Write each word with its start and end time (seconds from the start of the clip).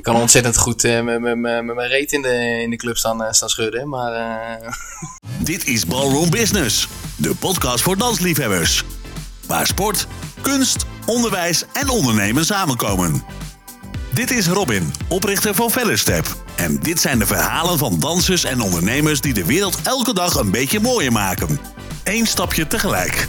ik 0.00 0.06
kan 0.06 0.16
ontzettend 0.16 0.56
goed 0.56 0.84
uh, 0.84 1.00
met 1.02 1.34
mijn 1.64 1.88
reet 1.88 2.12
in 2.12 2.22
de, 2.22 2.60
in 2.62 2.70
de 2.70 2.76
club 2.76 2.96
staan, 2.96 3.22
uh, 3.22 3.30
staan 3.30 3.48
schudden. 3.48 3.88
Maar, 3.88 4.12
uh... 4.12 4.68
Dit 5.38 5.66
is 5.66 5.86
Ballroom 5.86 6.30
Business, 6.30 6.88
de 7.16 7.34
podcast 7.34 7.82
voor 7.82 7.96
dansliefhebbers. 7.96 8.84
Waar 9.46 9.66
sport, 9.66 10.06
kunst, 10.40 10.86
onderwijs 11.06 11.64
en 11.72 11.88
ondernemen 11.88 12.44
samenkomen. 12.44 13.22
Dit 14.14 14.30
is 14.30 14.46
Robin, 14.46 14.92
oprichter 15.08 15.54
van 15.54 15.70
Fellerstep. 15.70 16.36
En 16.56 16.78
dit 16.78 17.00
zijn 17.00 17.18
de 17.18 17.26
verhalen 17.26 17.78
van 17.78 17.98
dansers 17.98 18.44
en 18.44 18.60
ondernemers 18.60 19.20
die 19.20 19.34
de 19.34 19.44
wereld 19.44 19.82
elke 19.82 20.14
dag 20.14 20.34
een 20.34 20.50
beetje 20.50 20.80
mooier 20.80 21.12
maken. 21.12 21.60
Eén 22.04 22.26
stapje 22.26 22.66
tegelijk. 22.66 23.28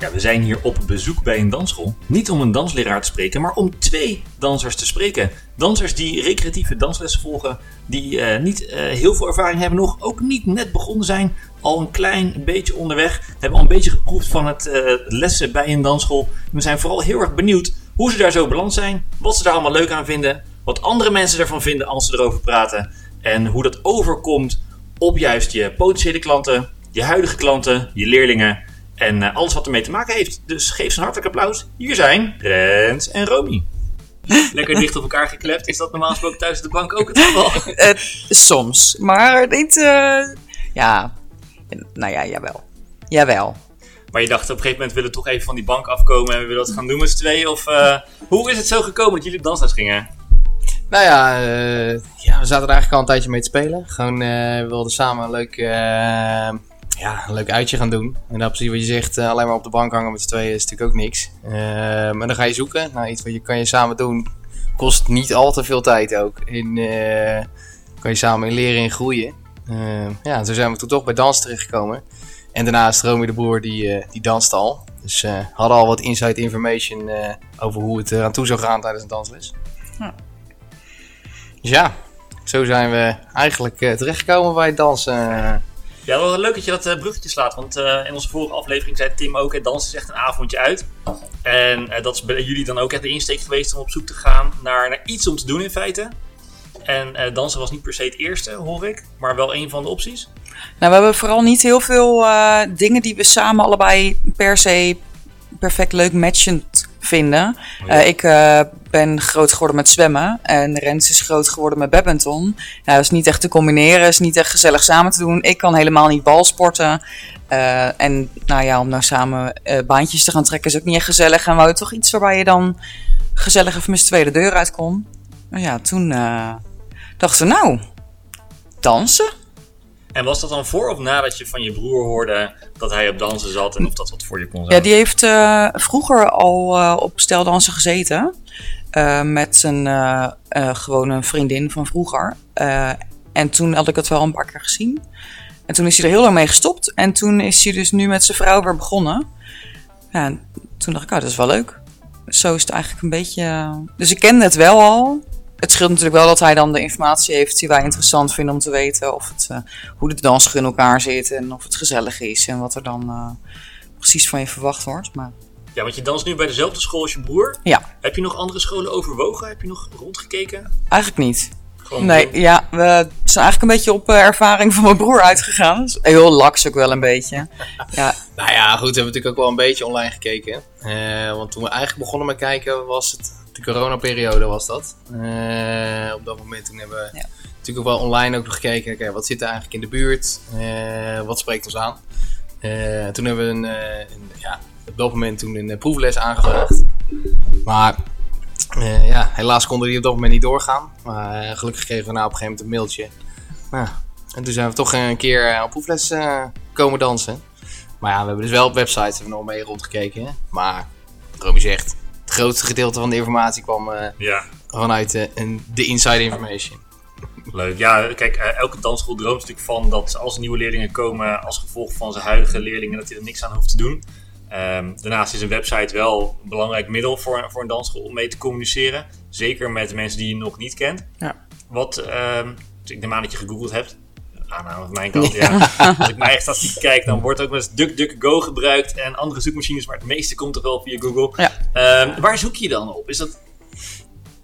Ja, 0.00 0.10
we 0.12 0.20
zijn 0.20 0.42
hier 0.42 0.58
op 0.62 0.78
bezoek 0.86 1.22
bij 1.22 1.38
een 1.38 1.48
dansschool. 1.48 1.94
Niet 2.06 2.30
om 2.30 2.40
een 2.40 2.52
dansleraar 2.52 3.00
te 3.00 3.06
spreken, 3.06 3.40
maar 3.40 3.52
om 3.52 3.78
twee 3.78 4.22
dansers 4.38 4.76
te 4.76 4.86
spreken. 4.86 5.30
Dansers 5.56 5.94
die 5.94 6.22
recreatieve 6.22 6.76
danslessen 6.76 7.20
volgen, 7.20 7.58
die 7.86 8.16
uh, 8.16 8.38
niet 8.38 8.62
uh, 8.62 8.70
heel 8.76 9.14
veel 9.14 9.26
ervaring 9.26 9.60
hebben 9.60 9.78
nog, 9.78 9.96
ook 10.00 10.20
niet 10.20 10.46
net 10.46 10.72
begonnen 10.72 11.04
zijn, 11.04 11.34
al 11.60 11.80
een 11.80 11.90
klein 11.90 12.42
beetje 12.44 12.76
onderweg, 12.76 13.22
hebben 13.30 13.58
al 13.58 13.60
een 13.60 13.74
beetje 13.74 13.90
geproefd 13.90 14.28
van 14.28 14.46
het 14.46 14.66
uh, 14.66 14.92
lessen 15.06 15.52
bij 15.52 15.68
een 15.72 15.82
dansschool. 15.82 16.28
We 16.52 16.60
zijn 16.60 16.78
vooral 16.78 17.02
heel 17.02 17.20
erg 17.20 17.34
benieuwd 17.34 17.72
hoe 17.94 18.10
ze 18.10 18.18
daar 18.18 18.32
zo 18.32 18.48
beland 18.48 18.72
zijn, 18.72 19.04
wat 19.16 19.36
ze 19.36 19.42
daar 19.42 19.52
allemaal 19.52 19.72
leuk 19.72 19.90
aan 19.90 20.04
vinden, 20.04 20.42
wat 20.64 20.82
andere 20.82 21.10
mensen 21.10 21.40
ervan 21.40 21.62
vinden 21.62 21.86
als 21.86 22.06
ze 22.06 22.12
erover 22.12 22.40
praten 22.40 22.90
en 23.20 23.46
hoe 23.46 23.62
dat 23.62 23.84
overkomt 23.84 24.62
op 24.98 25.18
juist 25.18 25.52
je 25.52 25.72
potentiële 25.76 26.18
klanten, 26.18 26.68
je 26.90 27.02
huidige 27.02 27.36
klanten, 27.36 27.90
je 27.94 28.06
leerlingen 28.06 28.66
en 28.98 29.22
uh, 29.22 29.36
alles 29.36 29.54
wat 29.54 29.64
ermee 29.64 29.82
te 29.82 29.90
maken 29.90 30.14
heeft. 30.14 30.42
Dus 30.46 30.70
geef 30.70 30.92
ze 30.92 30.98
een 30.98 31.04
hartelijk 31.04 31.34
applaus. 31.34 31.66
Hier 31.76 31.94
zijn 31.94 32.34
Rens 32.38 33.10
en 33.10 33.26
Romy. 33.26 33.64
Lekker 34.52 34.74
dicht 34.80 34.96
op 34.96 35.02
elkaar 35.02 35.28
geklept. 35.28 35.68
Is 35.68 35.76
dat 35.76 35.90
normaal 35.90 36.10
gesproken 36.10 36.38
thuis 36.38 36.60
de 36.60 36.68
bank 36.68 37.00
ook 37.00 37.08
het 37.08 37.18
geval? 37.18 37.50
Uh, 37.88 37.90
soms, 38.28 38.96
maar 38.98 39.48
niet. 39.48 39.76
Uh, 39.76 40.34
ja, 40.74 41.14
nou 41.94 42.12
ja, 42.12 42.26
jawel. 42.26 42.62
Jawel. 43.08 43.56
Maar 44.12 44.22
je 44.22 44.28
dacht 44.28 44.42
op 44.42 44.56
een 44.56 44.62
gegeven 44.62 44.78
moment 44.78 44.92
willen 44.92 45.10
we 45.10 45.16
toch 45.16 45.26
even 45.26 45.44
van 45.44 45.54
die 45.54 45.64
bank 45.64 45.86
afkomen 45.86 46.34
en 46.34 46.40
we 46.40 46.46
willen 46.46 46.66
dat 46.66 46.74
gaan 46.74 46.86
doen 46.86 46.98
met 46.98 47.10
z'n 47.10 47.16
tweeën? 47.16 47.48
Of 47.48 47.64
hoe 48.28 48.50
is 48.50 48.56
het 48.56 48.66
zo 48.66 48.82
gekomen 48.82 49.14
dat 49.14 49.24
jullie 49.24 49.38
op 49.38 49.44
dansles 49.44 49.72
gingen? 49.72 50.08
Nou 50.90 51.04
ja, 51.04 51.40
uh, 51.40 51.92
ja, 52.16 52.38
we 52.38 52.46
zaten 52.46 52.68
er 52.68 52.74
eigenlijk 52.74 52.92
al 52.92 52.98
een 52.98 53.06
tijdje 53.06 53.30
mee 53.30 53.40
te 53.40 53.46
spelen. 53.46 53.84
Gewoon, 53.86 54.22
uh, 54.22 54.60
we 54.60 54.66
wilden 54.68 54.92
samen 54.92 55.24
een 55.24 55.30
leuk, 55.30 55.56
ja, 56.98 57.28
een 57.28 57.34
leuk 57.34 57.50
uitje 57.50 57.76
gaan 57.76 57.90
doen. 57.90 58.16
En 58.28 58.38
dan 58.38 58.48
precies 58.48 58.68
wat 58.68 58.78
je 58.78 58.84
zegt, 58.84 59.18
alleen 59.18 59.46
maar 59.46 59.56
op 59.56 59.64
de 59.64 59.70
bank 59.70 59.92
hangen 59.92 60.12
met 60.12 60.22
z'n 60.22 60.28
tweeën 60.28 60.54
is 60.54 60.66
natuurlijk 60.66 60.90
ook 60.90 60.96
niks. 60.96 61.30
maar 62.12 62.26
dan 62.26 62.34
ga 62.34 62.42
je 62.42 62.52
zoeken 62.52 62.90
naar 62.92 63.10
iets 63.10 63.22
wat 63.22 63.32
je 63.32 63.40
kan 63.40 63.58
je 63.58 63.64
samen 63.64 63.96
doen. 63.96 64.26
Kost 64.76 65.08
niet 65.08 65.34
al 65.34 65.52
te 65.52 65.64
veel 65.64 65.80
tijd 65.80 66.14
ook. 66.14 66.38
En 66.38 66.74
kan 68.00 68.10
je 68.10 68.16
samen 68.16 68.48
in 68.48 68.54
leren 68.54 68.82
en 68.82 68.90
groeien. 68.90 69.34
ja, 70.22 70.44
zo 70.44 70.52
zijn 70.52 70.72
we 70.72 70.78
toen 70.78 70.88
toch 70.88 71.04
bij 71.04 71.14
dans 71.14 71.40
terechtgekomen. 71.40 72.02
En 72.52 72.64
daarnaast 72.64 73.02
Romy 73.02 73.26
de 73.26 73.32
Broer, 73.32 73.60
die, 73.60 74.06
die 74.10 74.22
danst 74.22 74.52
al. 74.52 74.86
Dus 75.08 75.22
uh, 75.22 75.38
hadden 75.52 75.76
al 75.76 75.86
wat 75.86 76.00
inside 76.00 76.40
information 76.40 77.08
uh, 77.08 77.28
over 77.58 77.80
hoe 77.80 77.98
het 77.98 78.12
eraan 78.12 78.32
toe 78.32 78.46
zou 78.46 78.58
gaan 78.58 78.80
tijdens 78.80 79.02
een 79.02 79.08
dansles. 79.08 79.54
Hm. 79.96 80.10
Dus 81.60 81.70
ja, 81.70 81.94
zo 82.44 82.64
zijn 82.64 82.90
we 82.90 83.14
eigenlijk 83.32 83.80
uh, 83.80 83.92
terechtgekomen 83.92 84.54
bij 84.54 84.66
het 84.66 84.76
dansen. 84.76 85.62
Ja, 86.08 86.18
wel 86.18 86.38
leuk 86.38 86.54
dat 86.54 86.64
je 86.64 86.70
dat 86.70 86.86
uh, 86.86 86.98
bruggetje 86.98 87.28
slaat. 87.28 87.54
Want 87.54 87.76
uh, 87.76 88.06
in 88.06 88.14
onze 88.14 88.28
vorige 88.28 88.54
aflevering 88.54 88.96
zei 88.96 89.10
Tim 89.16 89.36
ook: 89.36 89.52
het 89.52 89.64
dansen 89.64 89.88
is 89.88 90.00
echt 90.00 90.08
een 90.08 90.14
avondje 90.14 90.58
uit. 90.58 90.86
En 91.42 91.88
dat 92.02 92.14
is 92.14 92.22
bij 92.22 92.42
jullie 92.42 92.64
dan 92.64 92.78
ook 92.78 92.92
echt 92.92 93.02
de 93.02 93.08
insteek 93.08 93.40
geweest 93.40 93.74
om 93.74 93.80
op 93.80 93.90
zoek 93.90 94.06
te 94.06 94.14
gaan 94.14 94.52
naar, 94.62 94.88
naar 94.88 95.00
iets 95.04 95.26
om 95.26 95.36
te 95.36 95.46
doen 95.46 95.60
in 95.60 95.70
feite. 95.70 96.08
En 96.82 97.34
dansen 97.34 97.60
was 97.60 97.70
niet 97.70 97.82
per 97.82 97.92
se 97.92 98.04
het 98.04 98.18
eerste, 98.18 98.52
hoor 98.52 98.88
ik, 98.88 99.04
maar 99.18 99.36
wel 99.36 99.54
een 99.54 99.70
van 99.70 99.82
de 99.82 99.88
opties. 99.88 100.28
Nou, 100.78 100.92
we 100.92 100.98
hebben 100.98 101.14
vooral 101.14 101.42
niet 101.42 101.62
heel 101.62 101.80
veel 101.80 102.26
dingen 102.68 103.02
die 103.02 103.16
we 103.16 103.24
samen 103.24 103.64
allebei 103.64 104.20
per 104.36 104.56
se 104.56 104.96
perfect 105.58 105.92
leuk 105.92 106.12
matchend 106.12 106.87
vinden. 106.98 107.56
Oh, 107.82 107.88
ja. 107.88 108.00
uh, 108.00 108.06
ik 108.06 108.22
uh, 108.22 108.60
ben 108.90 109.20
groot 109.20 109.52
geworden 109.52 109.76
met 109.76 109.88
zwemmen 109.88 110.38
en 110.42 110.78
Rens 110.78 111.10
is 111.10 111.20
groot 111.20 111.48
geworden 111.48 111.78
met 111.78 111.90
badminton. 111.90 112.42
Nou, 112.42 112.56
dat 112.84 112.98
is 112.98 113.10
niet 113.10 113.26
echt 113.26 113.40
te 113.40 113.48
combineren, 113.48 114.06
is 114.06 114.18
niet 114.18 114.36
echt 114.36 114.50
gezellig 114.50 114.82
samen 114.82 115.12
te 115.12 115.18
doen. 115.18 115.42
Ik 115.42 115.58
kan 115.58 115.74
helemaal 115.74 116.08
niet 116.08 116.22
balsporten. 116.22 117.02
Uh, 117.52 118.00
en 118.00 118.30
nou 118.46 118.64
ja, 118.64 118.80
om 118.80 118.88
nou 118.88 119.02
samen 119.02 119.60
baantjes 119.86 120.24
te 120.24 120.30
gaan 120.30 120.44
trekken 120.44 120.70
is 120.70 120.76
ook 120.76 120.84
niet 120.84 120.96
echt 120.96 121.04
gezellig. 121.04 121.46
En 121.46 121.56
wou 121.56 121.74
toch 121.74 121.92
iets 121.92 122.10
waarbij 122.10 122.38
je 122.38 122.44
dan 122.44 122.78
gezellig 123.34 123.76
even 123.76 123.90
met 123.90 124.00
z'n 124.00 124.06
tweede 124.06 124.30
deur 124.30 124.52
uit 124.52 124.70
kon. 124.70 125.06
Nou 125.50 125.62
ja, 125.62 125.78
toen 125.78 126.08
dachten 127.16 127.46
we 127.46 127.52
nou, 127.52 127.80
dansen. 128.80 129.37
En 130.12 130.24
was 130.24 130.40
dat 130.40 130.50
dan 130.50 130.66
voor 130.66 130.88
of 130.88 130.98
nadat 130.98 131.38
je 131.38 131.46
van 131.46 131.62
je 131.62 131.72
broer 131.72 132.04
hoorde 132.04 132.54
dat 132.78 132.90
hij 132.90 133.08
op 133.08 133.18
dansen 133.18 133.52
zat 133.52 133.76
en 133.76 133.86
of 133.86 133.92
dat 133.92 134.10
wat 134.10 134.24
voor 134.24 134.38
je 134.38 134.48
kon 134.48 134.64
zijn? 134.64 134.76
Ja, 134.76 134.82
die 134.82 134.92
heeft 134.92 135.22
uh, 135.22 135.68
vroeger 135.72 136.30
al 136.30 136.78
uh, 136.78 136.96
op 136.98 137.20
steldansen 137.20 137.72
gezeten. 137.72 138.34
Uh, 138.92 139.22
met 139.22 139.56
zijn 139.56 139.86
gewone 140.76 141.22
vriendin 141.22 141.70
van 141.70 141.86
vroeger. 141.86 142.36
en 143.32 143.50
toen 143.50 143.74
had 143.74 143.88
ik 143.88 143.96
het 143.96 144.08
wel 144.08 144.22
een 144.22 144.32
paar 144.32 144.44
keer 144.44 144.60
gezien. 144.60 145.00
En 145.66 145.74
toen 145.74 145.86
is 145.86 145.96
hij 145.96 146.06
er 146.06 146.12
heel 146.12 146.22
lang 146.22 146.34
mee 146.34 146.46
gestopt. 146.46 146.94
En 146.94 147.12
toen 147.12 147.40
is 147.40 147.64
hij 147.64 147.72
dus 147.72 147.90
nu 147.90 148.08
met 148.08 148.24
zijn 148.24 148.36
vrouw 148.36 148.62
weer 148.62 148.76
begonnen. 148.76 149.26
Ja, 150.12 150.24
en 150.24 150.40
toen 150.76 150.92
dacht 150.92 151.04
ik, 151.04 151.12
oh, 151.12 151.20
dat 151.20 151.28
is 151.28 151.36
wel 151.36 151.46
leuk. 151.46 151.80
Zo 152.26 152.54
is 152.54 152.60
het 152.60 152.70
eigenlijk 152.70 153.02
een 153.02 153.10
beetje... 153.10 153.70
Dus 153.96 154.10
ik 154.10 154.18
kende 154.18 154.44
het 154.44 154.54
wel 154.54 154.80
al 154.80 155.22
het 155.58 155.72
scheelt 155.72 155.88
natuurlijk 155.88 156.16
wel 156.16 156.26
dat 156.26 156.38
hij 156.38 156.54
dan 156.54 156.72
de 156.72 156.80
informatie 156.80 157.34
heeft 157.34 157.58
die 157.58 157.68
wij 157.68 157.82
interessant 157.82 158.34
vinden 158.34 158.54
om 158.54 158.60
te 158.60 158.70
weten. 158.70 159.14
Of 159.14 159.28
het, 159.28 159.48
uh, 159.52 159.58
hoe 159.96 160.08
de 160.08 160.20
danser 160.20 160.56
in 160.56 160.64
elkaar 160.64 161.00
zit 161.00 161.30
en 161.30 161.52
of 161.52 161.62
het 161.62 161.76
gezellig 161.76 162.20
is 162.20 162.48
en 162.48 162.58
wat 162.58 162.74
er 162.74 162.82
dan 162.82 163.04
uh, 163.08 163.52
precies 163.98 164.28
van 164.28 164.40
je 164.40 164.46
verwacht 164.46 164.84
wordt. 164.84 165.14
Maar... 165.14 165.32
Ja, 165.74 165.82
want 165.82 165.94
je 165.94 166.02
danst 166.02 166.24
nu 166.24 166.34
bij 166.34 166.46
dezelfde 166.46 166.80
school 166.80 167.02
als 167.02 167.12
je 167.12 167.20
broer. 167.20 167.56
Ja. 167.62 167.96
Heb 168.00 168.14
je 168.14 168.20
nog 168.20 168.36
andere 168.36 168.58
scholen 168.58 168.92
overwogen? 168.92 169.48
Heb 169.48 169.60
je 169.60 169.68
nog 169.68 169.88
rondgekeken? 169.98 170.72
Eigenlijk 170.88 171.22
niet. 171.22 171.50
Gewoon 171.76 172.06
nee, 172.06 172.28
ja, 172.32 172.68
we 172.70 173.08
zijn 173.24 173.44
eigenlijk 173.44 173.62
een 173.62 173.68
beetje 173.68 173.92
op 173.92 174.08
uh, 174.10 174.20
ervaring 174.20 174.74
van 174.74 174.82
mijn 174.82 174.96
broer 174.96 175.20
uitgegaan. 175.20 175.82
Dus 175.82 175.98
heel 176.02 176.30
laks 176.30 176.66
ook 176.66 176.74
wel 176.74 176.92
een 176.92 177.00
beetje. 177.00 177.48
ja. 177.90 178.14
Nou 178.36 178.50
ja, 178.52 178.70
goed, 178.70 178.78
we 178.78 179.00
hebben 179.00 179.04
natuurlijk 179.04 179.26
ook 179.26 179.36
wel 179.36 179.48
een 179.48 179.56
beetje 179.56 179.86
online 179.86 180.10
gekeken. 180.10 180.62
want 181.36 181.50
toen 181.50 181.62
we 181.62 181.68
eigenlijk 181.68 181.98
begonnen 181.98 182.26
met 182.26 182.36
kijken 182.36 182.86
was 182.86 183.12
het 183.12 183.32
de 183.58 183.72
coronaperiode 183.72 184.44
was 184.44 184.66
dat. 184.66 184.94
Uh, 185.12 186.14
op 186.14 186.24
dat 186.24 186.38
moment 186.38 186.64
toen 186.64 186.78
hebben 186.78 186.96
we 186.96 187.10
ja. 187.18 187.26
natuurlijk 187.56 187.78
ook 187.78 187.84
wel 187.94 187.98
online 187.98 188.38
ook 188.38 188.44
nog 188.44 188.54
gekeken. 188.54 188.92
Okay, 188.92 189.12
wat 189.12 189.26
zit 189.26 189.40
er 189.40 189.46
eigenlijk 189.46 189.74
in 189.74 189.80
de 189.80 189.88
buurt? 189.88 190.40
Uh, 190.54 191.20
wat 191.20 191.38
spreekt 191.38 191.64
ons 191.64 191.76
aan? 191.76 191.96
Uh, 192.60 193.08
toen 193.08 193.24
hebben 193.24 193.44
we 193.44 193.50
een, 193.50 193.64
een, 193.64 194.30
ja, 194.36 194.58
op 194.88 194.96
dat 194.96 195.12
moment 195.12 195.38
toen 195.38 195.56
een 195.56 195.78
proefles 195.78 196.18
aangevraagd. 196.18 196.82
Maar 197.64 197.96
ja, 199.02 199.30
helaas 199.32 199.66
konden 199.66 199.88
die 199.88 199.96
op 199.96 200.02
dat 200.02 200.14
moment 200.14 200.32
niet 200.32 200.42
doorgaan. 200.42 200.90
Maar 201.02 201.56
gelukkig 201.56 201.84
kregen 201.84 202.06
we 202.06 202.12
nou 202.12 202.26
op 202.26 202.32
een 202.32 202.38
gegeven 202.38 202.66
moment 202.66 202.90
een 202.94 202.98
mailtje. 203.02 203.08
Nou, 203.70 203.88
en 204.34 204.44
toen 204.44 204.52
zijn 204.52 204.68
we 204.68 204.74
toch 204.74 204.92
een 204.92 205.16
keer 205.16 205.62
op 205.62 205.70
proefles 205.70 206.14
komen 206.72 206.98
dansen. 206.98 207.42
Maar 207.98 208.12
ja, 208.12 208.20
we 208.20 208.26
hebben 208.26 208.44
dus 208.44 208.54
wel 208.54 208.66
op 208.66 208.74
websites 208.74 209.18
hebben 209.18 209.24
we 209.24 209.44
nog 209.44 209.44
mee 209.44 209.62
rondgekeken. 209.62 210.24
Hè? 210.24 210.30
Maar, 210.50 210.86
Romy 211.38 211.60
zegt, 211.60 211.96
grootste 212.38 212.66
gedeelte 212.66 213.00
van 213.00 213.10
de 213.10 213.16
informatie 213.16 213.62
kwam 213.62 213.88
uh, 213.88 214.06
ja. 214.18 214.44
vanuit 214.66 215.14
uh, 215.14 215.58
de 215.74 215.84
inside 215.84 216.22
information. 216.22 216.78
Leuk. 217.52 217.78
Ja, 217.78 218.14
kijk, 218.14 218.36
uh, 218.36 218.58
elke 218.58 218.80
dansschool 218.80 219.14
droomt 219.14 219.40
natuurlijk 219.40 219.66
van 219.66 219.90
dat 219.90 220.16
als 220.16 220.38
nieuwe 220.38 220.56
leerlingen 220.56 220.92
komen 220.92 221.42
als 221.42 221.58
gevolg 221.58 221.92
van 221.92 222.12
zijn 222.12 222.24
huidige 222.24 222.60
leerlingen, 222.60 222.98
dat 222.98 223.08
hij 223.08 223.18
er 223.18 223.24
niks 223.24 223.44
aan 223.44 223.54
hoeft 223.54 223.68
te 223.68 223.76
doen. 223.76 224.02
Um, 224.52 224.96
daarnaast 225.02 225.34
is 225.34 225.40
een 225.40 225.48
website 225.48 225.94
wel 225.94 226.38
een 226.42 226.48
belangrijk 226.48 226.88
middel 226.88 227.16
voor, 227.16 227.46
voor 227.50 227.62
een 227.62 227.68
dansschool 227.68 228.02
om 228.02 228.14
mee 228.14 228.28
te 228.28 228.38
communiceren. 228.38 229.06
Zeker 229.28 229.70
met 229.70 229.94
mensen 229.94 230.18
die 230.18 230.28
je 230.28 230.36
nog 230.36 230.58
niet 230.58 230.74
kent. 230.74 231.06
Ja. 231.18 231.46
Wat, 231.68 231.98
um, 231.98 232.54
ik 232.84 233.00
neem 233.00 233.14
aan 233.14 233.22
dat 233.22 233.32
je 233.32 233.38
gegoogeld 233.38 233.70
hebt 233.70 233.96
aanname 234.52 234.84
van 234.84 234.92
mijn 234.92 235.10
kant. 235.10 235.32
Ja. 235.32 235.70
Als 235.78 236.08
ik 236.08 236.16
mijn 236.16 236.30
eigen 236.30 236.42
statistiek 236.42 236.82
kijk, 236.82 237.04
dan 237.04 237.20
wordt 237.20 237.40
ook 237.40 237.48
wel 237.48 237.58
eens 237.58 237.74
DuckDuckGo 237.74 238.40
gebruikt 238.40 239.00
en 239.00 239.14
andere 239.14 239.40
zoekmachines, 239.40 239.86
maar 239.86 239.96
het 239.96 240.06
meeste 240.06 240.34
komt 240.34 240.54
toch 240.54 240.62
wel 240.62 240.82
via 240.84 240.98
Google. 240.98 241.50
Ja. 241.72 242.02
Um, 242.02 242.20
waar 242.20 242.38
zoek 242.38 242.56
je 242.56 242.68
dan 242.68 242.94
op? 242.94 243.08
Is 243.08 243.16
dat 243.18 243.38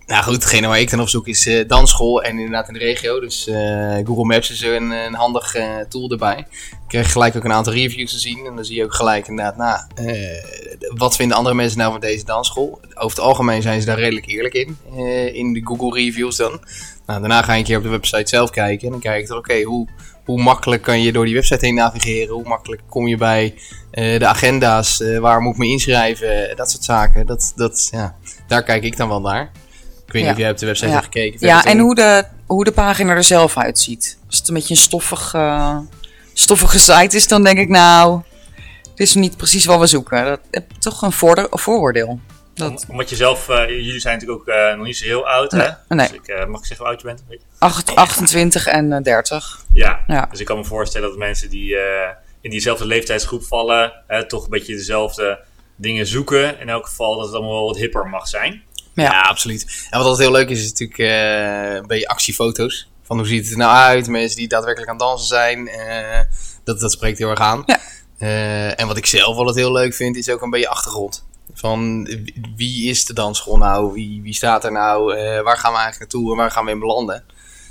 nou 0.06 0.22
goed, 0.22 0.34
hetgene 0.34 0.66
waar 0.66 0.80
ik 0.80 0.90
dan 0.90 1.00
op 1.00 1.08
zoek 1.08 1.28
is 1.28 1.46
uh, 1.46 1.68
dansschool 1.68 2.22
en 2.22 2.38
inderdaad 2.38 2.68
in 2.68 2.74
de 2.74 2.80
regio. 2.80 3.20
Dus 3.20 3.48
uh, 3.48 3.96
Google 4.04 4.24
Maps 4.24 4.50
is 4.50 4.60
een, 4.60 4.90
een 4.90 5.14
handig 5.14 5.56
uh, 5.56 5.78
tool 5.88 6.10
erbij. 6.10 6.38
Ik 6.70 6.88
krijg 6.88 7.12
gelijk 7.12 7.36
ook 7.36 7.44
een 7.44 7.52
aantal 7.52 7.72
reviews 7.72 8.12
te 8.12 8.18
zien. 8.18 8.46
En 8.46 8.56
dan 8.56 8.64
zie 8.64 8.76
je 8.76 8.84
ook 8.84 8.94
gelijk 8.94 9.28
inderdaad, 9.28 9.56
nou, 9.56 9.80
wat 10.94 11.16
vinden 11.16 11.36
andere 11.36 11.54
mensen 11.54 11.78
nou 11.78 11.92
van 11.92 12.00
deze 12.00 12.24
dansschool? 12.24 12.80
Over 12.94 13.16
het 13.16 13.18
algemeen 13.18 13.62
zijn 13.62 13.80
ze 13.80 13.86
daar 13.86 13.98
redelijk 13.98 14.26
eerlijk 14.26 14.54
in, 14.54 14.78
in 15.32 15.52
de 15.52 15.60
Google 15.64 16.00
reviews 16.00 16.36
dan. 16.36 16.60
Nou, 17.06 17.20
daarna 17.20 17.42
ga 17.42 17.52
je 17.52 17.58
een 17.58 17.64
keer 17.64 17.76
op 17.76 17.82
de 17.82 17.88
website 17.88 18.28
zelf 18.28 18.50
kijken. 18.50 18.86
En 18.86 18.90
dan 18.92 19.00
kijk 19.00 19.24
ik 19.28 19.32
oké, 19.36 19.62
hoe, 19.62 19.88
hoe 20.24 20.42
makkelijk 20.42 20.82
kan 20.82 21.02
je 21.02 21.12
door 21.12 21.24
die 21.24 21.34
website 21.34 21.66
heen 21.66 21.74
navigeren? 21.74 22.34
Hoe 22.34 22.48
makkelijk 22.48 22.82
kom 22.88 23.06
je 23.06 23.16
bij 23.16 23.54
de 23.90 24.26
agenda's? 24.26 25.02
waar 25.20 25.40
moet 25.40 25.52
ik 25.52 25.58
me 25.58 25.66
inschrijven? 25.66 26.56
Dat 26.56 26.70
soort 26.70 26.84
zaken. 26.84 27.26
Dat, 27.26 27.52
dat, 27.56 27.88
ja, 27.90 28.16
daar 28.46 28.62
kijk 28.62 28.82
ik 28.82 28.96
dan 28.96 29.08
wel 29.08 29.20
naar 29.20 29.50
weet 30.14 30.22
niet 30.22 30.32
of 30.32 30.38
jij 30.38 30.50
op 30.50 30.58
de 30.58 30.66
website 30.66 30.88
Ja. 30.88 30.92
hebt 30.92 31.04
gekeken. 31.04 31.46
Ja, 31.46 31.64
en 31.64 31.78
hoe 31.78 31.94
de, 31.94 32.24
hoe 32.46 32.64
de 32.64 32.72
pagina 32.72 33.12
er 33.14 33.24
zelf 33.24 33.56
uitziet. 33.56 34.18
Als 34.26 34.38
het 34.38 34.48
een 34.48 34.54
beetje 34.54 34.74
een 34.74 34.80
stoffig, 34.80 35.34
eh, 35.34 35.78
stoffige 36.32 36.78
site 36.78 37.16
is, 37.16 37.28
dan 37.28 37.42
denk 37.42 37.58
ik 37.58 37.68
nou, 37.68 38.20
het 38.90 39.00
is 39.00 39.14
niet 39.14 39.36
precies 39.36 39.64
wat 39.64 39.80
we 39.80 39.86
zoeken. 39.86 40.24
Dat 40.24 40.40
heb 40.50 40.70
toch 40.78 41.02
een, 41.02 41.12
voorde- 41.12 41.46
een 41.50 41.58
vooroordeel. 41.58 42.20
Dat, 42.54 42.70
Om- 42.70 42.78
Omdat 42.88 43.08
je 43.10 43.16
zelf, 43.16 43.48
eh, 43.48 43.68
jullie 43.68 44.00
zijn 44.00 44.14
natuurlijk 44.18 44.40
ook 44.40 44.54
eh, 44.54 44.76
nog 44.76 44.86
niet 44.86 44.96
zo 44.96 45.04
heel 45.04 45.28
oud, 45.28 45.50
hè? 45.52 45.68
nee. 45.88 46.08
Dus 46.08 46.16
ik, 46.16 46.26
eh, 46.28 46.46
mag 46.46 46.60
ik 46.60 46.66
zeggen 46.66 46.86
hoe 46.86 46.94
oud 46.94 47.00
je 47.00 47.06
bent? 47.06 47.22
Weet 47.28 47.40
je? 47.40 47.46
acht- 47.58 47.94
28 47.94 48.66
en 48.66 48.92
eh, 48.92 49.02
30. 49.02 49.64
Ja. 49.74 50.04
Ja. 50.06 50.26
dus 50.30 50.40
ik 50.40 50.46
kan 50.46 50.56
me 50.56 50.64
voorstellen 50.64 51.08
dat 51.08 51.18
mensen 51.18 51.50
die 51.50 51.76
eh, 51.76 52.10
in 52.40 52.50
diezelfde 52.50 52.86
leeftijdsgroep 52.86 53.44
vallen, 53.44 53.92
hè, 54.06 54.26
toch 54.28 54.44
een 54.44 54.50
beetje 54.50 54.74
dezelfde 54.76 55.38
dingen 55.76 56.06
zoeken. 56.06 56.60
In 56.60 56.68
elk 56.68 56.86
geval 56.86 57.16
dat 57.16 57.26
het 57.26 57.34
allemaal 57.34 57.54
wel 57.54 57.66
wat 57.66 57.76
hipper 57.76 58.06
mag 58.06 58.28
zijn. 58.28 58.62
Ja. 58.94 59.02
Ja, 59.02 59.20
absoluut. 59.20 59.86
En 59.90 59.98
wat 59.98 60.08
altijd 60.08 60.28
heel 60.28 60.36
leuk 60.36 60.48
is, 60.48 60.60
is 60.62 60.68
natuurlijk 60.70 60.98
eh, 60.98 61.74
een 61.74 61.86
beetje 61.86 62.08
actiefoto's. 62.08 62.88
Van 63.02 63.16
hoe 63.18 63.26
ziet 63.26 63.42
het 63.42 63.52
er 63.52 63.58
nou 63.58 63.72
uit? 63.76 64.08
Mensen 64.08 64.36
die 64.36 64.48
daadwerkelijk 64.48 64.90
aan 64.90 64.96
het 64.96 65.06
dansen 65.06 65.26
zijn. 65.26 65.68
eh, 65.68 66.20
dat, 66.64 66.80
dat 66.80 66.92
spreekt 66.92 67.18
heel 67.18 67.30
erg 67.30 67.38
aan. 67.40 67.62
Ja. 67.66 67.78
Eh, 68.18 68.80
en 68.80 68.86
wat 68.86 68.96
ik 68.96 69.06
zelf 69.06 69.36
altijd 69.36 69.56
heel 69.56 69.72
leuk 69.72 69.94
vind, 69.94 70.16
is 70.16 70.30
ook 70.30 70.42
een 70.42 70.50
beetje 70.50 70.68
achtergrond. 70.68 71.24
Van 71.54 72.08
wie- 72.56 72.88
is 72.90 73.04
de 73.04 73.12
dansschool 73.12 73.56
nou? 73.56 73.92
Wie, 73.92 74.22
wie 74.22 74.34
staat 74.34 74.64
er 74.64 74.72
nou? 74.72 75.16
Eh, 75.16 75.42
waar 75.42 75.56
gaan 75.58 75.72
we 75.72 75.78
eigenlijk 75.78 75.98
naartoe 76.12 76.30
en 76.30 76.36
waar 76.36 76.50
gaan 76.50 76.64
we 76.64 76.70
in 76.70 76.78
belanden? 76.78 77.24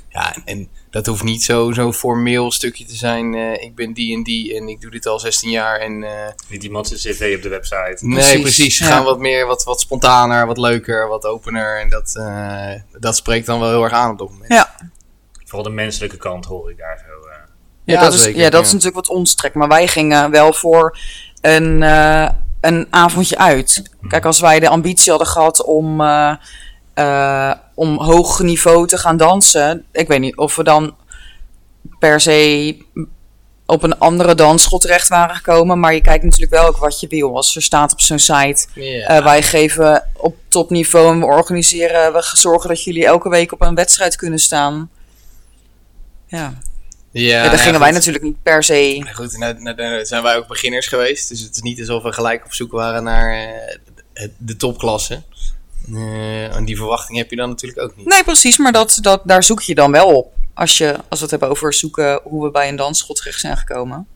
Ja, 0.09 0.33
en, 0.35 0.41
en 0.45 0.69
dat 0.89 1.05
hoeft 1.05 1.23
niet 1.23 1.43
zo'n 1.43 1.73
zo 1.73 1.91
formeel 1.93 2.51
stukje 2.51 2.85
te 2.85 2.95
zijn. 2.95 3.33
eh, 3.33 3.63
ik 3.63 3.75
ben 3.75 3.93
die 3.93 4.15
en 4.15 4.23
die 4.23 4.55
en 4.57 4.67
ik 4.67 4.81
doe 4.81 4.91
dit 4.91 5.05
al 5.05 5.19
16 5.19 5.49
jaar. 5.49 5.79
En, 5.79 6.03
eh, 6.03 6.31
Niet 6.49 6.63
iemand 6.63 6.87
zijn 6.87 7.15
cv 7.15 7.33
op 7.35 7.41
de 7.41 7.49
website. 7.49 7.97
Nee, 7.99 8.15
Precies, 8.17 8.41
precies. 8.41 8.77
ja. 8.77 8.85
Gaan 8.85 9.03
wat 9.03 9.19
meer, 9.19 9.45
wat, 9.45 9.63
wat 9.63 9.79
spontaner, 9.81 10.45
wat 10.47 10.57
leuker, 10.57 11.07
wat 11.07 11.25
opener. 11.25 11.79
En 11.79 11.89
dat, 11.89 12.15
eh, 12.15 12.71
dat 12.99 13.15
spreekt 13.15 13.45
dan 13.45 13.59
wel 13.59 13.69
heel 13.69 13.83
erg 13.83 13.93
aan 13.93 14.11
op 14.11 14.17
dat 14.17 14.29
moment. 14.29 14.51
Ja, 14.51 14.75
Vooral 15.45 15.63
de 15.63 15.69
menselijke 15.75 16.17
kant 16.17 16.45
hoor 16.45 16.69
ik 16.71 16.77
daar 16.77 16.97
zo. 17.07 17.27
eh. 17.29 17.35
ja, 17.83 17.93
Ja, 17.93 18.01
dat, 18.01 18.13
is, 18.13 18.21
zeker, 18.21 18.39
ja, 18.41 18.49
dat 18.49 18.59
ja. 18.61 18.65
is 18.67 18.73
natuurlijk 18.73 19.07
wat 19.07 19.15
ons 19.17 19.35
trekt. 19.35 19.55
Maar 19.55 19.67
wij 19.67 19.87
gingen 19.87 20.31
wel 20.31 20.53
voor 20.53 20.97
een, 21.41 21.83
eh, 21.83 22.29
een 22.63 22.87
avondje 22.89 23.37
uit. 23.37 23.81
Kijk, 24.07 24.25
als 24.25 24.39
wij 24.39 24.59
de 24.59 24.69
ambitie 24.69 25.09
hadden 25.09 25.27
gehad 25.27 25.63
om, 25.63 26.01
eh, 26.93 27.53
om 27.73 28.01
hoog 28.01 28.39
niveau 28.39 28.87
te 28.87 28.97
gaan 28.97 29.17
dansen. 29.17 29.85
Ik 29.91 30.07
weet 30.07 30.19
niet 30.19 30.37
of 30.37 30.55
we 30.55 30.63
dan 30.63 30.95
per 31.99 32.19
se 32.19 32.77
op 33.65 33.83
een 33.83 33.99
andere 33.99 34.35
dansschool 34.35 34.79
terecht 34.79 35.07
waren 35.07 35.35
gekomen. 35.35 35.79
Maar 35.79 35.93
je 35.93 36.01
kijkt 36.01 36.23
natuurlijk 36.23 36.51
wel 36.51 36.65
ook 36.67 36.77
wat 36.77 36.99
je 36.99 37.07
wil. 37.07 37.35
Als 37.35 37.55
er 37.55 37.61
staat 37.61 37.91
op 37.91 38.01
zo'n 38.01 38.19
site. 38.19 38.65
Ja. 38.73 39.07
eh, 39.07 39.23
wij 39.23 39.41
geven 39.41 40.07
op 40.17 40.35
topniveau 40.47 41.13
en 41.13 41.19
we 41.19 41.25
organiseren. 41.25 42.13
We 42.13 42.29
zorgen 42.33 42.69
dat 42.69 42.83
jullie 42.83 43.05
elke 43.05 43.29
week 43.29 43.51
op 43.51 43.61
een 43.61 43.75
wedstrijd 43.75 44.15
kunnen 44.15 44.39
staan. 44.39 44.89
Ja, 46.27 46.53
ja, 47.13 47.41
daar 47.41 47.45
nou 47.45 47.57
gingen 47.57 47.73
ja, 47.73 47.79
wij 47.79 47.91
natuurlijk 47.91 48.23
niet 48.23 48.43
per 48.43 48.63
se. 48.63 49.07
Goed, 49.13 49.37
nou, 49.37 49.61
nou, 49.61 49.75
nou 49.75 50.05
zijn 50.05 50.23
wij 50.23 50.35
ook 50.37 50.47
beginners 50.47 50.87
geweest. 50.87 51.29
Dus 51.29 51.39
het 51.39 51.55
is 51.55 51.61
niet 51.61 51.79
alsof 51.79 52.03
we 52.03 52.13
gelijk 52.13 52.45
op 52.45 52.53
zoek 52.53 52.71
waren 52.71 53.03
naar 53.03 53.33
eh, 54.13 54.27
de 54.37 54.55
topklasse. 54.55 55.21
Eh, 55.93 56.55
en 56.55 56.65
die 56.65 56.77
verwachting 56.77 57.17
heb 57.17 57.29
je 57.29 57.35
dan 57.35 57.49
natuurlijk 57.49 57.81
ook 57.81 57.95
niet. 57.95 58.05
Nee, 58.05 58.23
precies, 58.23 58.57
maar 58.57 58.71
dat, 58.71 58.97
dat, 59.01 59.21
daar 59.23 59.43
zoek 59.43 59.61
je 59.61 59.75
dan 59.75 59.91
wel 59.91 60.15
op. 60.15 60.33
Als, 60.53 60.77
je, 60.77 60.91
als 60.91 61.19
we 61.19 61.21
het 61.21 61.29
hebben 61.29 61.49
over 61.49 61.73
zoeken 61.73 62.19
hoe 62.23 62.43
we 62.43 62.51
bij 62.51 62.67
een 62.69 62.75
dansschool 62.75 63.15
terecht 63.15 63.39
zijn 63.39 63.57
gekomen. 63.57 64.07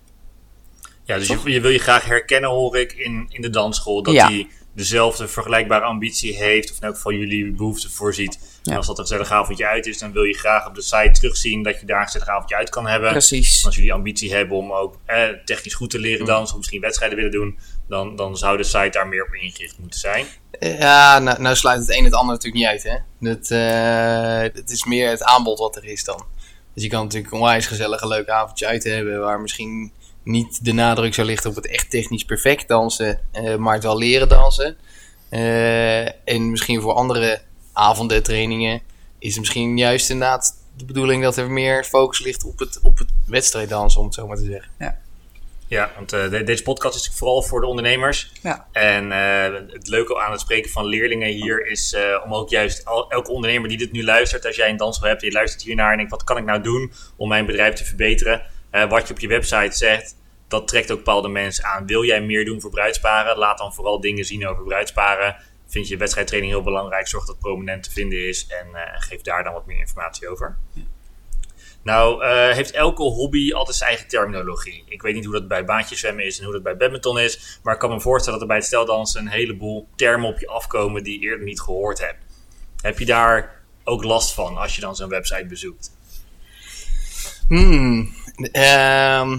Ja, 1.03 1.17
dus 1.17 1.27
je, 1.27 1.39
je 1.43 1.61
wil 1.61 1.71
je 1.71 1.79
graag 1.79 2.05
herkennen, 2.05 2.49
hoor 2.49 2.77
ik, 2.77 2.93
in, 2.93 3.25
in 3.29 3.41
de 3.41 3.49
dansschool. 3.49 4.03
Dat 4.03 4.13
Ja. 4.13 4.27
die 4.27 4.49
dezelfde 4.77 5.27
vergelijkbare 5.27 5.85
ambitie 5.85 6.35
heeft. 6.35 6.71
Of 6.71 6.77
in 6.77 6.83
elk 6.83 6.95
geval 6.95 7.11
jullie 7.11 7.51
behoeften 7.51 7.91
voorziet. 7.91 8.39
Ja. 8.63 8.71
En 8.71 8.77
als 8.77 8.87
dat 8.87 8.97
een 8.97 9.03
gezellig 9.05 9.31
avondje 9.31 9.67
uit 9.67 9.85
is, 9.85 9.97
dan 9.97 10.11
wil 10.11 10.23
je 10.23 10.37
graag 10.37 10.67
op 10.67 10.75
de 10.75 10.81
site 10.81 11.11
terugzien 11.11 11.63
dat 11.63 11.79
je 11.79 11.85
daar 11.85 11.99
een 11.99 12.05
gezellig 12.05 12.27
avondje 12.27 12.55
uit 12.55 12.69
kan 12.69 12.87
hebben. 12.87 13.11
Precies. 13.11 13.65
Als 13.65 13.75
jullie 13.75 13.93
ambitie 13.93 14.33
hebben 14.33 14.57
om 14.57 14.71
ook 14.71 14.97
eh, 15.05 15.23
technisch 15.45 15.73
goed 15.73 15.89
te 15.89 15.99
leren 15.99 16.25
dansen, 16.25 16.51
of 16.51 16.57
misschien 16.57 16.81
wedstrijden 16.81 17.17
willen 17.17 17.31
doen, 17.31 17.57
dan, 17.87 18.15
dan 18.15 18.37
zou 18.37 18.57
de 18.57 18.63
site 18.63 18.89
daar 18.91 19.07
meer 19.07 19.23
op 19.23 19.33
ingericht 19.33 19.79
moeten 19.79 19.99
zijn. 19.99 20.25
Ja, 20.59 21.19
nou, 21.19 21.41
nou 21.41 21.55
sluit 21.55 21.79
het 21.79 21.89
een 21.89 22.03
het 22.03 22.13
ander 22.13 22.35
natuurlijk 22.35 22.63
niet 22.63 22.71
uit. 22.71 22.83
Hè? 22.83 23.29
Het, 23.29 23.51
eh, 23.51 24.59
het 24.61 24.69
is 24.69 24.85
meer 24.85 25.09
het 25.09 25.23
aanbod 25.23 25.59
wat 25.59 25.75
er 25.75 25.85
is 25.85 26.03
dan. 26.03 26.25
Dus 26.73 26.83
je 26.83 26.89
kan 26.89 27.03
natuurlijk 27.03 27.33
een 27.33 27.39
onwijs 27.39 27.65
gezellige 27.65 28.07
leuke 28.07 28.31
avondje 28.31 28.67
uit 28.67 28.83
hebben. 28.83 29.19
Waar 29.19 29.39
misschien 29.39 29.91
niet 30.27 30.65
de 30.65 30.73
nadruk 30.73 31.13
zou 31.13 31.27
liggen 31.27 31.49
op 31.49 31.55
het 31.55 31.67
echt 31.67 31.89
technisch 31.89 32.25
perfect 32.25 32.67
dansen. 32.67 33.19
eh, 33.31 33.55
maar 33.55 33.73
het 33.73 33.83
wel 33.83 33.97
leren 33.97 34.29
dansen. 34.29 34.77
Eh, 35.29 36.05
en 36.29 36.51
misschien 36.51 36.81
voor 36.81 36.93
andere 36.93 37.41
avonden, 37.73 38.23
trainingen. 38.23 38.81
Is 39.19 39.29
het 39.29 39.39
misschien 39.39 39.77
juist 39.77 40.09
inderdaad 40.09 40.55
de 40.77 40.85
bedoeling 40.85 41.23
dat 41.23 41.37
er 41.37 41.51
meer 41.51 41.83
focus 41.83 42.19
ligt 42.19 42.43
op 42.45 42.59
het, 42.59 42.79
op 42.83 42.97
het 42.97 43.09
wedstrijddansen, 43.25 43.99
om 43.99 44.05
het 44.05 44.15
zo 44.15 44.27
maar 44.27 44.37
te 44.37 44.45
zeggen. 44.45 44.71
Ja, 45.69 45.91
want 45.95 46.13
eh, 46.13 46.29
de- 46.29 46.43
deze 46.43 46.63
podcast 46.63 46.95
is 46.95 47.01
natuurlijk 47.01 47.17
vooral 47.17 47.41
voor 47.41 47.59
de 47.61 47.67
ondernemers. 47.67 48.31
Ja. 48.41 48.67
En 48.71 49.11
eh, 49.11 49.59
het 49.73 49.87
leuke 49.87 50.19
aan 50.19 50.31
het 50.31 50.39
spreken 50.41 50.71
van 50.71 50.85
leerlingen 50.85 51.29
hier 51.29 51.67
is 51.67 51.93
eh, 51.93 52.21
om 52.25 52.33
ook 52.33 52.49
juist 52.49 52.85
al, 52.85 53.11
elke 53.11 53.31
ondernemer 53.31 53.69
die 53.69 53.77
dit 53.77 53.91
nu 53.91 54.03
luistert, 54.03 54.45
als 54.45 54.55
jij 54.55 54.69
een 54.69 54.77
dansschool 54.77 55.09
hebt 55.09 55.21
je 55.21 55.31
luistert 55.31 55.63
hiernaar 55.63 55.91
en 55.91 55.97
denkt, 55.97 56.11
wat 56.11 56.23
kan 56.23 56.37
ik 56.37 56.43
nou 56.45 56.61
doen 56.61 56.91
om 57.15 57.27
mijn 57.27 57.45
bedrijf 57.45 57.73
te 57.73 57.85
verbeteren? 57.85 58.41
Eh, 58.77 58.89
wat 58.89 59.07
je 59.07 59.13
op 59.13 59.19
je 59.19 59.27
website 59.27 59.77
zegt, 59.77 60.15
dat 60.47 60.67
trekt 60.67 60.91
ook 60.91 60.97
bepaalde 60.97 61.27
mensen 61.27 61.65
aan. 61.65 61.85
Wil 61.85 62.03
jij 62.03 62.21
meer 62.21 62.45
doen 62.45 62.61
voor 62.61 62.69
bruidsparen? 62.69 63.37
Laat 63.37 63.57
dan 63.57 63.73
vooral 63.73 63.99
dingen 63.99 64.25
zien 64.25 64.47
over 64.47 64.63
bruidsparen. 64.63 65.35
Vind 65.67 65.87
je 65.87 65.97
wedstrijdtraining 65.97 66.53
heel 66.53 66.63
belangrijk? 66.63 67.07
Zorg 67.07 67.25
dat 67.25 67.35
het 67.35 67.43
prominent 67.43 67.83
te 67.83 67.91
vinden 67.91 68.27
is 68.27 68.47
en 68.47 68.75
eh, 68.75 69.01
geef 69.01 69.21
daar 69.21 69.43
dan 69.43 69.53
wat 69.53 69.65
meer 69.65 69.79
informatie 69.79 70.29
over. 70.29 70.57
Nou, 71.81 72.23
eh, 72.23 72.53
heeft 72.53 72.71
elke 72.71 73.03
hobby 73.03 73.53
altijd 73.53 73.75
zijn 73.75 73.89
eigen 73.89 74.07
terminologie. 74.07 74.83
Ik 74.87 75.01
weet 75.01 75.13
niet 75.15 75.25
hoe 75.25 75.33
dat 75.33 75.47
bij 75.47 75.65
baantjeszwemmen 75.65 76.25
is 76.25 76.37
en 76.37 76.43
hoe 76.43 76.53
dat 76.53 76.63
bij 76.63 76.77
badminton 76.77 77.19
is. 77.19 77.59
Maar 77.63 77.73
ik 77.73 77.79
kan 77.79 77.89
me 77.89 78.01
voorstellen 78.01 78.39
dat 78.39 78.41
er 78.41 78.53
bij 78.53 78.57
het 78.57 78.65
steldansen 78.65 79.21
een 79.21 79.27
heleboel 79.27 79.87
termen 79.95 80.29
op 80.29 80.39
je 80.39 80.47
afkomen 80.47 81.03
die 81.03 81.19
je 81.19 81.25
eerder 81.25 81.45
niet 81.45 81.61
gehoord 81.61 81.99
hebt. 81.99 82.23
Heb 82.81 82.99
je 82.99 83.05
daar 83.05 83.61
ook 83.83 84.03
last 84.03 84.33
van 84.33 84.57
als 84.57 84.75
je 84.75 84.81
dan 84.81 84.95
zo'n 84.95 85.09
website 85.09 85.45
bezoekt? 85.45 85.95
Hmm. 87.47 88.13
Ehm, 88.51 89.37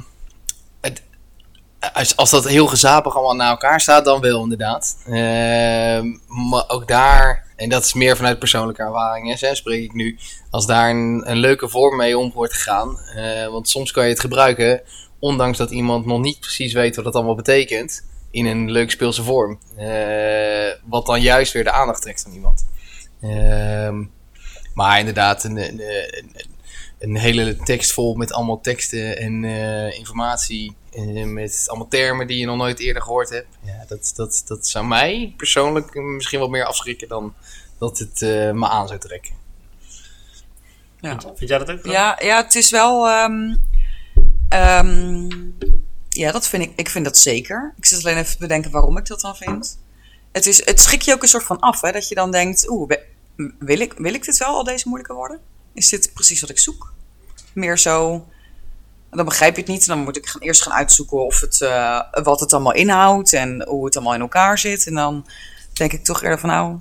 als, 1.93 2.17
als 2.17 2.31
dat 2.31 2.49
heel 2.49 2.67
gezapig 2.67 3.15
allemaal 3.15 3.35
naar 3.37 3.50
elkaar 3.50 3.81
staat, 3.81 4.05
dan 4.05 4.21
wel 4.21 4.43
inderdaad. 4.43 4.99
Ehm, 5.06 6.06
maar 6.27 6.65
ook 6.69 6.89
daar, 6.89 7.47
en 7.56 7.69
dat 7.69 7.85
is 7.85 7.93
meer 7.93 8.17
vanuit 8.17 8.39
persoonlijke 8.39 8.83
ervaring, 8.83 9.41
hè, 9.41 9.55
spreek 9.55 9.85
ik 9.85 9.93
nu. 9.93 10.19
Als 10.50 10.67
daar 10.67 10.91
een, 10.91 11.23
een 11.25 11.37
leuke 11.37 11.69
vorm 11.69 11.97
mee 11.97 12.19
om 12.19 12.32
wordt 12.32 12.55
gegaan. 12.55 12.99
eh, 13.17 13.46
want 13.46 13.69
soms 13.69 13.91
kan 13.91 14.05
je 14.05 14.11
het 14.11 14.20
gebruiken, 14.20 14.81
ondanks 15.19 15.58
dat 15.58 15.70
iemand 15.70 16.06
nog 16.06 16.20
niet 16.20 16.41
precies 16.41 16.72
weet 16.72 16.96
wat 16.96 17.05
dat 17.05 17.15
allemaal 17.15 17.34
betekent. 17.34 18.06
In 18.31 18.46
een 18.46 18.70
leuk 18.70 18.91
speelse 18.91 19.22
vorm. 19.22 19.58
Eh, 19.77 20.72
wat 20.84 21.06
dan 21.06 21.20
juist 21.20 21.53
weer 21.53 21.65
de 21.65 21.72
aandacht 21.72 22.03
trekt 22.03 22.22
van 22.22 22.32
iemand. 22.32 22.67
Ehm, 23.20 24.05
maar 24.75 24.99
inderdaad, 24.99 25.44
een, 25.44 25.56
een, 25.56 25.81
een 26.98 27.17
hele 27.17 27.56
tekst 27.56 27.93
vol 27.93 28.14
met 28.14 28.32
allemaal 28.32 28.60
teksten 28.60 29.19
en 29.19 29.44
eh, 29.44 29.98
informatie. 29.98 30.76
eh, 30.93 31.24
met 31.24 31.64
allemaal 31.67 31.88
termen 31.88 32.26
die 32.26 32.38
je 32.38 32.46
nog 32.46 32.56
nooit 32.56 32.78
eerder 32.78 33.02
gehoord 33.02 33.31
hebt. 33.31 33.46
Ja, 33.62 33.84
dat, 33.88 34.12
dat, 34.14 34.43
dat 34.46 34.67
zou 34.67 34.86
mij 34.86 35.34
persoonlijk 35.36 35.94
misschien 35.94 36.38
wel 36.38 36.48
meer 36.48 36.64
afschrikken 36.64 37.08
dan 37.08 37.34
dat 37.78 37.98
het 37.98 38.22
eh, 38.22 38.50
me 38.50 38.69
aan 38.69 38.88
zou 38.88 39.00
trekken. 39.00 39.34
Ja. 41.00 41.19
Vind 41.34 41.48
jij 41.50 41.58
dat 41.58 41.70
ook? 41.70 41.84
Ja, 41.86 42.19
ja, 42.22 42.43
het 42.43 42.55
is 42.55 42.70
wel. 42.70 43.08
ehm, 43.08 43.55
ehm, 44.48 45.28
ja, 46.08 46.32
dat 46.32 46.48
vind 46.48 46.62
ik. 46.62 46.72
Ik 46.76 46.88
vind 46.88 47.05
dat 47.05 47.17
zeker. 47.19 47.74
Ik 47.76 47.86
zit 47.86 48.05
alleen 48.05 48.17
even 48.17 48.32
te 48.32 48.38
bedenken 48.38 48.70
waarom 48.70 48.96
ik 48.96 49.06
dat 49.06 49.20
dan 49.20 49.36
vind. 49.36 49.78
Het, 50.32 50.46
is, 50.46 50.64
het 50.64 50.81
schrik 50.81 51.02
je 51.02 51.12
ook 51.12 51.22
een 51.22 51.28
soort 51.28 51.44
van 51.44 51.58
af, 51.60 51.81
hè? 51.81 51.93
Dat 51.93 52.08
je 52.08 52.14
dan 52.14 52.31
denkt: 52.31 52.70
oeh, 52.70 52.90
wil 53.58 53.81
ik, 53.81 53.93
wil 53.93 54.14
ik 54.14 54.24
dit 54.24 54.38
wel 54.38 54.48
al 54.48 54.64
deze 54.64 54.88
moeilijke 54.88 55.14
worden? 55.14 55.40
Is 55.79 55.89
dit 55.89 56.11
precies 56.15 56.41
wat 56.41 56.51
ik 56.51 56.58
zoek? 56.58 56.93
Meer 57.53 57.79
zo. 57.79 58.27
Dan 59.11 59.25
begrijp 59.25 59.55
je 59.55 59.61
het 59.61 59.70
niet. 59.70 59.87
Dan 59.87 59.99
moet 59.99 60.17
ik 60.17 60.27
gaan, 60.29 60.41
eerst 60.41 60.63
gaan 60.63 60.73
uitzoeken 60.73 61.25
of 61.25 61.41
het, 61.41 61.61
eh, 61.61 62.01
wat 62.23 62.41
het 62.41 62.53
allemaal 62.53 62.73
inhoudt 62.75 63.32
en 63.32 63.65
hoe 63.69 63.85
het 63.85 63.97
allemaal 63.97 64.15
in 64.15 64.20
elkaar 64.20 64.58
zit. 64.58 64.87
En 64.87 64.94
dan 64.94 65.27
denk 65.73 65.93
ik 65.93 66.05
toch 66.05 66.23
eerder 66.23 66.39
van 66.39 66.49
nou, 66.49 66.79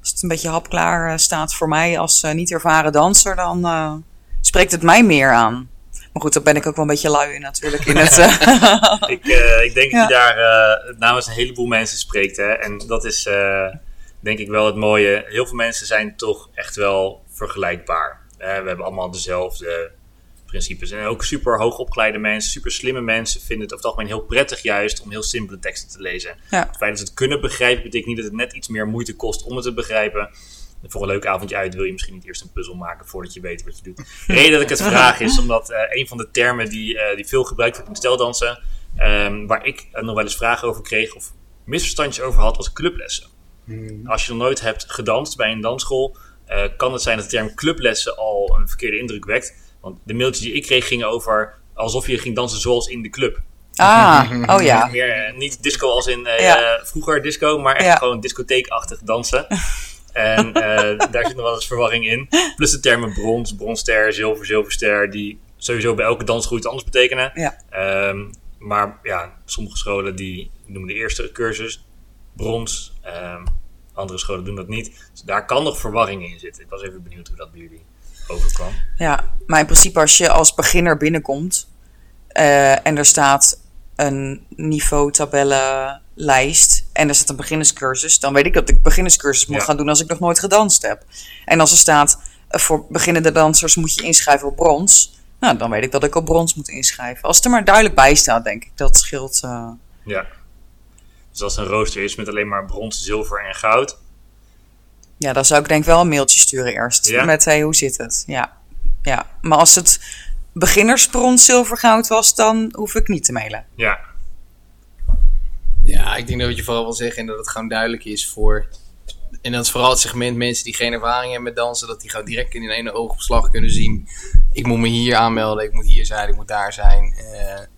als 0.00 0.10
het 0.10 0.22
een 0.22 0.28
beetje 0.28 0.48
hapklaar 0.48 1.12
eh, 1.12 1.16
staat 1.18 1.54
voor 1.54 1.68
mij 1.68 1.98
als 1.98 2.22
eh, 2.22 2.32
niet 2.32 2.52
ervaren 2.52 2.92
danser, 2.92 3.36
dan 3.36 4.04
spreekt 4.40 4.72
het 4.72 4.82
mij 4.82 5.02
meer 5.04 5.30
aan. 5.32 5.70
Maar 6.12 6.22
goed, 6.22 6.32
dan 6.32 6.42
ben 6.42 6.56
ik 6.56 6.66
ook 6.66 6.76
wel 6.76 6.84
een 6.84 6.90
beetje 6.90 7.10
lui 7.10 7.34
in 7.34 7.40
natuurlijk. 7.40 7.84
In 7.84 7.96
het, 7.96 8.16
Ik, 9.14 9.24
ik 9.64 9.74
denk 9.74 9.90
Ja. 9.90 10.00
dat 10.00 10.08
je 10.08 10.14
daar 10.14 10.94
namens 10.98 11.26
een 11.26 11.32
heleboel 11.32 11.66
mensen 11.66 11.98
spreekt. 11.98 12.36
Hè? 12.36 12.52
En 12.52 12.78
dat 12.86 13.04
is 13.04 13.28
denk 14.20 14.38
ik 14.38 14.48
wel 14.48 14.66
het 14.66 14.76
mooie. 14.76 15.24
Heel 15.28 15.46
veel 15.46 15.56
mensen 15.56 15.86
zijn 15.86 16.16
toch 16.16 16.48
echt 16.54 16.76
wel 16.76 17.22
vergelijkbaar. 17.32 18.20
Eh, 18.38 18.60
we 18.60 18.66
hebben 18.66 18.84
allemaal 18.84 19.10
dezelfde 19.10 19.90
principes. 20.46 20.90
En 20.90 21.04
ook 21.04 21.24
super 21.24 21.58
hoogopgeleide 21.58 22.18
mensen, 22.18 22.50
super 22.50 22.70
slimme 22.70 23.00
mensen 23.00 23.40
vinden 23.40 23.66
het 23.66 23.74
over 23.74 23.84
het 23.86 23.94
algemeen 23.94 24.16
heel 24.16 24.26
prettig 24.26 24.62
juist 24.62 25.00
om 25.00 25.10
heel 25.10 25.22
simpele 25.22 25.58
teksten 25.58 25.90
te 25.90 26.00
lezen. 26.00 26.36
Ja. 26.50 26.66
Het 26.66 26.76
feit 26.76 26.90
dat 26.90 26.98
ze 26.98 27.04
het 27.04 27.14
kunnen 27.14 27.40
begrijpen 27.40 27.82
betekent 27.82 28.06
niet 28.06 28.16
dat 28.16 28.24
het 28.24 28.34
net 28.34 28.52
iets 28.52 28.68
meer 28.68 28.86
moeite 28.86 29.16
kost 29.16 29.42
om 29.42 29.54
het 29.54 29.64
te 29.64 29.74
begrijpen. 29.74 30.30
voor 30.82 31.02
een 31.02 31.08
leuk 31.08 31.26
avondje 31.26 31.56
uit 31.56 31.74
wil 31.74 31.84
je 31.84 31.92
misschien 31.92 32.14
niet 32.14 32.26
eerst 32.26 32.42
een 32.42 32.52
puzzel 32.52 32.74
maken 32.74 33.06
voordat 33.06 33.34
je 33.34 33.40
weet 33.40 33.64
wat 33.64 33.76
je 33.78 33.82
doet. 33.82 33.96
De 33.96 34.32
reden 34.40 34.52
dat 34.52 34.60
ik 34.60 34.68
het 34.68 34.82
vraag 34.82 35.20
is 35.20 35.38
omdat 35.38 35.70
uh, 35.70 35.78
een 35.88 36.06
van 36.06 36.16
de 36.16 36.30
termen 36.30 36.68
die, 36.68 36.94
uh, 36.94 37.16
die 37.16 37.26
veel 37.26 37.44
gebruikt 37.44 37.76
wordt 37.76 37.90
in 37.90 37.96
steldansen, 37.96 38.62
um, 38.98 39.46
waar 39.46 39.66
ik 39.66 39.88
nog 39.92 40.14
wel 40.14 40.24
eens 40.24 40.36
vragen 40.36 40.68
over 40.68 40.82
kreeg 40.82 41.14
of 41.14 41.32
misverstandjes 41.64 42.24
over 42.24 42.40
had, 42.40 42.56
was 42.56 42.72
clublessen. 42.72 43.26
Hmm. 43.64 44.06
Als 44.06 44.26
je 44.26 44.32
nog 44.32 44.40
nooit 44.40 44.60
hebt 44.60 44.84
gedanst 44.92 45.36
bij 45.36 45.52
een 45.52 45.60
dansschool, 45.60 46.16
uh, 46.50 46.62
kan 46.76 46.92
het 46.92 47.02
zijn 47.02 47.16
dat 47.16 47.30
de 47.30 47.36
term 47.36 47.54
clublessen 47.54 48.16
al 48.16 48.56
een 48.60 48.68
verkeerde 48.68 48.98
indruk 48.98 49.24
wekt. 49.24 49.54
Want 49.80 49.98
de 50.04 50.14
mailtjes 50.14 50.44
die 50.44 50.54
ik 50.54 50.62
kreeg 50.62 50.86
gingen 50.86 51.08
over 51.08 51.54
alsof 51.74 52.06
je 52.06 52.18
ging 52.18 52.34
dansen 52.34 52.60
zoals 52.60 52.86
in 52.86 53.02
de 53.02 53.10
club. 53.10 53.40
Ah, 53.76 54.30
oh 54.56 54.62
ja. 54.62 54.86
Meer, 54.86 55.34
niet 55.36 55.62
disco 55.62 55.90
als 55.90 56.06
in 56.06 56.28
ja. 56.38 56.80
vroeger 56.84 57.22
disco, 57.22 57.58
maar 57.58 57.76
echt 57.76 57.86
ja. 57.86 57.96
gewoon 57.96 58.20
discotheekachtig 58.20 58.98
dansen. 58.98 59.46
En 60.12 60.46
uh, 60.46 60.54
daar 61.12 61.26
zit 61.26 61.36
nog 61.36 61.44
wel 61.44 61.54
eens 61.54 61.66
verwarring 61.66 62.06
in. 62.08 62.28
Plus 62.56 62.70
de 62.70 62.80
termen 62.80 63.12
brons, 63.12 63.54
bronster, 63.54 64.12
zilver, 64.12 64.46
zilverster, 64.46 65.10
die 65.10 65.40
sowieso 65.56 65.94
bij 65.94 66.04
elke 66.04 66.24
dansgroep 66.24 66.58
iets 66.58 66.66
anders 66.66 66.84
betekenen. 66.84 67.32
Ja. 67.34 67.58
Um, 68.08 68.30
maar 68.58 68.98
ja, 69.02 69.32
sommige 69.44 69.76
scholen 69.76 70.16
die 70.16 70.50
noemen 70.66 70.88
de 70.88 70.94
eerste 70.94 71.32
cursus 71.32 71.84
brons. 72.36 72.92
Um, 73.06 73.44
andere 73.98 74.18
scholen 74.18 74.44
doen 74.44 74.56
dat 74.56 74.68
niet. 74.68 74.86
Dus 75.12 75.22
daar 75.22 75.46
kan 75.46 75.62
nog 75.62 75.78
verwarring 75.78 76.32
in 76.32 76.38
zitten. 76.38 76.62
Ik 76.62 76.70
was 76.70 76.82
even 76.82 77.02
benieuwd 77.02 77.28
hoe 77.28 77.36
dat 77.36 77.52
bij 77.52 77.60
jullie 77.60 77.82
overkwam. 78.26 78.72
Ja, 78.96 79.32
maar 79.46 79.60
in 79.60 79.66
principe 79.66 80.00
als 80.00 80.16
je 80.16 80.30
als 80.30 80.54
beginner 80.54 80.96
binnenkomt 80.96 81.68
uh, 82.32 82.86
en 82.86 82.96
er 82.96 83.04
staat 83.04 83.60
een 83.96 84.46
niveau 84.48 85.12
tabellenlijst 85.12 86.84
en 86.92 87.08
er 87.08 87.14
staat 87.14 87.28
een 87.28 87.36
beginnerscursus, 87.36 88.20
dan 88.20 88.32
weet 88.32 88.46
ik 88.46 88.54
dat 88.54 88.68
ik 88.68 88.82
beginnerscursus 88.82 89.46
moet 89.46 89.62
gaan 89.62 89.76
doen 89.76 89.88
als 89.88 90.00
ik 90.00 90.08
nog 90.08 90.18
nooit 90.18 90.38
gedanst 90.38 90.82
heb. 90.82 91.04
En 91.44 91.60
als 91.60 91.72
er 91.72 91.78
staat 91.78 92.20
uh, 92.50 92.60
voor 92.60 92.86
beginnende 92.88 93.32
dansers 93.32 93.76
moet 93.76 93.94
je 93.94 94.02
inschrijven 94.02 94.48
op 94.48 94.56
brons, 94.56 95.20
nou 95.40 95.56
dan 95.56 95.70
weet 95.70 95.84
ik 95.84 95.92
dat 95.92 96.04
ik 96.04 96.14
op 96.14 96.24
brons 96.24 96.54
moet 96.54 96.68
inschrijven. 96.68 97.22
Als 97.22 97.36
het 97.36 97.44
er 97.44 97.50
maar 97.50 97.64
duidelijk 97.64 97.94
bij 97.94 98.14
staat, 98.14 98.44
denk 98.44 98.64
ik, 98.64 98.70
dat 98.74 98.96
scheelt. 98.96 99.40
Uh... 99.44 99.68
Ja. 100.04 100.26
Dus 101.38 101.46
als 101.46 101.56
een 101.56 101.72
rooster 101.72 102.02
is 102.02 102.14
met 102.14 102.28
alleen 102.28 102.48
maar 102.48 102.64
brons, 102.64 103.02
zilver 103.02 103.44
en 103.44 103.54
goud. 103.54 103.98
Ja, 105.18 105.32
dan 105.32 105.44
zou 105.44 105.62
ik 105.62 105.68
denk 105.68 105.84
wel 105.84 106.00
een 106.00 106.08
mailtje 106.08 106.38
sturen 106.38 106.72
eerst. 106.72 107.08
Ja? 107.08 107.24
Met 107.24 107.44
hey, 107.44 107.62
hoe 107.62 107.74
zit 107.74 107.96
het? 107.96 108.24
Ja. 108.26 108.56
ja. 109.02 109.26
Maar 109.40 109.58
als 109.58 109.74
het 109.74 110.00
beginnersbrons, 110.52 111.44
zilver, 111.44 111.78
goud 111.78 112.06
was, 112.06 112.34
dan 112.34 112.72
hoef 112.72 112.94
ik 112.94 113.08
niet 113.08 113.24
te 113.24 113.32
mailen. 113.32 113.66
Ja. 113.74 113.98
Ja, 115.84 116.16
ik 116.16 116.26
denk 116.26 116.38
dat 116.38 116.48
wat 116.48 116.58
je 116.58 116.64
vooral 116.64 116.82
wil 116.82 116.92
zeggen 116.92 117.18
en 117.20 117.26
dat 117.26 117.38
het 117.38 117.48
gewoon 117.48 117.68
duidelijk 117.68 118.04
is 118.04 118.28
voor. 118.28 118.68
En 119.42 119.52
dat 119.52 119.64
is 119.64 119.70
vooral 119.70 119.90
het 119.90 119.98
segment 119.98 120.36
mensen 120.36 120.64
die 120.64 120.74
geen 120.74 120.92
ervaring 120.92 121.32
hebben 121.32 121.48
met 121.48 121.56
dansen, 121.56 121.88
dat 121.88 122.00
die 122.00 122.10
gewoon 122.10 122.26
direct 122.26 122.54
in 122.54 122.62
een 122.62 122.70
ene 122.70 122.92
oogopslag 122.92 123.50
kunnen 123.50 123.70
zien. 123.70 124.08
Ik 124.52 124.66
moet 124.66 124.78
me 124.78 124.88
hier 124.88 125.16
aanmelden, 125.16 125.64
ik 125.64 125.72
moet 125.72 125.86
hier 125.86 126.06
zijn, 126.06 126.28
ik 126.28 126.36
moet 126.36 126.48
daar 126.48 126.72
zijn. 126.72 127.14
Uh, 127.18 127.77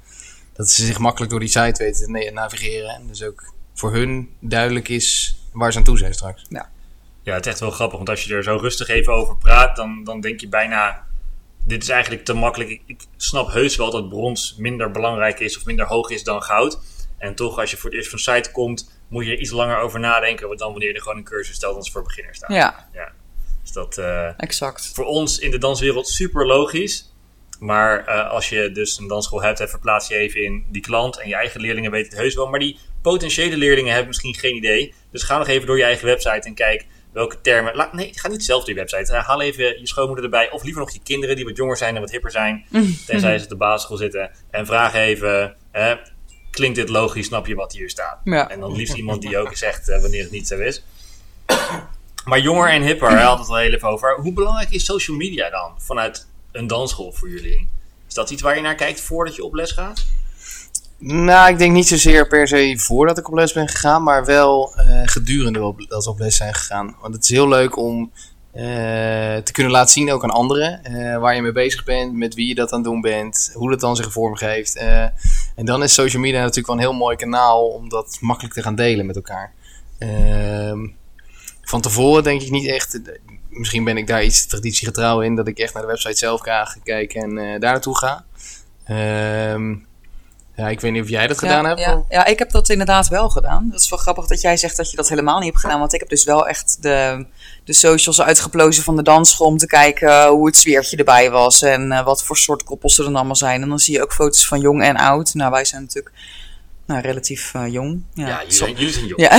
dat 0.61 0.71
ze 0.71 0.85
zich 0.85 0.99
makkelijk 0.99 1.31
door 1.31 1.41
die 1.41 1.49
site 1.49 1.85
weten 1.85 2.07
te 2.07 2.31
navigeren. 2.33 2.91
En 2.91 3.07
dus 3.07 3.23
ook 3.23 3.53
voor 3.75 3.93
hun 3.93 4.35
duidelijk 4.41 4.89
is 4.89 5.37
waar 5.53 5.73
ze 5.73 5.79
aan 5.79 5.85
toe 5.85 5.99
zijn 5.99 6.15
straks. 6.15 6.47
Ja. 6.49 6.71
Ja, 7.23 7.35
het 7.35 7.47
is 7.47 7.53
echt 7.53 7.61
wel 7.61 7.71
grappig, 7.71 7.97
want 7.97 8.09
als 8.09 8.25
je 8.25 8.35
er 8.35 8.43
zo 8.43 8.57
rustig 8.57 8.89
even 8.89 9.13
over 9.13 9.37
praat, 9.37 9.77
dan, 9.77 10.05
dan 10.05 10.21
denk 10.21 10.41
je 10.41 10.49
bijna 10.49 11.07
dit 11.65 11.83
is 11.83 11.89
eigenlijk 11.89 12.25
te 12.25 12.33
makkelijk. 12.33 12.71
Ik, 12.71 12.83
ik, 12.87 13.01
snap 13.17 13.53
heus 13.53 13.77
wel 13.77 13.91
dat 13.91 14.09
brons 14.09 14.55
minder 14.59 14.91
belangrijk 14.91 15.41
is 15.41 15.57
of 15.57 15.65
minder 15.65 15.87
hoog 15.87 16.11
is 16.11 16.25
dan 16.25 16.43
goud. 16.43 16.79
En 17.19 17.35
toch, 17.35 17.59
als 17.59 17.71
je 17.71 17.77
voor 17.77 17.91
het 17.91 17.99
eerst 17.99 18.11
van 18.11 18.19
site 18.19 18.51
komt, 18.53 18.91
moet 19.09 19.25
je 19.25 19.33
er 19.33 19.39
iets 19.39 19.51
langer 19.51 19.79
over 19.79 20.01
nadenken 20.01 20.57
dan 20.57 20.71
wanneer 20.71 20.95
er 20.95 21.03
gewoon 21.03 21.17
een 21.17 21.25
cursus 21.25 21.55
stelt 21.55 21.77
als 21.77 21.91
voor 21.91 22.03
beginners 22.03 22.37
staat. 22.37 22.51
Ja. 22.51 22.89
ja. 22.93 23.13
Dus 23.63 23.73
dat 23.73 23.99
uh, 23.99 24.41
exact. 24.41 24.91
voor 24.95 25.05
ons 25.05 25.39
in 25.39 25.51
de 25.51 25.59
danswereld 25.59 26.09
super 26.09 26.47
logisch. 26.47 27.10
Maar 27.61 28.09
uh, 28.09 28.31
als 28.31 28.49
je 28.49 28.73
dus 28.73 28.99
een 28.99 29.09
dansschool 29.09 29.43
hebt, 29.43 29.71
verplaats 29.71 30.09
je 30.09 30.15
even 30.15 30.45
in 30.45 30.65
die 30.69 30.83
klant. 30.83 31.21
En 31.21 31.29
je 31.29 31.35
eigen 31.35 31.61
leerlingen 31.61 31.91
weten 31.91 32.11
het 32.11 32.21
heus 32.21 32.35
wel. 32.35 32.49
Maar 32.49 32.59
die 32.59 32.79
potentiële 33.03 33.57
leerlingen 33.57 33.91
hebben 33.91 34.09
misschien 34.09 34.35
geen 34.35 34.57
idee. 34.57 34.95
Dus 35.11 35.23
ga 35.23 35.39
nog 35.39 35.49
even 35.49 35.67
door 35.67 35.77
je 35.77 35.85
eigen 35.85 36.07
website 36.07 36.49
en 36.49 36.55
kijk 36.55 36.87
welke 37.13 37.41
termen. 37.41 37.89
Nee, 37.93 38.11
ga 38.15 38.29
niet 38.29 38.45
zelf 38.45 38.61
door 38.65 38.75
je 38.75 38.81
website. 38.81 39.13
Uh, 39.13 39.27
haal 39.27 39.41
even 39.41 39.65
je 39.65 39.87
schoonmoeder 39.87 40.25
erbij. 40.25 40.51
Of 40.51 40.63
liever 40.63 40.81
nog 40.81 40.93
je 40.93 41.01
kinderen 41.03 41.37
die 41.37 41.45
wat 41.45 41.57
jonger 41.57 41.77
zijn 41.77 41.95
en 41.95 42.01
wat 42.01 42.11
hipper 42.11 42.31
zijn. 42.31 42.65
tenzij 43.07 43.39
ze 43.39 43.45
op 43.45 43.51
de 43.51 43.57
basisschool 43.57 43.97
zitten. 43.97 44.31
En 44.51 44.67
vraag 44.67 44.95
even. 44.95 45.57
Uh, 45.73 45.93
klinkt 46.51 46.77
dit 46.77 46.89
logisch? 46.89 47.27
Snap 47.27 47.47
je 47.47 47.55
wat 47.55 47.73
hier 47.73 47.91
staat? 47.91 48.21
Ja. 48.25 48.51
En 48.51 48.61
dan 48.61 48.77
liefst 48.77 48.95
iemand 48.95 49.23
die 49.23 49.39
ook 49.39 49.57
zegt 49.57 49.89
uh, 49.89 50.01
wanneer 50.01 50.23
het 50.23 50.31
niet 50.31 50.49
zo 50.49 50.59
is. 50.59 50.85
Maar 52.25 52.41
jonger 52.41 52.69
en 52.69 52.83
hipper, 52.83 53.11
hij 53.17 53.23
had 53.23 53.39
het 53.39 53.49
al 53.49 53.57
heel 53.57 53.73
even 53.73 53.89
over. 53.89 54.17
Hoe 54.21 54.33
belangrijk 54.33 54.71
is 54.71 54.85
social 54.85 55.17
media 55.17 55.51
dan 55.51 55.75
vanuit 55.79 56.29
een 56.53 56.67
dansschool 56.67 57.13
voor 57.13 57.31
jullie? 57.31 57.69
Is 58.09 58.15
dat 58.15 58.31
iets 58.31 58.43
waar 58.43 58.57
je 58.57 58.63
naar 58.63 58.75
kijkt 58.75 59.01
voordat 59.01 59.35
je 59.35 59.45
op 59.45 59.55
les 59.55 59.73
gaat? 59.73 60.07
Nou, 60.99 61.51
ik 61.51 61.59
denk 61.59 61.73
niet 61.73 61.89
zozeer 61.89 62.27
per 62.27 62.49
se 62.49 62.79
voordat 62.79 63.19
ik 63.19 63.29
op 63.29 63.35
les 63.35 63.53
ben 63.53 63.69
gegaan, 63.69 64.03
maar 64.03 64.25
wel 64.25 64.75
uh, 64.77 65.01
gedurende 65.05 65.75
dat 65.89 66.05
we 66.05 66.11
op 66.11 66.19
les 66.19 66.37
zijn 66.37 66.55
gegaan. 66.55 66.97
Want 67.01 67.15
het 67.15 67.23
is 67.23 67.31
heel 67.31 67.49
leuk 67.49 67.77
om 67.77 68.11
uh, 68.55 68.63
te 69.37 69.53
kunnen 69.53 69.73
laten 69.73 69.93
zien 69.93 70.13
ook 70.13 70.23
aan 70.23 70.31
anderen 70.31 70.81
uh, 70.91 71.19
waar 71.19 71.35
je 71.35 71.43
mee 71.43 71.53
bezig 71.53 71.85
bent, 71.85 72.13
met 72.13 72.35
wie 72.35 72.47
je 72.47 72.55
dat 72.55 72.73
aan 72.73 72.79
het 72.79 72.89
doen 72.89 73.01
bent, 73.01 73.51
hoe 73.55 73.71
dat 73.71 73.81
dan 73.81 73.97
zich 73.97 74.13
vormgeeft. 74.13 74.77
en 75.57 75.65
dan 75.65 75.83
is 75.83 75.95
social 75.95 76.23
media 76.23 76.41
natuurlijk 76.41 76.67
wel 76.67 76.77
een 76.77 76.83
heel 76.83 76.93
mooi 76.93 77.17
kanaal 77.17 77.69
om 77.69 77.89
dat 77.89 78.19
makkelijk 78.21 78.55
te 78.55 78.63
gaan 78.63 78.75
delen 78.75 79.07
met 79.07 79.17
elkaar. 79.17 79.53
Ehm, 79.99 80.87
van 81.63 81.81
tevoren 81.81 82.23
denk 82.23 82.43
ik 82.43 82.51
niet 82.51 82.69
echt, 82.69 83.01
misschien 83.51 83.85
ben 83.85 83.97
ik 83.97 84.07
daar 84.07 84.25
iets 84.25 84.47
traditiegetrouw 84.47 85.21
in, 85.21 85.35
dat 85.35 85.49
ik 85.49 85.59
echt 85.59 85.75
naar 85.75 85.83
de 85.83 85.89
website 85.89 86.17
zelf 86.17 86.41
ga 86.41 86.77
kijken 86.83 87.23
en 87.23 87.35
daar 87.35 87.73
naartoe 87.73 87.97
ga. 87.97 88.25
Ehm 88.85 89.75
ja, 90.61 90.69
ik 90.69 90.81
weet 90.81 90.93
niet 90.93 91.03
of 91.03 91.09
jij 91.09 91.27
dat 91.27 91.39
gedaan 91.39 91.65
hebt. 91.65 91.81
Ja. 91.81 92.03
ja, 92.09 92.25
ik 92.27 92.39
heb 92.39 92.51
dat 92.51 92.69
inderdaad 92.69 93.09
wel 93.09 93.29
gedaan. 93.29 93.69
Dat 93.71 93.81
is 93.81 93.89
wel 93.89 93.99
grappig 93.99 94.27
dat 94.27 94.41
jij 94.41 94.57
zegt 94.57 94.77
dat 94.77 94.91
je 94.91 94.97
dat 94.97 95.09
helemaal 95.09 95.39
niet 95.39 95.49
hebt 95.49 95.61
gedaan. 95.61 95.79
Want 95.79 95.93
ik 95.93 96.01
heb 96.01 96.09
dus 96.09 96.25
wel 96.25 96.49
echt 96.49 96.83
de, 96.83 97.27
de 97.65 97.73
socials 97.73 98.21
uitgeplozen 98.21 98.83
van 98.83 98.97
de 98.97 99.03
dansschool 99.03 99.47
om 99.47 99.59
te 99.59 99.67
kijken 99.67 100.29
hoe 100.29 100.47
het 100.47 100.57
sfeertje 100.57 100.97
erbij 100.97 101.31
was. 101.31 101.63
En 101.63 101.91
uh, 101.91 102.05
wat 102.05 102.25
voor 102.25 102.37
soort 102.37 102.63
koppels 102.63 102.99
er 102.99 103.05
dan 103.05 103.17
allemaal 103.17 103.37
zijn. 103.37 103.63
En 103.63 103.69
dan 103.69 103.79
zie 103.79 103.95
je 103.95 104.03
ook 104.03 104.13
foto's 104.13 104.47
van 104.47 104.61
jong 104.61 104.83
en 104.83 104.97
oud. 104.97 105.35
Nou, 105.35 105.51
wij 105.51 105.65
zijn 105.65 105.83
natuurlijk 105.83 106.15
nou, 106.91 107.03
relatief 107.03 107.55
uh, 107.55 107.69
jong. 107.69 108.03
Ja, 108.15 108.27
ja 108.27 108.43
jullie, 108.47 108.93
zijn 108.93 109.07
jong. 109.07 109.21
Ja. 109.21 109.33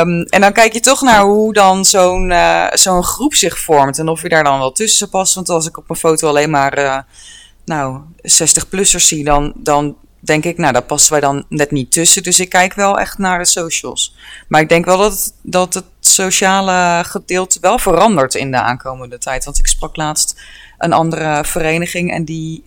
um, 0.00 0.22
en 0.34 0.40
dan 0.40 0.52
kijk 0.52 0.72
je 0.72 0.80
toch 0.80 1.02
naar 1.02 1.22
hoe 1.22 1.52
dan 1.52 1.84
zo'n 1.84 2.30
uh, 2.30 2.66
zo'n 2.72 3.02
groep 3.02 3.34
zich 3.34 3.58
vormt. 3.58 3.98
En 3.98 4.08
of 4.08 4.22
je 4.22 4.28
daar 4.28 4.44
dan 4.44 4.58
wel 4.58 4.72
tussen 4.72 5.08
past. 5.08 5.34
Want 5.34 5.48
als 5.48 5.66
ik 5.66 5.76
op 5.76 5.90
een 5.90 5.96
foto 5.96 6.28
alleen 6.28 6.50
maar 6.50 7.04
nou, 7.64 8.00
60-plussers 8.22 9.04
zie, 9.06 9.24
dan, 9.24 9.52
dan 9.56 9.96
denk 10.20 10.44
ik, 10.44 10.58
nou, 10.58 10.72
daar 10.72 10.82
passen 10.82 11.12
wij 11.12 11.20
dan 11.20 11.44
net 11.48 11.70
niet 11.70 11.92
tussen. 11.92 12.22
Dus 12.22 12.40
ik 12.40 12.48
kijk 12.48 12.74
wel 12.74 12.98
echt 12.98 13.18
naar 13.18 13.38
de 13.38 13.44
socials. 13.44 14.16
Maar 14.48 14.60
ik 14.60 14.68
denk 14.68 14.84
wel 14.84 14.98
dat 14.98 15.12
het, 15.12 15.34
dat 15.42 15.74
het 15.74 15.84
sociale 16.00 17.04
gedeelte 17.04 17.58
wel 17.60 17.78
verandert 17.78 18.34
in 18.34 18.50
de 18.50 18.60
aankomende 18.60 19.18
tijd. 19.18 19.44
Want 19.44 19.58
ik 19.58 19.66
sprak 19.66 19.96
laatst 19.96 20.40
een 20.78 20.92
andere 20.92 21.44
vereniging 21.44 22.12
en 22.12 22.24
die 22.24 22.64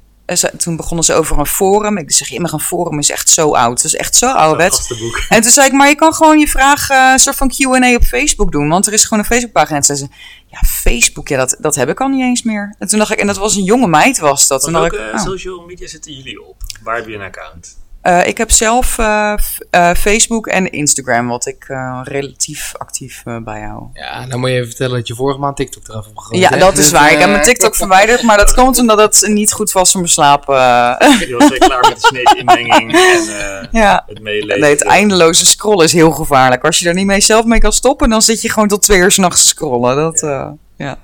toen 0.58 0.76
begonnen 0.76 1.06
ze 1.06 1.14
over 1.14 1.40
een 1.40 1.46
forum. 1.46 1.98
Ik 1.98 2.12
zeg, 2.12 2.38
mag 2.38 2.52
een 2.52 2.60
forum 2.60 3.00
is 3.00 3.10
echt 3.10 3.30
zo 3.30 3.54
oud. 3.54 3.82
Het 3.82 3.84
is 3.84 3.96
echt 3.96 4.16
zo 4.16 4.32
ouderwets. 4.32 4.94
En 5.30 5.42
toen 5.42 5.52
zei 5.52 5.68
ik, 5.68 5.74
maar 5.74 5.88
je 5.88 5.96
kan 5.96 6.14
gewoon 6.14 6.40
je 6.40 6.48
vraag 6.48 6.90
uh, 6.90 7.10
een 7.12 7.20
soort 7.20 7.36
van 7.36 7.50
Q&A 7.50 7.96
op 7.96 8.04
Facebook 8.04 8.52
doen. 8.52 8.70
Want 8.70 8.88
er 8.88 8.94
is 8.94 9.04
gewoon 9.04 9.20
een 9.20 9.26
Facebookpagina. 9.26 9.78
En 9.78 9.84
zei 9.84 9.98
ze, 9.98 10.08
ja, 10.46 10.60
Facebook, 10.66 11.28
ja, 11.28 11.38
dat, 11.38 11.56
dat 11.60 11.76
heb 11.76 11.90
ik 11.90 12.02
al 12.02 12.08
niet 12.08 12.22
eens 12.22 12.44
meer. 12.44 12.76
En 12.80 12.88
toen 12.88 13.00
dacht 13.00 13.12
ik, 13.12 13.20
en 13.20 13.28
dat 13.28 13.38
was 13.38 13.56
een 13.56 13.64
jonge 13.64 13.88
meid 13.88 14.20
was 14.20 14.48
dat. 14.48 14.66
Welke 14.66 14.98
ik, 14.98 15.14
oh. 15.14 15.24
social 15.24 15.66
media 15.66 15.88
zitten 15.88 16.14
jullie 16.14 16.44
op? 16.44 16.56
Waar 16.84 16.96
heb 16.96 17.08
je 17.08 17.16
een 17.16 17.22
account? 17.22 17.80
Uh, 18.04 18.28
ik 18.28 18.38
heb 18.38 18.52
zelf 18.52 18.98
uh, 18.98 19.34
uh, 19.72 19.94
Facebook 19.94 20.48
en 20.48 20.72
Instagram, 20.72 21.28
wat 21.28 21.46
ik 21.46 21.66
relatief 22.04 22.74
actief 22.78 23.24
bijhoud. 23.44 23.90
Ja, 23.94 24.26
dan 24.26 24.40
moet 24.40 24.50
je 24.50 24.56
even 24.56 24.68
vertellen 24.68 24.98
dat 24.98 25.08
je 25.08 25.16
vorige 25.16 25.40
maand 25.40 25.56
TikTok 25.56 25.88
eraf 25.88 26.06
hebt 26.06 26.20
gegooid. 26.20 26.42
Ja, 26.42 26.50
dat 26.50 26.78
is 26.78 26.92
waar. 26.92 27.12
Ik 27.12 27.20
heb 27.20 27.30
mijn 27.30 27.44
TikTok 27.44 27.76
verwijderd, 27.76 28.22
maar 28.24 28.38
dat 28.38 28.54
komt 28.54 28.80
omdat 28.80 29.00
het 29.00 29.30
niet 29.30 29.52
goed 29.52 29.72
was 29.72 29.92
voor 29.92 30.00
mijn 30.00 30.14
slaap. 30.14 30.46
Je 30.46 31.36
was 31.40 31.58
klaar 31.58 31.90
met 31.90 32.02
de 32.02 32.08
sneetinmenging 32.08 32.94
en 33.14 33.70
ja. 33.72 34.04
het 34.08 34.22
meelezen. 34.22 34.62
Nee, 34.62 34.72
het 34.72 34.84
eindeloze 34.84 35.46
scrollen 35.46 35.86
is 35.86 35.94
heel 35.94 36.12
gevaarlijk. 36.12 36.66
Als 36.66 36.80
je 36.80 36.88
er 36.88 36.94
niet 36.94 37.06
mee 37.06 37.22
zelf 37.22 37.46
mee 37.46 37.60
kan 37.60 37.74
stoppen, 37.74 38.10
dan 38.10 38.22
zit 38.22 38.42
je 38.42 38.52
gewoon 38.52 38.68
tot 38.68 38.82
twee 38.82 39.00
uur 39.00 39.12
s'nachts 39.12 39.42
te 39.42 39.48
scrollen. 39.48 39.96
Dat, 39.96 40.20
ja. 40.20 40.56
ja. 40.78 40.98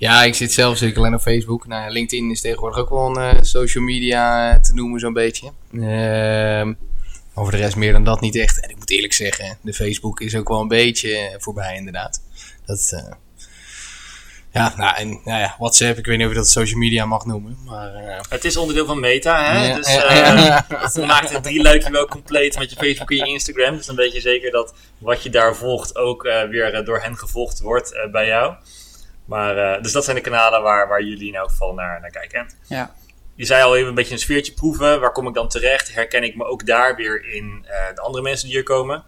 Ja, 0.00 0.22
ik 0.22 0.34
zit 0.34 0.52
zelf 0.52 0.76
zeker 0.76 0.98
alleen 0.98 1.14
op 1.14 1.20
Facebook. 1.20 1.66
Nou, 1.66 1.90
LinkedIn 1.90 2.30
is 2.30 2.40
tegenwoordig 2.40 2.78
ook 2.78 2.88
wel 2.88 3.16
een 3.16 3.34
uh, 3.34 3.42
social 3.42 3.84
media 3.84 4.58
te 4.60 4.74
noemen, 4.74 5.00
zo'n 5.00 5.12
beetje. 5.12 5.52
Uh, 5.72 6.68
over 7.34 7.52
de 7.52 7.58
rest 7.58 7.76
meer 7.76 7.92
dan 7.92 8.04
dat 8.04 8.20
niet 8.20 8.36
echt. 8.36 8.60
En 8.60 8.70
ik 8.70 8.76
moet 8.76 8.90
eerlijk 8.90 9.12
zeggen, 9.12 9.58
de 9.62 9.72
Facebook 9.72 10.20
is 10.20 10.34
ook 10.34 10.48
wel 10.48 10.60
een 10.60 10.68
beetje 10.68 11.36
voorbij, 11.38 11.76
inderdaad. 11.76 12.22
Dat, 12.66 12.90
uh, 12.94 13.12
Ja, 14.52 14.74
nou, 14.76 14.96
en 14.96 15.08
nou 15.08 15.40
ja, 15.40 15.54
WhatsApp, 15.58 15.98
ik 15.98 16.06
weet 16.06 16.16
niet 16.16 16.26
of 16.26 16.32
je 16.32 16.38
dat 16.38 16.48
social 16.48 16.78
media 16.78 17.04
mag 17.04 17.26
noemen. 17.26 17.58
Maar. 17.64 18.20
Het 18.28 18.44
is 18.44 18.56
onderdeel 18.56 18.86
van 18.86 19.00
Meta, 19.00 19.44
hè? 19.44 19.68
Ja, 19.68 19.76
dus 19.76 19.94
ja, 19.94 20.66
dat 20.94 21.06
maakt 21.06 21.32
het 21.32 21.42
drie 21.42 21.62
luikje 21.62 21.90
wel 21.90 22.06
compleet 22.06 22.58
met 22.58 22.70
je 22.70 22.76
Facebook 22.76 23.10
en 23.10 23.16
je 23.16 23.26
Instagram. 23.26 23.76
Dus 23.76 23.86
dan 23.86 23.96
weet 23.96 24.12
je 24.12 24.20
zeker 24.20 24.50
dat 24.50 24.74
wat 24.98 25.22
je 25.22 25.30
daar 25.30 25.56
volgt 25.56 25.96
ook 25.96 26.22
weer 26.22 26.84
door 26.84 27.00
hen 27.02 27.16
gevolgd 27.16 27.60
wordt 27.60 28.08
bij 28.12 28.26
jou. 28.26 28.54
Maar, 29.30 29.82
dus 29.82 29.92
dat 29.92 30.04
zijn 30.04 30.16
de 30.16 30.22
kanalen 30.22 30.62
waar, 30.62 30.88
waar 30.88 31.02
jullie 31.02 31.28
in 31.28 31.34
elk 31.34 31.50
geval 31.50 31.74
naar, 31.74 32.00
naar 32.00 32.10
kijken. 32.10 32.50
Ja. 32.68 32.94
Je 33.34 33.44
zei 33.44 33.62
al 33.62 33.76
even 33.76 33.88
een 33.88 33.94
beetje 33.94 34.12
een 34.12 34.18
sfeertje 34.18 34.52
proeven. 34.52 35.00
Waar 35.00 35.12
kom 35.12 35.28
ik 35.28 35.34
dan 35.34 35.48
terecht? 35.48 35.94
Herken 35.94 36.22
ik 36.22 36.36
me 36.36 36.44
ook 36.44 36.66
daar 36.66 36.96
weer 36.96 37.24
in 37.24 37.66
de 37.94 38.00
andere 38.00 38.22
mensen 38.22 38.46
die 38.46 38.56
hier 38.56 38.64
komen? 38.64 39.04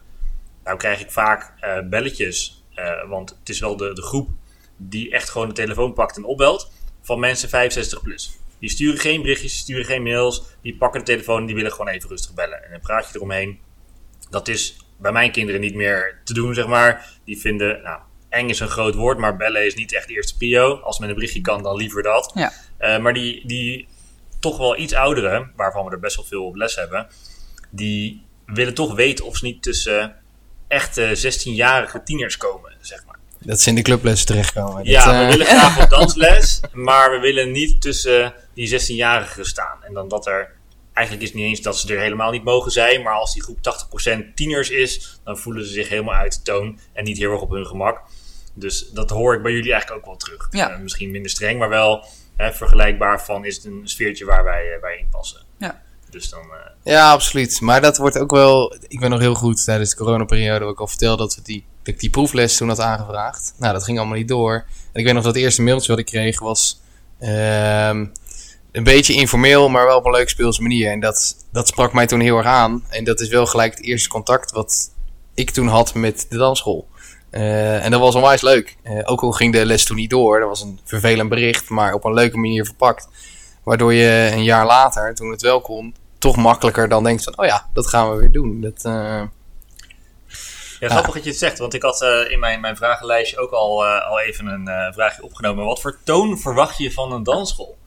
Nou 0.65 0.79
krijg 0.79 1.01
ik 1.01 1.11
vaak 1.11 1.53
belletjes, 1.91 2.65
want 3.09 3.31
het 3.31 3.49
is 3.49 3.61
wel 3.61 3.77
de, 3.77 3.93
de 3.93 4.03
groep 4.03 4.29
die 4.77 5.11
echt 5.11 5.29
gewoon 5.29 5.49
de 5.49 5.55
telefoon 5.55 5.93
pakt 5.93 6.17
en 6.17 6.25
opbelt 6.25 6.73
van 7.03 7.21
mensen 7.21 7.49
65 7.49 8.03
plus. 8.03 8.37
Die 8.59 8.71
sturen 8.71 8.99
geen 8.99 9.23
berichtjes, 9.23 9.53
die 9.53 9.61
sturen 9.61 9.85
geen 9.85 10.03
mails, 10.03 10.43
die 10.61 10.77
pakken 10.77 11.01
de 11.01 11.07
telefoon 11.07 11.41
en 11.41 11.47
die 11.47 11.55
willen 11.55 11.73
gewoon 11.73 11.89
even 11.89 12.09
rustig 12.09 12.35
bellen. 12.35 12.65
En 12.65 12.71
dan 12.71 12.81
praat 12.81 13.09
je 13.09 13.17
eromheen. 13.17 13.61
Dat 14.31 14.49
is 14.49 14.77
bij 14.97 15.13
mijn 15.13 15.33
kinderen 15.33 15.61
niet 15.61 15.75
meer 15.75 16.21
te 16.25 16.35
doen, 16.35 16.55
zeg 16.55 16.67
maar. 16.67 17.11
Die 17.25 17.41
vinden, 17.41 17.83
nou, 17.83 18.01
eng 18.33 18.49
is 18.49 18.61
een 18.61 18.69
groot 18.69 18.95
woord, 18.95 19.19
maar 19.19 19.37
bellen 19.37 19.67
is 19.67 19.75
niet 19.75 19.95
echt 19.95 20.09
de 20.09 20.15
eerste 20.15 20.37
prio. 20.37 20.75
Als 20.75 20.99
men 20.99 21.09
een 21.09 21.15
berichtje 21.15 21.41
kan, 21.41 21.63
dan 21.63 21.77
liever 21.77 22.03
dat. 22.03 22.33
Ja. 22.35 22.53
Uh, 22.81 22.99
maar 22.99 23.15
die, 23.15 23.47
die 23.47 23.89
toch 24.41 24.59
wel 24.59 24.79
iets 24.79 24.95
ouderen, 24.95 25.53
waarvan 25.57 25.85
we 25.85 25.91
er 25.91 26.01
best 26.01 26.17
wel 26.17 26.25
veel 26.25 26.45
op 26.45 26.55
les 26.55 26.75
hebben, 26.75 27.07
die 27.71 28.23
willen 28.47 28.75
toch 28.75 28.95
weten 28.95 29.25
of 29.25 29.37
ze 29.37 29.45
niet 29.45 29.63
tussen 29.63 30.17
echte 30.69 31.17
16-jarige 31.17 32.03
tieners 32.03 32.37
komen, 32.37 32.73
zeg 32.81 33.05
maar. 33.07 33.19
Dat 33.39 33.61
ze 33.61 33.69
in 33.69 33.75
de 33.75 33.83
clubles 33.83 34.25
terechtkomen. 34.25 34.85
Ja, 34.85 35.05
dat, 35.05 35.15
we 35.15 35.23
uh... 35.23 35.29
willen 35.29 35.47
graag 35.47 35.83
op 35.83 35.91
dansles, 35.99 36.61
maar 36.73 37.11
we 37.11 37.19
willen 37.19 37.53
niet 37.53 37.81
tussen 37.81 38.35
die 38.55 38.81
16-jarigen 38.81 39.41
staan. 39.41 39.85
En 39.85 39.95
dan 39.95 40.09
dat 40.09 40.27
er, 40.27 40.51
eigenlijk 40.93 41.27
is 41.27 41.33
het 41.33 41.41
niet 41.41 41.49
eens 41.49 41.61
dat 41.61 41.79
ze 41.79 41.95
er 41.95 42.01
helemaal 42.01 42.31
niet 42.31 42.45
mogen 42.45 42.71
zijn, 42.71 43.03
maar 43.03 43.15
als 43.15 43.33
die 43.33 43.43
groep 43.43 43.59
80% 44.31 44.35
tieners 44.35 44.71
is, 44.71 45.21
dan 45.25 45.39
voelen 45.39 45.67
ze 45.67 45.73
zich 45.73 45.89
helemaal 45.89 46.15
uit 46.15 46.33
de 46.33 46.43
toon 46.43 46.79
en 46.93 47.05
niet 47.05 47.19
heel 47.19 47.31
erg 47.31 47.41
op 47.41 47.51
hun 47.51 47.67
gemak. 47.67 48.01
Dus 48.55 48.91
dat 48.91 49.11
hoor 49.11 49.35
ik 49.35 49.43
bij 49.43 49.53
jullie 49.53 49.73
eigenlijk 49.73 50.01
ook 50.01 50.07
wel 50.07 50.17
terug. 50.17 50.49
Ja. 50.51 50.71
Uh, 50.71 50.79
misschien 50.79 51.11
minder 51.11 51.31
streng, 51.31 51.59
maar 51.59 51.69
wel 51.69 52.05
hè, 52.37 52.53
vergelijkbaar 52.53 53.25
van 53.25 53.45
is 53.45 53.57
het 53.57 53.65
een 53.65 53.81
sfeertje 53.85 54.25
waar 54.25 54.45
wij, 54.45 54.75
uh, 54.75 54.81
wij 54.81 54.97
in 54.99 55.09
passen. 55.11 55.41
Ja. 55.59 55.83
Dus 56.11 56.29
dan, 56.29 56.41
Ja, 56.83 57.11
absoluut. 57.11 57.61
Maar 57.61 57.81
dat 57.81 57.97
wordt 57.97 58.19
ook 58.19 58.31
wel. 58.31 58.77
Ik 58.89 59.01
ben 59.01 59.11
nog 59.11 59.21
heel 59.21 59.35
goed 59.35 59.65
tijdens 59.65 59.91
de 59.91 59.97
coronaperiode. 59.97 60.65
Wat 60.65 60.73
ik 60.73 60.81
al 60.81 60.87
vertelde 60.87 61.23
dat, 61.23 61.35
we 61.35 61.43
die, 61.43 61.65
dat 61.83 61.95
ik 61.95 62.01
die 62.01 62.11
proefles 62.11 62.57
toen 62.57 62.69
had 62.69 62.81
aangevraagd. 62.81 63.55
Nou, 63.59 63.73
dat 63.73 63.85
ging 63.85 63.99
allemaal 63.99 64.17
niet 64.17 64.29
door. 64.29 64.55
En 64.93 65.01
ik 65.01 65.05
weet 65.05 65.15
nog 65.15 65.25
dat 65.25 65.35
het 65.35 65.43
eerste 65.43 65.63
mailtje 65.63 65.91
wat 65.91 65.99
ik 65.99 66.07
kreeg 66.07 66.41
was. 66.41 66.81
ehm, 67.19 68.07
een 68.73 68.85
beetje 68.85 69.15
informeel, 69.15 69.69
maar 69.69 69.87
wel 69.87 69.97
op 69.97 70.05
een 70.05 70.13
leuke 70.13 70.31
speelse 70.31 70.63
manier. 70.63 70.91
En 70.91 71.01
dat, 71.01 71.37
dat 71.53 71.69
sprak 71.69 71.93
mij 71.93 72.07
toen 72.07 72.21
heel 72.21 72.37
erg 72.37 72.47
aan. 72.47 72.85
En 72.89 73.05
dat 73.05 73.21
is 73.21 73.29
wel 73.29 73.47
gelijk 73.47 73.75
het 73.77 73.85
eerste 73.85 74.09
contact 74.09 74.51
wat 74.51 74.91
ik 75.35 75.51
toen 75.51 75.67
had 75.69 75.95
met 75.95 76.27
de 76.29 76.37
dansschool. 76.37 76.89
Uh, 77.33 77.85
en 77.85 77.91
dat 77.91 78.01
was 78.01 78.15
onwijs 78.15 78.43
leuk. 78.43 78.77
Uh, 78.85 79.01
ook 79.05 79.23
al 79.23 79.33
ging 79.33 79.53
de 79.53 79.67
les 79.67 79.85
toen 79.85 79.97
niet 79.97 80.11
door. 80.11 80.41
Dat 80.41 80.49
was 80.49 80.63
een 80.63 80.81
vervelend 80.85 81.29
bericht, 81.29 81.69
maar 81.69 81.95
op 81.95 82.05
een 82.05 82.15
leuke 82.15 82.37
manier 82.37 82.65
verpakt. 82.65 83.09
Waardoor 83.63 83.93
je 83.93 84.31
een 84.33 84.45
jaar 84.45 84.67
later, 84.67 85.15
toen 85.15 85.31
het 85.31 85.43
wel 85.43 85.61
kon, 85.61 85.95
toch 86.19 86.37
makkelijker 86.37 86.89
dan 86.89 87.05
denkt 87.05 87.25
van, 87.25 87.39
oh 87.39 87.47
ja, 87.47 87.69
dat 87.73 87.87
gaan 87.87 88.11
we 88.11 88.17
weer 88.17 88.33
doen. 88.33 88.61
Dat, 88.61 88.85
uh... 88.85 89.23
Ja, 90.81 90.89
grappig 90.89 91.15
dat 91.15 91.25
je 91.25 91.31
het 91.31 91.39
zegt, 91.39 91.59
want 91.59 91.75
ik 91.75 91.83
had 91.83 92.03
in 92.29 92.39
mijn, 92.39 92.61
mijn 92.61 92.77
vragenlijstje 92.77 93.39
ook 93.39 93.51
al, 93.51 93.87
al 93.87 94.21
even 94.21 94.47
een 94.47 94.93
vraagje 94.93 95.23
opgenomen. 95.23 95.65
Wat 95.65 95.81
voor 95.81 95.99
toon 96.05 96.39
verwacht 96.39 96.79
je 96.79 96.93
van 96.93 97.13
een 97.13 97.23
dansschool? 97.23 97.79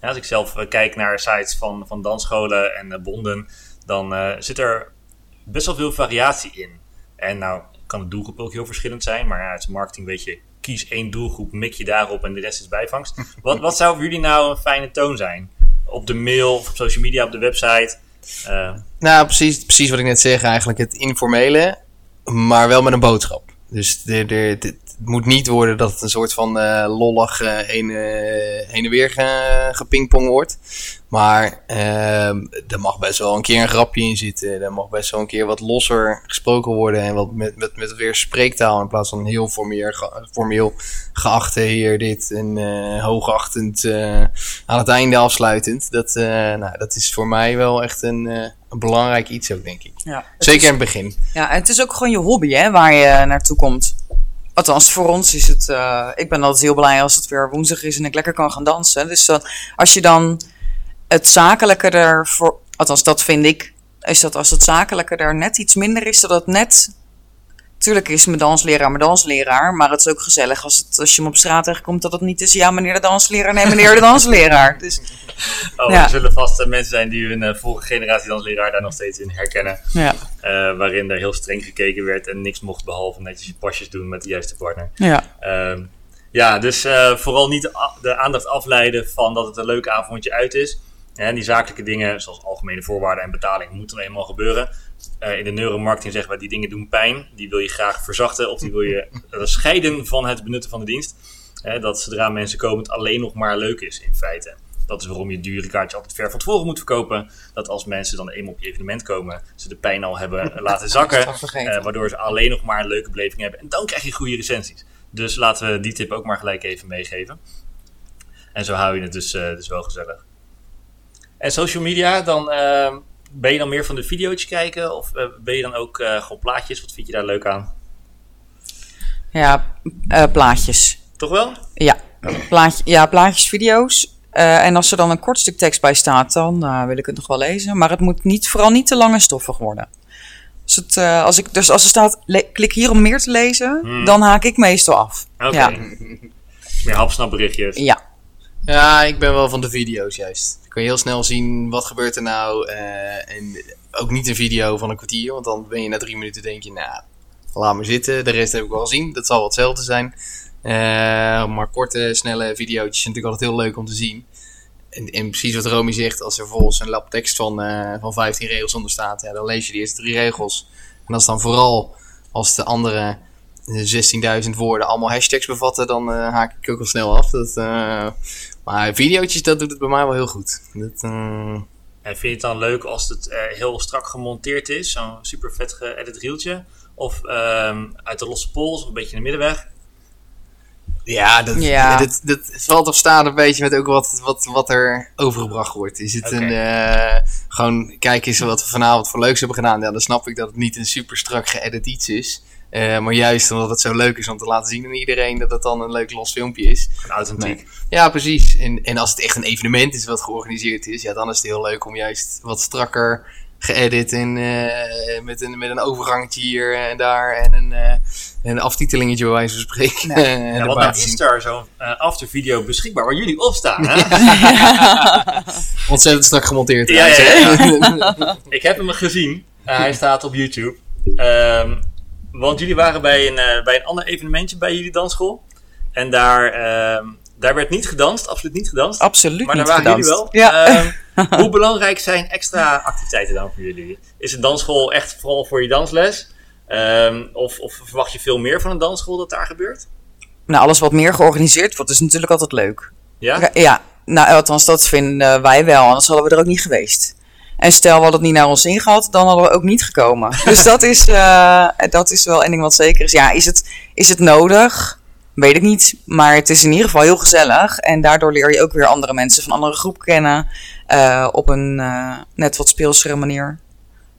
Ja, 0.00 0.08
als 0.08 0.16
ik 0.16 0.24
zelf 0.24 0.54
kijk 0.68 0.96
naar 0.96 1.18
sites 1.18 1.56
van, 1.58 1.84
van 1.86 2.02
dansscholen 2.02 2.76
en 2.76 3.02
bonden, 3.02 3.48
dan 3.86 4.34
zit 4.38 4.58
er 4.58 4.92
best 5.44 5.66
wel 5.66 5.74
veel 5.74 5.92
variatie 5.92 6.50
in. 6.54 6.70
En 7.16 7.38
nou 7.38 7.62
kan 7.90 8.00
de 8.00 8.08
doelgroep 8.08 8.38
ook 8.38 8.52
heel 8.52 8.66
verschillend 8.66 9.02
zijn, 9.02 9.26
maar 9.26 9.40
ja, 9.40 9.52
het 9.52 9.60
is 9.60 9.66
marketing 9.66 10.06
weet 10.06 10.24
je, 10.24 10.38
kies 10.60 10.88
één 10.88 11.10
doelgroep, 11.10 11.52
mik 11.52 11.72
je 11.72 11.84
daarop 11.84 12.24
en 12.24 12.34
de 12.34 12.40
rest 12.40 12.60
is 12.60 12.68
bijvangst. 12.68 13.14
wat, 13.42 13.58
wat 13.58 13.76
zou 13.76 13.94
voor 13.94 14.04
jullie 14.04 14.20
nou 14.20 14.50
een 14.50 14.56
fijne 14.56 14.90
toon 14.90 15.16
zijn? 15.16 15.50
Op 15.84 16.06
de 16.06 16.14
mail, 16.14 16.54
of 16.54 16.68
op 16.68 16.76
social 16.76 17.02
media, 17.02 17.24
op 17.24 17.32
de 17.32 17.38
website? 17.38 17.96
Uh. 18.48 18.76
Nou, 18.98 19.24
precies, 19.24 19.64
precies 19.64 19.90
wat 19.90 19.98
ik 19.98 20.04
net 20.04 20.20
zeg, 20.20 20.42
eigenlijk 20.42 20.78
het 20.78 20.94
informele, 20.94 21.78
maar 22.24 22.68
wel 22.68 22.82
met 22.82 22.92
een 22.92 23.00
boodschap. 23.00 23.52
Dus 23.68 24.02
de, 24.02 24.24
de, 24.24 24.56
de, 24.58 24.76
het 25.00 25.08
moet 25.08 25.26
niet 25.26 25.46
worden 25.46 25.76
dat 25.76 25.90
het 25.90 26.02
een 26.02 26.08
soort 26.08 26.32
van 26.32 26.58
uh, 26.58 26.84
lollig 26.88 27.40
uh, 27.40 27.58
heen, 27.58 27.90
heen 28.68 28.84
en 28.84 28.90
weer 28.90 29.10
ge, 29.10 29.68
gepingpong 29.72 30.28
wordt. 30.28 30.58
Maar 31.08 31.60
uh, 31.68 32.28
er 32.68 32.78
mag 32.78 32.98
best 32.98 33.18
wel 33.18 33.36
een 33.36 33.42
keer 33.42 33.62
een 33.62 33.68
grapje 33.68 34.02
in 34.02 34.16
zitten. 34.16 34.62
Er 34.62 34.72
mag 34.72 34.88
best 34.88 35.10
wel 35.10 35.20
een 35.20 35.26
keer 35.26 35.46
wat 35.46 35.60
losser 35.60 36.22
gesproken 36.26 36.72
worden. 36.72 37.02
En 37.02 37.14
wat 37.14 37.32
met, 37.32 37.56
met, 37.56 37.76
met 37.76 37.94
weer 37.94 38.14
spreektaal 38.14 38.80
in 38.80 38.88
plaats 38.88 39.08
van 39.08 39.26
heel 39.26 39.48
formeel, 39.48 39.92
formeel 40.32 40.72
geachte 41.12 41.60
heer 41.60 41.98
dit. 41.98 42.30
En 42.30 42.56
hoogachtend 43.00 43.84
aan 44.66 44.78
het 44.78 44.88
einde 44.88 45.16
afsluitend. 45.16 45.90
Dat, 45.90 46.14
nou, 46.58 46.78
dat 46.78 46.94
is 46.94 47.14
voor 47.14 47.26
mij 47.26 47.56
wel 47.56 47.82
echt 47.82 48.02
een, 48.02 48.24
een 48.24 48.78
belangrijk 48.78 49.28
iets 49.28 49.52
ook, 49.52 49.64
denk 49.64 49.82
ik. 49.82 49.92
Ja, 50.04 50.24
Zeker 50.38 50.60
is, 50.60 50.66
in 50.66 50.74
het 50.74 50.84
begin. 50.84 51.14
Ja, 51.34 51.50
en 51.50 51.58
het 51.58 51.68
is 51.68 51.82
ook 51.82 51.92
gewoon 51.92 52.10
je 52.10 52.18
hobby 52.18 52.50
hè, 52.50 52.70
waar 52.70 52.92
je 52.92 53.24
naartoe 53.26 53.56
komt. 53.56 53.94
Althans, 54.60 54.92
voor 54.92 55.08
ons 55.08 55.34
is 55.34 55.48
het. 55.48 55.68
Uh, 55.68 56.08
ik 56.14 56.28
ben 56.28 56.42
altijd 56.42 56.62
heel 56.62 56.74
blij 56.74 57.02
als 57.02 57.14
het 57.14 57.28
weer 57.28 57.50
woensdag 57.50 57.82
is 57.82 57.98
en 57.98 58.04
ik 58.04 58.14
lekker 58.14 58.32
kan 58.32 58.52
gaan 58.52 58.64
dansen. 58.64 59.08
Dus 59.08 59.24
dat, 59.24 59.48
als 59.76 59.94
je 59.94 60.00
dan 60.00 60.40
het 61.08 61.28
zakelijke 61.28 61.88
er 61.88 62.26
voor. 62.26 62.58
Althans, 62.76 63.02
dat 63.02 63.22
vind 63.22 63.44
ik. 63.44 63.72
Is 64.00 64.20
dat 64.20 64.36
als 64.36 64.50
het 64.50 64.62
zakelijke 64.62 65.16
er 65.16 65.34
net 65.34 65.58
iets 65.58 65.74
minder 65.74 66.06
is, 66.06 66.20
dat 66.20 66.30
het 66.30 66.46
net. 66.46 66.94
Tuurlijk 67.80 68.08
is 68.08 68.26
mijn 68.26 68.38
dansleraar 68.38 68.88
mijn 68.90 69.02
dansleraar. 69.02 69.74
Maar 69.74 69.90
het 69.90 70.00
is 70.00 70.08
ook 70.08 70.20
gezellig 70.20 70.64
als, 70.64 70.76
het, 70.76 70.98
als 70.98 71.16
je 71.16 71.22
hem 71.22 71.30
op 71.30 71.36
straat 71.36 71.64
tegenkomt 71.64 72.02
dat 72.02 72.12
het 72.12 72.20
niet 72.20 72.40
is. 72.40 72.52
Ja, 72.52 72.70
meneer 72.70 72.94
de 72.94 73.00
dansleraar. 73.00 73.54
Nee, 73.54 73.66
meneer 73.66 73.94
de 73.94 74.00
dansleraar. 74.00 74.78
Dus, 74.78 75.00
oh, 75.76 75.90
ja. 75.90 76.02
er 76.02 76.08
zullen 76.08 76.32
vast 76.32 76.66
mensen 76.66 76.90
zijn 76.90 77.08
die 77.08 77.26
hun 77.26 77.42
uh, 77.42 77.54
vorige 77.54 77.86
generatie 77.86 78.28
dansleraar 78.28 78.72
daar 78.72 78.82
nog 78.82 78.92
steeds 78.92 79.18
in 79.18 79.30
herkennen. 79.30 79.80
Ja. 79.92 80.14
Uh, 80.14 80.76
waarin 80.76 81.10
er 81.10 81.16
heel 81.16 81.32
streng 81.32 81.64
gekeken 81.64 82.04
werd 82.04 82.28
en 82.28 82.40
niks 82.40 82.60
mocht 82.60 82.84
behalve 82.84 83.22
netjes 83.22 83.46
je 83.46 83.54
pasjes 83.58 83.90
doen 83.90 84.08
met 84.08 84.22
de 84.22 84.28
juiste 84.28 84.56
partner. 84.56 84.90
Ja. 84.94 85.24
Uh, 85.42 85.84
ja, 86.30 86.58
dus 86.58 86.84
uh, 86.84 87.16
vooral 87.16 87.48
niet 87.48 87.62
de, 87.62 87.90
de, 88.02 88.16
aandacht 88.16 88.46
afleiden 88.46 89.08
van 89.08 89.34
dat 89.34 89.46
het 89.46 89.56
een 89.56 89.64
leuk 89.64 89.88
avondje 89.88 90.32
uit 90.32 90.54
is. 90.54 90.80
En 91.14 91.34
die 91.34 91.44
zakelijke 91.44 91.82
dingen, 91.82 92.20
zoals 92.20 92.44
algemene 92.44 92.82
voorwaarden 92.82 93.24
en 93.24 93.30
betaling, 93.30 93.70
moeten 93.70 93.98
er 93.98 94.04
eenmaal 94.04 94.24
gebeuren. 94.24 94.68
Uh, 95.20 95.38
in 95.38 95.44
de 95.44 95.50
neuromarketing 95.50 96.12
zeggen 96.12 96.32
we, 96.32 96.38
die 96.38 96.48
dingen 96.48 96.68
doen 96.68 96.88
pijn. 96.88 97.28
Die 97.34 97.48
wil 97.48 97.58
je 97.58 97.68
graag 97.68 98.04
verzachten 98.04 98.50
of 98.50 98.60
die 98.60 98.70
wil 98.70 98.80
je 98.80 99.08
scheiden 99.56 100.06
van 100.06 100.26
het 100.26 100.44
benutten 100.44 100.70
van 100.70 100.80
de 100.80 100.86
dienst. 100.86 101.16
Uh, 101.64 101.80
dat 101.80 102.00
zodra 102.00 102.28
mensen 102.28 102.58
komen 102.58 102.78
het 102.78 102.90
alleen 102.90 103.20
nog 103.20 103.34
maar 103.34 103.56
leuk 103.56 103.80
is 103.80 104.00
in 104.00 104.14
feite. 104.14 104.56
Dat 104.86 105.00
is 105.00 105.06
waarom 105.06 105.30
je 105.30 105.40
dure 105.40 105.68
kaartje 105.68 105.96
altijd 105.96 106.14
ver 106.14 106.30
van 106.30 106.38
tevoren 106.38 106.66
moet 106.66 106.76
verkopen. 106.76 107.30
Dat 107.54 107.68
als 107.68 107.84
mensen 107.84 108.16
dan 108.16 108.30
eenmaal 108.30 108.52
op 108.52 108.60
je 108.60 108.68
evenement 108.68 109.02
komen, 109.02 109.42
ze 109.56 109.68
de 109.68 109.76
pijn 109.76 110.04
al 110.04 110.18
hebben 110.18 110.52
laten 110.62 110.88
zakken. 110.88 111.20
Uh, 111.54 111.82
waardoor 111.82 112.08
ze 112.08 112.16
alleen 112.16 112.50
nog 112.50 112.62
maar 112.62 112.80
een 112.80 112.88
leuke 112.88 113.10
beleving 113.10 113.40
hebben. 113.40 113.60
En 113.60 113.68
dan 113.68 113.86
krijg 113.86 114.02
je 114.02 114.12
goede 114.12 114.36
recensies. 114.36 114.84
Dus 115.10 115.36
laten 115.36 115.72
we 115.72 115.80
die 115.80 115.92
tip 115.92 116.12
ook 116.12 116.24
maar 116.24 116.36
gelijk 116.36 116.62
even 116.62 116.88
meegeven. 116.88 117.40
En 118.52 118.64
zo 118.64 118.74
hou 118.74 118.96
je 118.96 119.02
het 119.02 119.12
dus, 119.12 119.30
dus 119.30 119.68
wel 119.68 119.82
gezellig. 119.82 120.24
En 121.38 121.52
social 121.52 121.82
media, 121.82 122.22
dan 122.22 122.52
uh, 122.52 122.96
ben 123.30 123.52
je 123.52 123.58
dan 123.58 123.68
meer 123.68 123.84
van 123.84 123.94
de 123.94 124.02
video's 124.02 124.46
kijken? 124.46 124.96
Of 124.96 125.10
uh, 125.14 125.24
ben 125.40 125.56
je 125.56 125.62
dan 125.62 125.74
ook 125.74 125.98
uh, 125.98 126.22
gewoon 126.22 126.38
plaatjes? 126.38 126.80
Wat 126.80 126.92
vind 126.92 127.06
je 127.06 127.12
daar 127.12 127.24
leuk 127.24 127.46
aan? 127.46 127.74
Ja, 129.32 129.76
plaatjes. 130.32 130.98
Toch 131.16 131.30
wel? 131.30 131.52
Ja, 131.74 131.96
Plaatje, 132.48 132.82
ja 132.84 133.06
plaatjes, 133.06 133.48
video's. 133.48 134.18
en 134.30 134.76
als 134.76 134.90
er 134.90 134.96
dan 134.96 135.10
een 135.10 135.18
kort 135.18 135.38
stuk 135.38 135.56
tekst 135.56 135.80
bij 135.80 135.94
staat, 135.94 136.32
dan 136.32 136.86
wil 136.86 136.96
ik 136.98 137.06
het 137.06 137.16
nog 137.16 137.26
wel 137.26 137.38
lezen. 137.38 137.78
Maar 137.78 137.90
het 137.90 138.00
moet 138.00 138.24
niet, 138.24 138.48
vooral 138.48 138.70
niet 138.70 138.86
te 138.86 138.96
lang 138.96 139.14
en 139.14 139.20
stoffig 139.20 139.58
worden. 139.58 139.88
Dus, 140.64 140.76
het, 140.76 140.96
uh, 140.96 141.24
als, 141.24 141.38
ik, 141.38 141.54
dus 141.54 141.70
als 141.70 141.82
er 141.82 141.88
staat, 141.88 142.18
klik 142.52 142.72
hier 142.72 142.90
om 142.90 143.02
meer 143.02 143.18
te 143.18 143.30
lezen, 143.30 143.80
hmm. 143.82 144.04
dan 144.04 144.22
haak 144.22 144.44
ik 144.44 144.56
meestal 144.56 144.94
af. 144.94 145.26
Oké. 145.38 145.46
Okay. 145.46 145.72
Ja. 145.72 145.78
Meer 146.84 146.94
hapsnap 146.94 147.30
berichtjes. 147.30 147.76
Ja. 147.76 148.00
Ja, 148.64 149.02
ik 149.02 149.18
ben 149.18 149.32
wel 149.32 149.48
van 149.48 149.60
de 149.60 149.70
video's 149.70 150.16
juist. 150.16 150.58
Dan 150.60 150.68
kun 150.68 150.82
je 150.82 150.88
heel 150.88 150.96
snel 150.96 151.24
zien 151.24 151.70
wat 151.70 151.84
gebeurt 151.84 152.16
er 152.16 152.22
nou. 152.22 152.70
Uh, 152.70 153.30
en 153.30 153.64
ook 153.90 154.10
niet 154.10 154.28
een 154.28 154.34
video 154.34 154.76
van 154.76 154.90
een 154.90 154.96
kwartier, 154.96 155.32
want 155.32 155.44
dan 155.44 155.68
ben 155.68 155.82
je 155.82 155.88
na 155.88 155.98
drie 155.98 156.16
minuten 156.16 156.42
denk 156.42 156.62
je, 156.62 156.72
nou, 156.72 157.02
laat 157.54 157.74
maar 157.74 157.84
zitten. 157.84 158.24
De 158.24 158.30
rest 158.30 158.52
heb 158.52 158.64
ik 158.64 158.70
wel 158.70 158.80
gezien. 158.80 159.12
Dat 159.12 159.26
zal 159.26 159.36
wel 159.36 159.46
hetzelfde 159.46 159.82
zijn. 159.82 160.14
Uh, 160.62 160.72
maar 161.54 161.68
korte, 161.72 162.08
snelle 162.12 162.56
video's 162.56 163.00
zijn 163.02 163.14
natuurlijk 163.14 163.34
altijd 163.34 163.50
heel 163.50 163.60
leuk 163.60 163.76
om 163.76 163.86
te 163.86 163.94
zien. 163.94 164.26
En, 164.90 165.06
en, 165.06 165.30
precies 165.30 165.54
wat 165.54 165.66
Romy 165.66 165.92
zegt, 165.92 166.22
als 166.22 166.38
er 166.38 166.46
volgens 166.46 166.80
een 166.80 166.88
lab 166.88 167.10
tekst 167.10 167.36
van, 167.36 167.62
uh, 167.62 167.94
van 168.00 168.12
15 168.12 168.48
regels 168.48 168.74
onder 168.74 168.90
staat, 168.90 169.22
ja, 169.22 169.32
dan 169.32 169.44
lees 169.44 169.66
je 169.66 169.72
die 169.72 169.80
eerste 169.80 170.02
drie 170.02 170.14
regels. 170.14 170.68
En 170.98 171.04
dat 171.06 171.20
is 171.20 171.26
dan 171.26 171.40
vooral 171.40 171.94
als 172.32 172.54
de 172.54 172.64
andere 172.64 173.18
16.000 174.44 174.50
woorden 174.56 174.86
allemaal 174.86 175.10
hashtags 175.10 175.46
bevatten, 175.46 175.86
dan 175.86 176.12
eh, 176.12 176.32
haak 176.32 176.56
ik 176.60 176.70
ook 176.70 176.78
wel 176.78 176.86
snel 176.86 177.16
af. 177.16 177.30
Dat, 177.30 177.56
eh, 177.56 178.08
maar 178.64 178.94
videootjes, 178.94 179.42
dat 179.42 179.58
doet 179.58 179.70
het 179.70 179.78
bij 179.78 179.88
mij 179.88 180.04
wel 180.04 180.14
heel 180.14 180.26
goed. 180.26 180.60
Dat, 180.72 181.02
eh, 181.02 181.60
En 182.02 182.16
vind 182.16 182.20
je 182.20 182.28
het 182.28 182.40
dan 182.40 182.58
leuk 182.58 182.84
als 182.84 183.08
het 183.08 183.28
eh, 183.28 183.38
heel 183.56 183.80
strak 183.80 184.06
gemonteerd 184.06 184.68
is? 184.68 184.92
Zo'n 184.92 185.18
super 185.22 185.52
vet 185.52 185.72
geëdit 185.72 186.16
reeltje? 186.16 186.64
Of 186.94 187.24
ehm, 187.24 187.86
uit 188.02 188.18
de 188.18 188.26
losse 188.26 188.50
pols, 188.50 188.82
of 188.82 188.88
een 188.88 188.94
beetje 188.94 189.16
in 189.16 189.22
de 189.22 189.30
middenweg? 189.30 189.66
ja, 191.04 191.42
dat, 191.42 191.62
Ja. 191.62 191.96
Dat, 191.96 192.20
dat 192.22 192.38
valt 192.52 192.86
of 192.86 192.96
staat 192.96 193.26
een 193.26 193.34
beetje 193.34 193.62
met 193.62 193.74
ook 193.74 193.86
wat, 193.86 194.20
wat, 194.24 194.44
wat 194.44 194.70
er 194.70 195.12
overgebracht 195.16 195.74
wordt. 195.74 196.00
Is 196.00 196.14
het 196.14 196.30
een, 196.30 196.50
eh, 196.50 197.16
gewoon, 197.48 197.96
kijk 197.98 198.26
eens 198.26 198.38
wat 198.38 198.62
we 198.62 198.68
vanavond 198.68 199.08
voor 199.08 199.20
leuks 199.20 199.38
hebben 199.38 199.58
gedaan. 199.58 199.80
Ja, 199.80 199.90
dan 199.90 200.00
snap 200.00 200.28
ik 200.28 200.36
dat 200.36 200.46
het 200.46 200.56
niet 200.56 200.76
een 200.76 200.86
super 200.86 201.16
strak 201.16 201.48
geëdit 201.48 201.86
iets 201.86 202.08
is. 202.08 202.42
Eh, 202.70 202.98
maar 202.98 203.12
juist 203.12 203.50
omdat 203.50 203.70
het 203.70 203.80
zo 203.80 203.94
leuk 203.94 204.18
is 204.18 204.28
om 204.28 204.38
te 204.38 204.44
laten 204.44 204.68
zien 204.68 204.84
aan 204.84 204.94
iedereen 204.94 205.38
dat 205.38 205.50
het 205.50 205.62
dan 205.62 205.80
een 205.80 205.90
leuk 205.90 206.12
los 206.12 206.32
filmpje 206.32 206.62
is. 206.62 206.88
Gewoon 206.96 207.16
authentiek. 207.16 207.56
Nee. 207.56 207.66
Ja, 207.88 208.08
precies. 208.08 208.56
En, 208.56 208.82
en 208.82 208.96
als 208.96 209.10
het 209.10 209.20
echt 209.20 209.36
een 209.36 209.42
evenement 209.42 209.94
is 209.94 210.04
wat 210.04 210.22
georganiseerd 210.22 210.86
is, 210.86 211.02
ja, 211.02 211.12
dan 211.12 211.28
is 211.28 211.36
het 211.36 211.46
heel 211.46 211.62
leuk 211.62 211.86
om 211.86 211.96
juist 211.96 212.38
wat 212.42 212.60
strakker 212.60 213.26
geëdit 213.60 214.12
en 214.12 214.36
eh, 214.36 215.22
met, 215.22 215.42
een, 215.42 215.58
met 215.58 215.70
een 215.70 215.80
overgangetje 215.80 216.40
hier 216.40 216.76
en 216.76 216.96
daar 216.96 217.36
en 217.36 217.52
een, 217.52 217.72
eh, 217.72 217.94
een 218.42 218.60
aftitelingetje 218.60 219.24
bij 219.24 219.32
wijze 219.32 219.54
van 219.54 219.62
spreken. 219.62 220.08
Ja. 220.20 220.56
Ja, 220.56 220.66
want 220.66 220.78
nou 220.78 220.90
is 220.90 221.16
daar 221.16 221.40
zo'n 221.40 221.64
eh, 221.76 221.96
aftervideo 221.96 222.62
beschikbaar 222.64 223.04
waar 223.04 223.14
jullie 223.14 223.40
op 223.40 223.54
staan. 223.54 223.86
Hè? 223.86 224.02
Ontzettend 225.92 226.24
strak 226.24 226.44
gemonteerd. 226.44 226.88
Ja, 226.88 227.06
ja, 227.06 227.14
hè? 227.14 228.32
Ik 228.48 228.62
heb 228.62 228.76
hem 228.76 228.88
gezien. 228.88 229.44
Hij 229.64 229.92
staat 229.92 230.24
op 230.24 230.34
YouTube. 230.34 230.76
Ehm, 231.16 231.76
want 232.32 232.58
jullie 232.58 232.74
waren 232.74 233.02
bij 233.02 233.26
een, 233.26 233.38
eh, 233.38 233.64
bij 233.64 233.76
een 233.76 233.84
ander 233.84 234.04
evenementje 234.04 234.56
bij 234.56 234.74
jullie 234.74 234.92
dansschool. 234.92 235.42
En 235.92 236.10
daar, 236.10 236.52
ehm, 236.52 237.06
daar 237.38 237.54
werd 237.54 237.70
niet 237.70 237.88
gedanst, 237.88 238.28
absoluut 238.28 238.54
niet 238.54 238.68
gedanst. 238.68 239.00
Absoluut 239.00 239.46
Maar 239.46 239.56
daar 239.56 239.64
niet 239.64 239.84
waren 239.84 240.02
gedanst. 240.02 240.32
jullie 240.32 240.50
wel. 240.50 240.50
Ja. 240.50 240.66
Ehm, 240.66 240.90
hoe 241.40 241.50
belangrijk 241.50 241.98
zijn 241.98 242.28
extra 242.28 242.76
activiteiten 242.76 243.34
dan 243.34 243.50
voor 243.54 243.62
jullie? 243.62 243.98
Is 244.18 244.32
een 244.32 244.40
dansschool 244.40 244.92
echt 244.92 245.16
vooral 245.20 245.44
voor 245.44 245.62
je 245.62 245.68
dansles? 245.68 246.30
Ehm, 246.66 247.22
of, 247.32 247.58
of 247.58 247.80
verwacht 247.84 248.12
je 248.12 248.20
veel 248.20 248.38
meer 248.38 248.60
van 248.60 248.70
een 248.70 248.78
dansschool 248.78 249.16
dat 249.16 249.30
daar 249.30 249.46
gebeurt? 249.46 249.86
Nou, 250.46 250.62
alles 250.62 250.78
wat 250.78 250.92
meer 250.92 251.14
georganiseerd 251.14 251.76
wordt 251.76 251.90
is 251.90 252.00
natuurlijk 252.00 252.32
altijd 252.32 252.52
leuk. 252.52 252.92
Ja? 253.18 253.40
Ja, 253.40 253.50
ja. 253.52 253.82
nou 254.04 254.28
althans 254.28 254.64
dat 254.64 254.88
vinden 254.88 255.42
wij 255.42 255.64
wel, 255.64 255.82
anders 255.82 256.06
hadden 256.06 256.24
we 256.24 256.30
er 256.30 256.38
ook 256.38 256.46
niet 256.46 256.62
geweest. 256.62 257.16
En 257.60 257.72
stel 257.72 257.96
we 257.96 258.02
hadden 258.02 258.20
het 258.20 258.28
niet 258.30 258.38
naar 258.38 258.46
ons 258.46 258.64
ingehad, 258.64 259.08
dan 259.10 259.26
hadden 259.26 259.44
we 259.44 259.50
ook 259.50 259.62
niet 259.62 259.84
gekomen. 259.84 260.30
Dus 260.44 260.62
dat 260.62 260.82
is, 260.82 261.08
eh, 261.08 261.68
dat 261.90 262.10
is 262.10 262.24
wel 262.24 262.40
één 262.42 262.50
ding 262.50 262.62
wat 262.62 262.74
zeker 262.74 263.04
is. 263.04 263.12
Ja, 263.12 263.30
is 263.30 263.46
het, 263.46 263.70
is 263.94 264.08
het 264.08 264.18
nodig? 264.18 264.98
Weet 265.34 265.56
ik 265.56 265.62
niet. 265.62 265.94
Maar 266.04 266.34
het 266.34 266.50
is 266.50 266.64
in 266.64 266.70
ieder 266.70 266.86
geval 266.86 267.02
heel 267.02 267.16
gezellig. 267.16 267.78
En 267.78 268.00
daardoor 268.00 268.32
leer 268.32 268.52
je 268.52 268.62
ook 268.62 268.72
weer 268.72 268.86
andere 268.86 269.14
mensen 269.14 269.42
van 269.42 269.52
andere 269.52 269.72
groepen 269.72 270.04
kennen. 270.04 270.48
eh, 270.86 271.28
op 271.32 271.48
een 271.48 271.80
eh, 271.80 272.16
net 272.34 272.56
wat 272.56 272.68
speelsere 272.68 273.16
manier. 273.16 273.58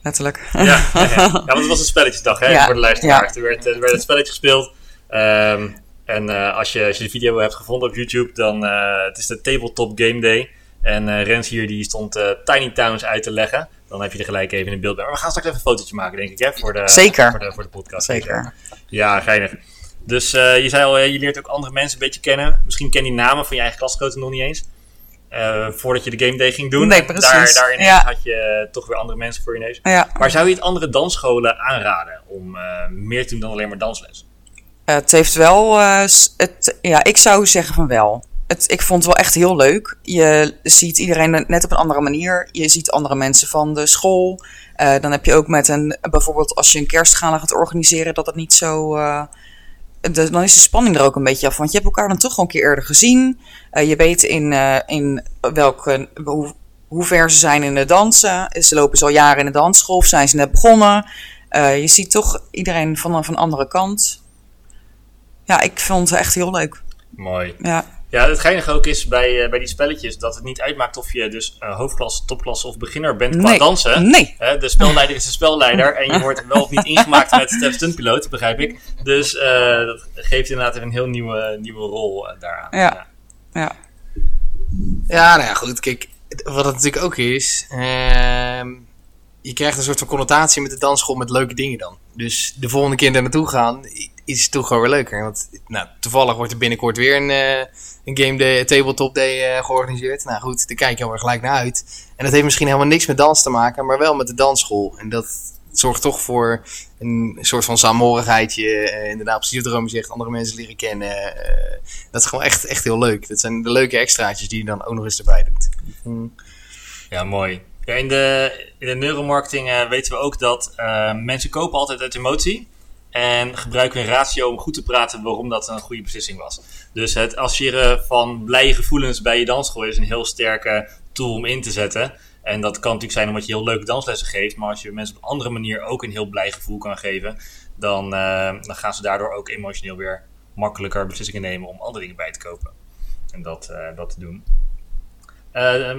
Letterlijk. 0.02 0.50
Ja, 0.54 0.62
ja, 0.64 0.80
ja. 0.94 1.10
ja, 1.16 1.32
want 1.46 1.58
het 1.58 1.68
was 1.68 1.80
een 1.80 1.86
spelletjesdag 1.86 2.40
hè, 2.40 2.48
Ja, 2.48 2.66
voor 2.66 2.74
de 2.74 2.80
luisteraars. 2.80 3.34
ja. 3.34 3.42
Er, 3.42 3.48
werd, 3.48 3.66
er 3.66 3.80
werd 3.80 3.94
een 3.94 4.00
spelletje 4.02 4.30
gespeeld. 4.32 4.72
Ehm, 5.10 5.68
en 6.06 6.54
als, 6.56 6.74
je, 6.74 6.86
als 6.86 6.98
je 6.98 7.04
de 7.04 7.10
video 7.10 7.38
hebt 7.40 7.56
gevonden 7.56 7.90
op 7.90 7.96
YouTube, 7.96 8.32
dan 8.34 8.62
het 9.06 9.18
is 9.18 9.28
de 9.28 9.42
Tabletop 9.42 9.92
Game 9.96 10.22
Day. 10.22 10.50
En 10.82 11.10
eh, 11.10 11.24
Rens 11.26 11.50
hier 11.50 11.68
die 11.68 11.84
stond 11.84 12.16
eh, 12.16 12.30
Tiny 12.44 12.72
Towns 12.72 13.06
uit 13.06 13.24
te 13.24 13.32
leggen. 13.32 13.68
Dan 13.88 14.02
heb 14.02 14.12
je 14.14 14.20
er 14.20 14.26
gelijk 14.26 14.52
even 14.52 14.72
in 14.72 14.80
beeld 14.80 14.96
bij. 14.96 15.04
Maar 15.06 15.14
we 15.14 15.20
gaan 15.20 15.30
straks 15.30 15.48
even 15.48 15.60
een 15.60 15.72
fotootje 15.72 15.96
maken, 15.96 16.18
denk 16.18 16.30
ik, 16.30 16.40
hè, 16.40 16.52
voor 16.54 16.74
de, 16.74 16.82
Zeker. 16.86 17.30
Voor 17.30 17.40
de, 17.40 17.52
voor 17.54 17.64
de 17.64 17.70
podcast. 17.70 18.06
Zeker. 18.06 18.54
Ja, 18.88 19.20
geinig. 19.20 19.54
Dus 20.06 20.34
eh, 20.34 20.64
je 20.64 20.70
zei 20.70 20.84
al, 20.84 20.98
je 21.00 21.20
leert 21.20 21.38
ook 21.38 21.48
andere 21.48 21.74
mensen 21.74 22.00
een 22.00 22.06
beetje 22.06 22.20
kennen. 22.22 22.62
Misschien 22.66 22.90
ken 22.90 23.04
je 23.04 23.10
die 23.10 23.18
namen 23.18 23.46
van 23.46 23.56
je 23.56 23.62
eigen 23.62 23.80
klasgenoten 23.80 24.20
nog 24.20 24.30
niet 24.30 24.42
eens. 24.42 24.64
Voordat 25.70 26.04
je 26.04 26.10
de 26.16 26.26
Game 26.26 26.38
Day 26.38 26.52
ging 26.52 26.72
doen. 26.72 26.88
Nee, 26.88 27.06
precies. 27.06 27.32
Daar, 27.32 27.54
daarin 27.54 27.80
Ja. 27.80 28.02
had 28.06 28.24
je 28.24 28.68
toch 28.72 28.88
weer 28.88 28.98
andere 28.98 29.18
mensen 29.18 29.44
voor 29.44 29.54
je 29.54 29.60
neus. 29.60 29.80
Ja. 29.84 30.10
Maar 30.18 30.32
zou 30.32 30.48
je 30.48 30.54
het 30.54 30.64
andere 30.64 30.90
dansscholen 30.90 31.58
aanraden 31.60 32.22
om 32.28 32.58
meer 32.90 33.24
te 33.24 33.30
doen 33.30 33.40
dan 33.40 33.52
alleen 33.52 33.70
maar 33.70 33.78
dansles? 33.78 34.26
Het 34.86 35.12
heeft 35.12 35.34
wel. 35.34 35.78
het, 36.38 36.78
ja, 36.82 37.04
ik 37.04 37.18
zou 37.18 37.46
zeggen 37.48 37.76
van 37.76 37.88
wel. 37.88 38.24
Het, 38.52 38.72
ik 38.72 38.82
vond 38.82 39.04
het 39.04 39.14
wel 39.14 39.24
echt 39.24 39.34
heel 39.34 39.56
leuk. 39.56 39.98
Je 40.02 40.56
ziet 40.64 40.98
iedereen 40.98 41.46
net 41.48 41.64
op 41.64 41.72
een 41.72 41.78
andere 41.78 42.02
manier. 42.02 42.50
Je 42.52 42.70
ziet 42.70 42.92
andere 42.92 43.16
mensen 43.16 43.48
van 43.48 43.74
de 43.74 43.88
school. 43.88 44.44
Eh, 44.76 44.96
dan 45.02 45.12
heb 45.12 45.26
je 45.26 45.34
ook 45.34 45.48
met 45.48 45.68
een. 45.68 45.98
Bijvoorbeeld 46.10 46.56
als 46.56 46.72
je 46.72 46.80
een 46.80 46.88
kerstgala 46.88 47.38
gaat 47.38 47.54
organiseren, 47.54 48.14
dat 48.14 48.26
het 48.26 48.36
niet 48.36 48.54
zo. 48.54 48.96
eh, 48.96 49.24
de- 50.02 50.30
dan 50.30 50.44
is 50.44 50.54
de 50.54 50.60
spanning 50.60 50.96
er 50.96 51.02
ook 51.02 51.16
een 51.16 51.24
beetje 51.24 51.48
af. 51.48 51.58
Want 51.58 51.72
je 51.72 51.78
hebt 51.78 51.90
elkaar 51.90 52.08
dan 52.08 52.18
toch 52.18 52.34
gewoon 52.34 52.46
een 52.46 52.52
keer 52.56 52.64
eerder 52.70 52.84
gezien. 52.86 53.40
Eh, 53.72 53.88
je 53.90 53.96
weet 53.96 54.24
in, 54.24 54.54
in 54.86 55.24
welke. 55.54 56.10
Hoe, 56.24 56.54
hoe 56.88 57.04
ver 57.04 57.32
ze 57.32 57.38
zijn 57.38 57.64
in 57.64 57.76
het 57.76 57.88
dansen. 57.88 58.48
Ze 58.64 58.76
lopen 58.76 58.98
ze 58.98 59.04
al 59.04 59.10
jaren 59.12 59.40
in 59.40 59.46
de 59.46 59.52
dansschool 59.52 59.96
of 59.98 60.06
zijn 60.06 60.30
ze 60.30 60.36
net 60.36 60.52
begonnen. 60.52 61.06
Je 61.52 61.88
ziet 61.88 62.12
toch 62.12 62.42
iedereen 62.52 62.98
vanaf 62.98 63.28
een 63.28 63.36
andere 63.36 63.68
kant. 63.68 64.22
Ja, 65.44 65.62
ik 65.62 65.80
vond 65.80 66.10
het 66.10 66.20
echt 66.20 66.34
heel 66.36 66.52
leuk. 66.52 66.82
Mooi. 67.10 67.56
Ja, 67.60 67.86
Ja, 68.12 68.28
het 68.30 68.40
geinige 68.40 68.72
ook 68.72 68.86
is 68.86 69.06
bij, 69.06 69.44
eh, 69.44 69.50
bij 69.50 69.60
die 69.60 69.68
spelletjes 69.68 70.18
dat 70.18 70.36
het 70.36 70.44
niet 70.44 70.62
uitmaakt 70.62 70.98
of 70.98 71.14
je 71.14 71.30
dus 71.30 71.56
eh, 71.60 71.76
hoofdklasse, 71.76 72.26
topklasse 72.26 72.68
of 72.68 72.78
beginner 72.78 73.16
bent 73.16 73.36
qua 73.36 73.50
nee. 73.50 73.60
dansen. 73.60 74.10
Nee. 74.10 74.36
Hè, 74.38 74.58
de 74.58 74.70
spelleider 74.70 75.16
is 75.16 75.26
de 75.26 75.32
spelleider 75.32 75.96
en 75.96 76.14
je 76.14 76.20
wordt 76.20 76.48
wel 76.48 76.62
of 76.64 76.70
niet 76.70 76.86
ingemaakt 76.96 77.32
met 77.32 77.52
Stef 77.52 77.74
Stuntpiloot, 77.74 78.30
begrijp 78.30 78.60
ik. 78.60 78.80
Dus 79.04 79.36
eh, 79.36 79.86
dat 79.86 80.08
geeft 80.16 80.50
inderdaad 80.50 80.76
even 80.76 80.88
een 80.88 80.94
heel 80.94 81.06
nieuwe, 81.08 81.58
nieuwe 81.62 81.80
rol 81.80 82.28
daaraan. 82.40 82.80
Ja. 82.80 83.08
Ja. 83.54 83.72
Ja, 85.08 85.36
nou 85.36 85.48
ja, 85.48 85.54
goed. 85.54 85.80
Kijk, 85.80 86.08
wat 86.44 86.66
het 86.66 86.74
natuurlijk 86.76 87.04
ook 87.04 87.18
is. 87.18 87.68
ehm, 87.70 88.70
je 89.42 89.54
krijgt 89.54 89.78
een 89.78 89.84
soort 89.84 90.00
van 90.00 90.08
connotatie 90.08 90.62
met 90.62 90.72
de 90.72 90.78
dansschool 90.78 91.16
met 91.16 91.30
leuke 91.30 91.54
dingen 91.54 91.78
dan. 91.78 91.98
Dus 92.16 92.56
de 92.60 92.70
volgende 92.70 92.96
keer 92.96 93.14
daar 93.14 93.22
naartoe 93.22 93.48
gaan 93.48 93.82
is 94.26 94.50
toch 94.50 94.68
gewoon 94.68 94.82
weer 94.82 94.92
leuker. 94.92 95.24
Want 95.24 95.50
nou, 95.68 95.88
toevallig 96.00 96.36
wordt 96.36 96.52
er 96.52 96.58
binnenkort 96.58 96.98
weer 96.98 97.16
een, 97.16 97.30
eh, 97.30 97.66
een 98.06 98.18
game 98.18 98.38
day, 98.38 98.66
tabletop 98.66 99.16
day 99.16 99.56
eh, 99.56 99.66
georganiseerd. 99.66 100.24
Nou 100.24 100.42
goed, 100.42 100.68
daar 100.68 100.78
kijk 100.78 100.98
je 100.98 101.04
alweer 101.04 101.20
gelijk 101.20 101.42
naar 101.42 101.56
uit. 101.56 101.86
En 102.16 102.24
dat 102.24 102.34
heeft 102.34 102.44
misschien 102.44 102.68
helemaal 102.68 102.88
niks 102.88 103.06
met 103.06 103.18
dans 103.18 103.42
te 103.42 103.50
maken, 103.50 103.86
maar 103.86 103.98
wel 103.98 104.16
met 104.16 104.28
de 104.28 104.34
dansschool. 104.34 104.94
En 104.98 105.10
dat 105.10 105.28
zorgt 105.72 106.02
toch 106.02 106.22
voor 106.22 106.64
een 107.00 107.38
soort 107.42 107.66
van 107.66 107.78
saamhorigheidje. 107.78 108.90
eh, 108.90 109.10
inderdaad, 109.10 109.40
precies 109.40 109.64
Rome 109.64 109.90
zegt, 109.90 110.10
andere 110.10 110.30
mensen 110.30 110.56
leren 110.56 110.76
kennen. 110.76 111.34
dat 112.12 112.22
is 112.22 112.28
gewoon 112.28 112.44
echt, 112.44 112.66
echt 112.66 112.84
heel 112.84 112.98
leuk. 112.98 113.28
Dat 113.28 113.40
zijn 113.40 113.62
de 113.62 113.72
leuke 113.72 113.98
extraatjes 113.98 114.48
die 114.48 114.60
je 114.60 114.66
dan 114.66 114.86
ook 114.86 114.94
nog 114.94 115.04
eens 115.04 115.20
erbij 115.20 115.44
doet. 115.44 115.70
Ja, 117.10 117.24
mooi. 117.24 117.62
Ja, 117.86 117.94
in, 117.94 118.08
de, 118.08 118.52
in 118.80 118.88
de 118.88 118.96
neuromarketing 118.96 119.88
weten 119.90 120.12
we 120.12 120.18
ook 120.18 120.40
dat 120.40 120.74
mensen 121.16 121.50
kopen 121.50 121.80
altijd 121.80 122.02
uit 122.02 122.16
emotie. 122.16 122.68
En 123.12 123.58
gebruiken 123.58 124.00
een 124.00 124.08
ratio 124.08 124.50
om 124.50 124.60
goed 124.60 124.74
te 124.74 124.84
praten 124.84 125.24
waarom 125.24 125.50
dat 125.50 125.70
een 125.70 125.80
goede 125.80 126.02
beslissing 126.02 126.40
was. 126.40 126.62
Dus 126.94 127.14
het 127.14 127.36
associëren 127.36 128.06
van 128.06 128.44
blije 128.44 128.74
gevoelens 128.74 129.22
bij 129.22 129.40
je 129.40 129.46
dansschool 129.46 129.84
is 129.84 129.98
een 129.98 130.04
heel 130.04 130.26
sterke 130.26 130.90
tool 131.12 131.34
om 131.34 131.46
in 131.46 131.62
te 131.62 131.72
zetten. 131.72 132.14
En 132.42 132.62
dat 132.62 132.80
kan 132.80 132.92
natuurlijk 132.92 133.20
zijn 133.20 133.28
omdat 133.28 133.46
je 133.46 133.56
heel 133.56 133.64
leuke 133.64 133.86
danslessen 133.86 134.28
geeft. 134.28 134.56
Maar 134.56 134.70
als 134.70 134.82
je 134.82 134.92
mensen 134.92 135.16
op 135.16 135.24
een 135.24 135.30
andere 135.30 135.50
manier 135.50 135.82
ook 135.82 136.04
een 136.04 136.12
heel 136.12 136.26
blij 136.26 136.52
gevoel 136.52 136.78
kan 136.78 136.98
geven. 136.98 137.38
Dan, 137.76 138.14
eh, 138.14 138.62
dan 138.62 138.76
gaan 138.76 138.94
ze 138.94 139.02
daardoor 139.02 139.32
ook 139.32 139.50
emotioneel 139.50 139.96
weer 139.96 140.24
makkelijker 140.56 141.08
beslissingen 141.08 141.42
nemen 141.42 141.70
om 141.70 141.80
andere 141.80 142.00
dingen 142.00 142.16
bij 142.16 142.32
te 142.32 142.40
kopen. 142.40 142.72
En 143.32 143.42
dat, 143.42 143.70
eh, 143.70 143.96
dat 143.96 144.10
te 144.10 144.20
doen. 144.20 144.44
Eh, 145.52 145.98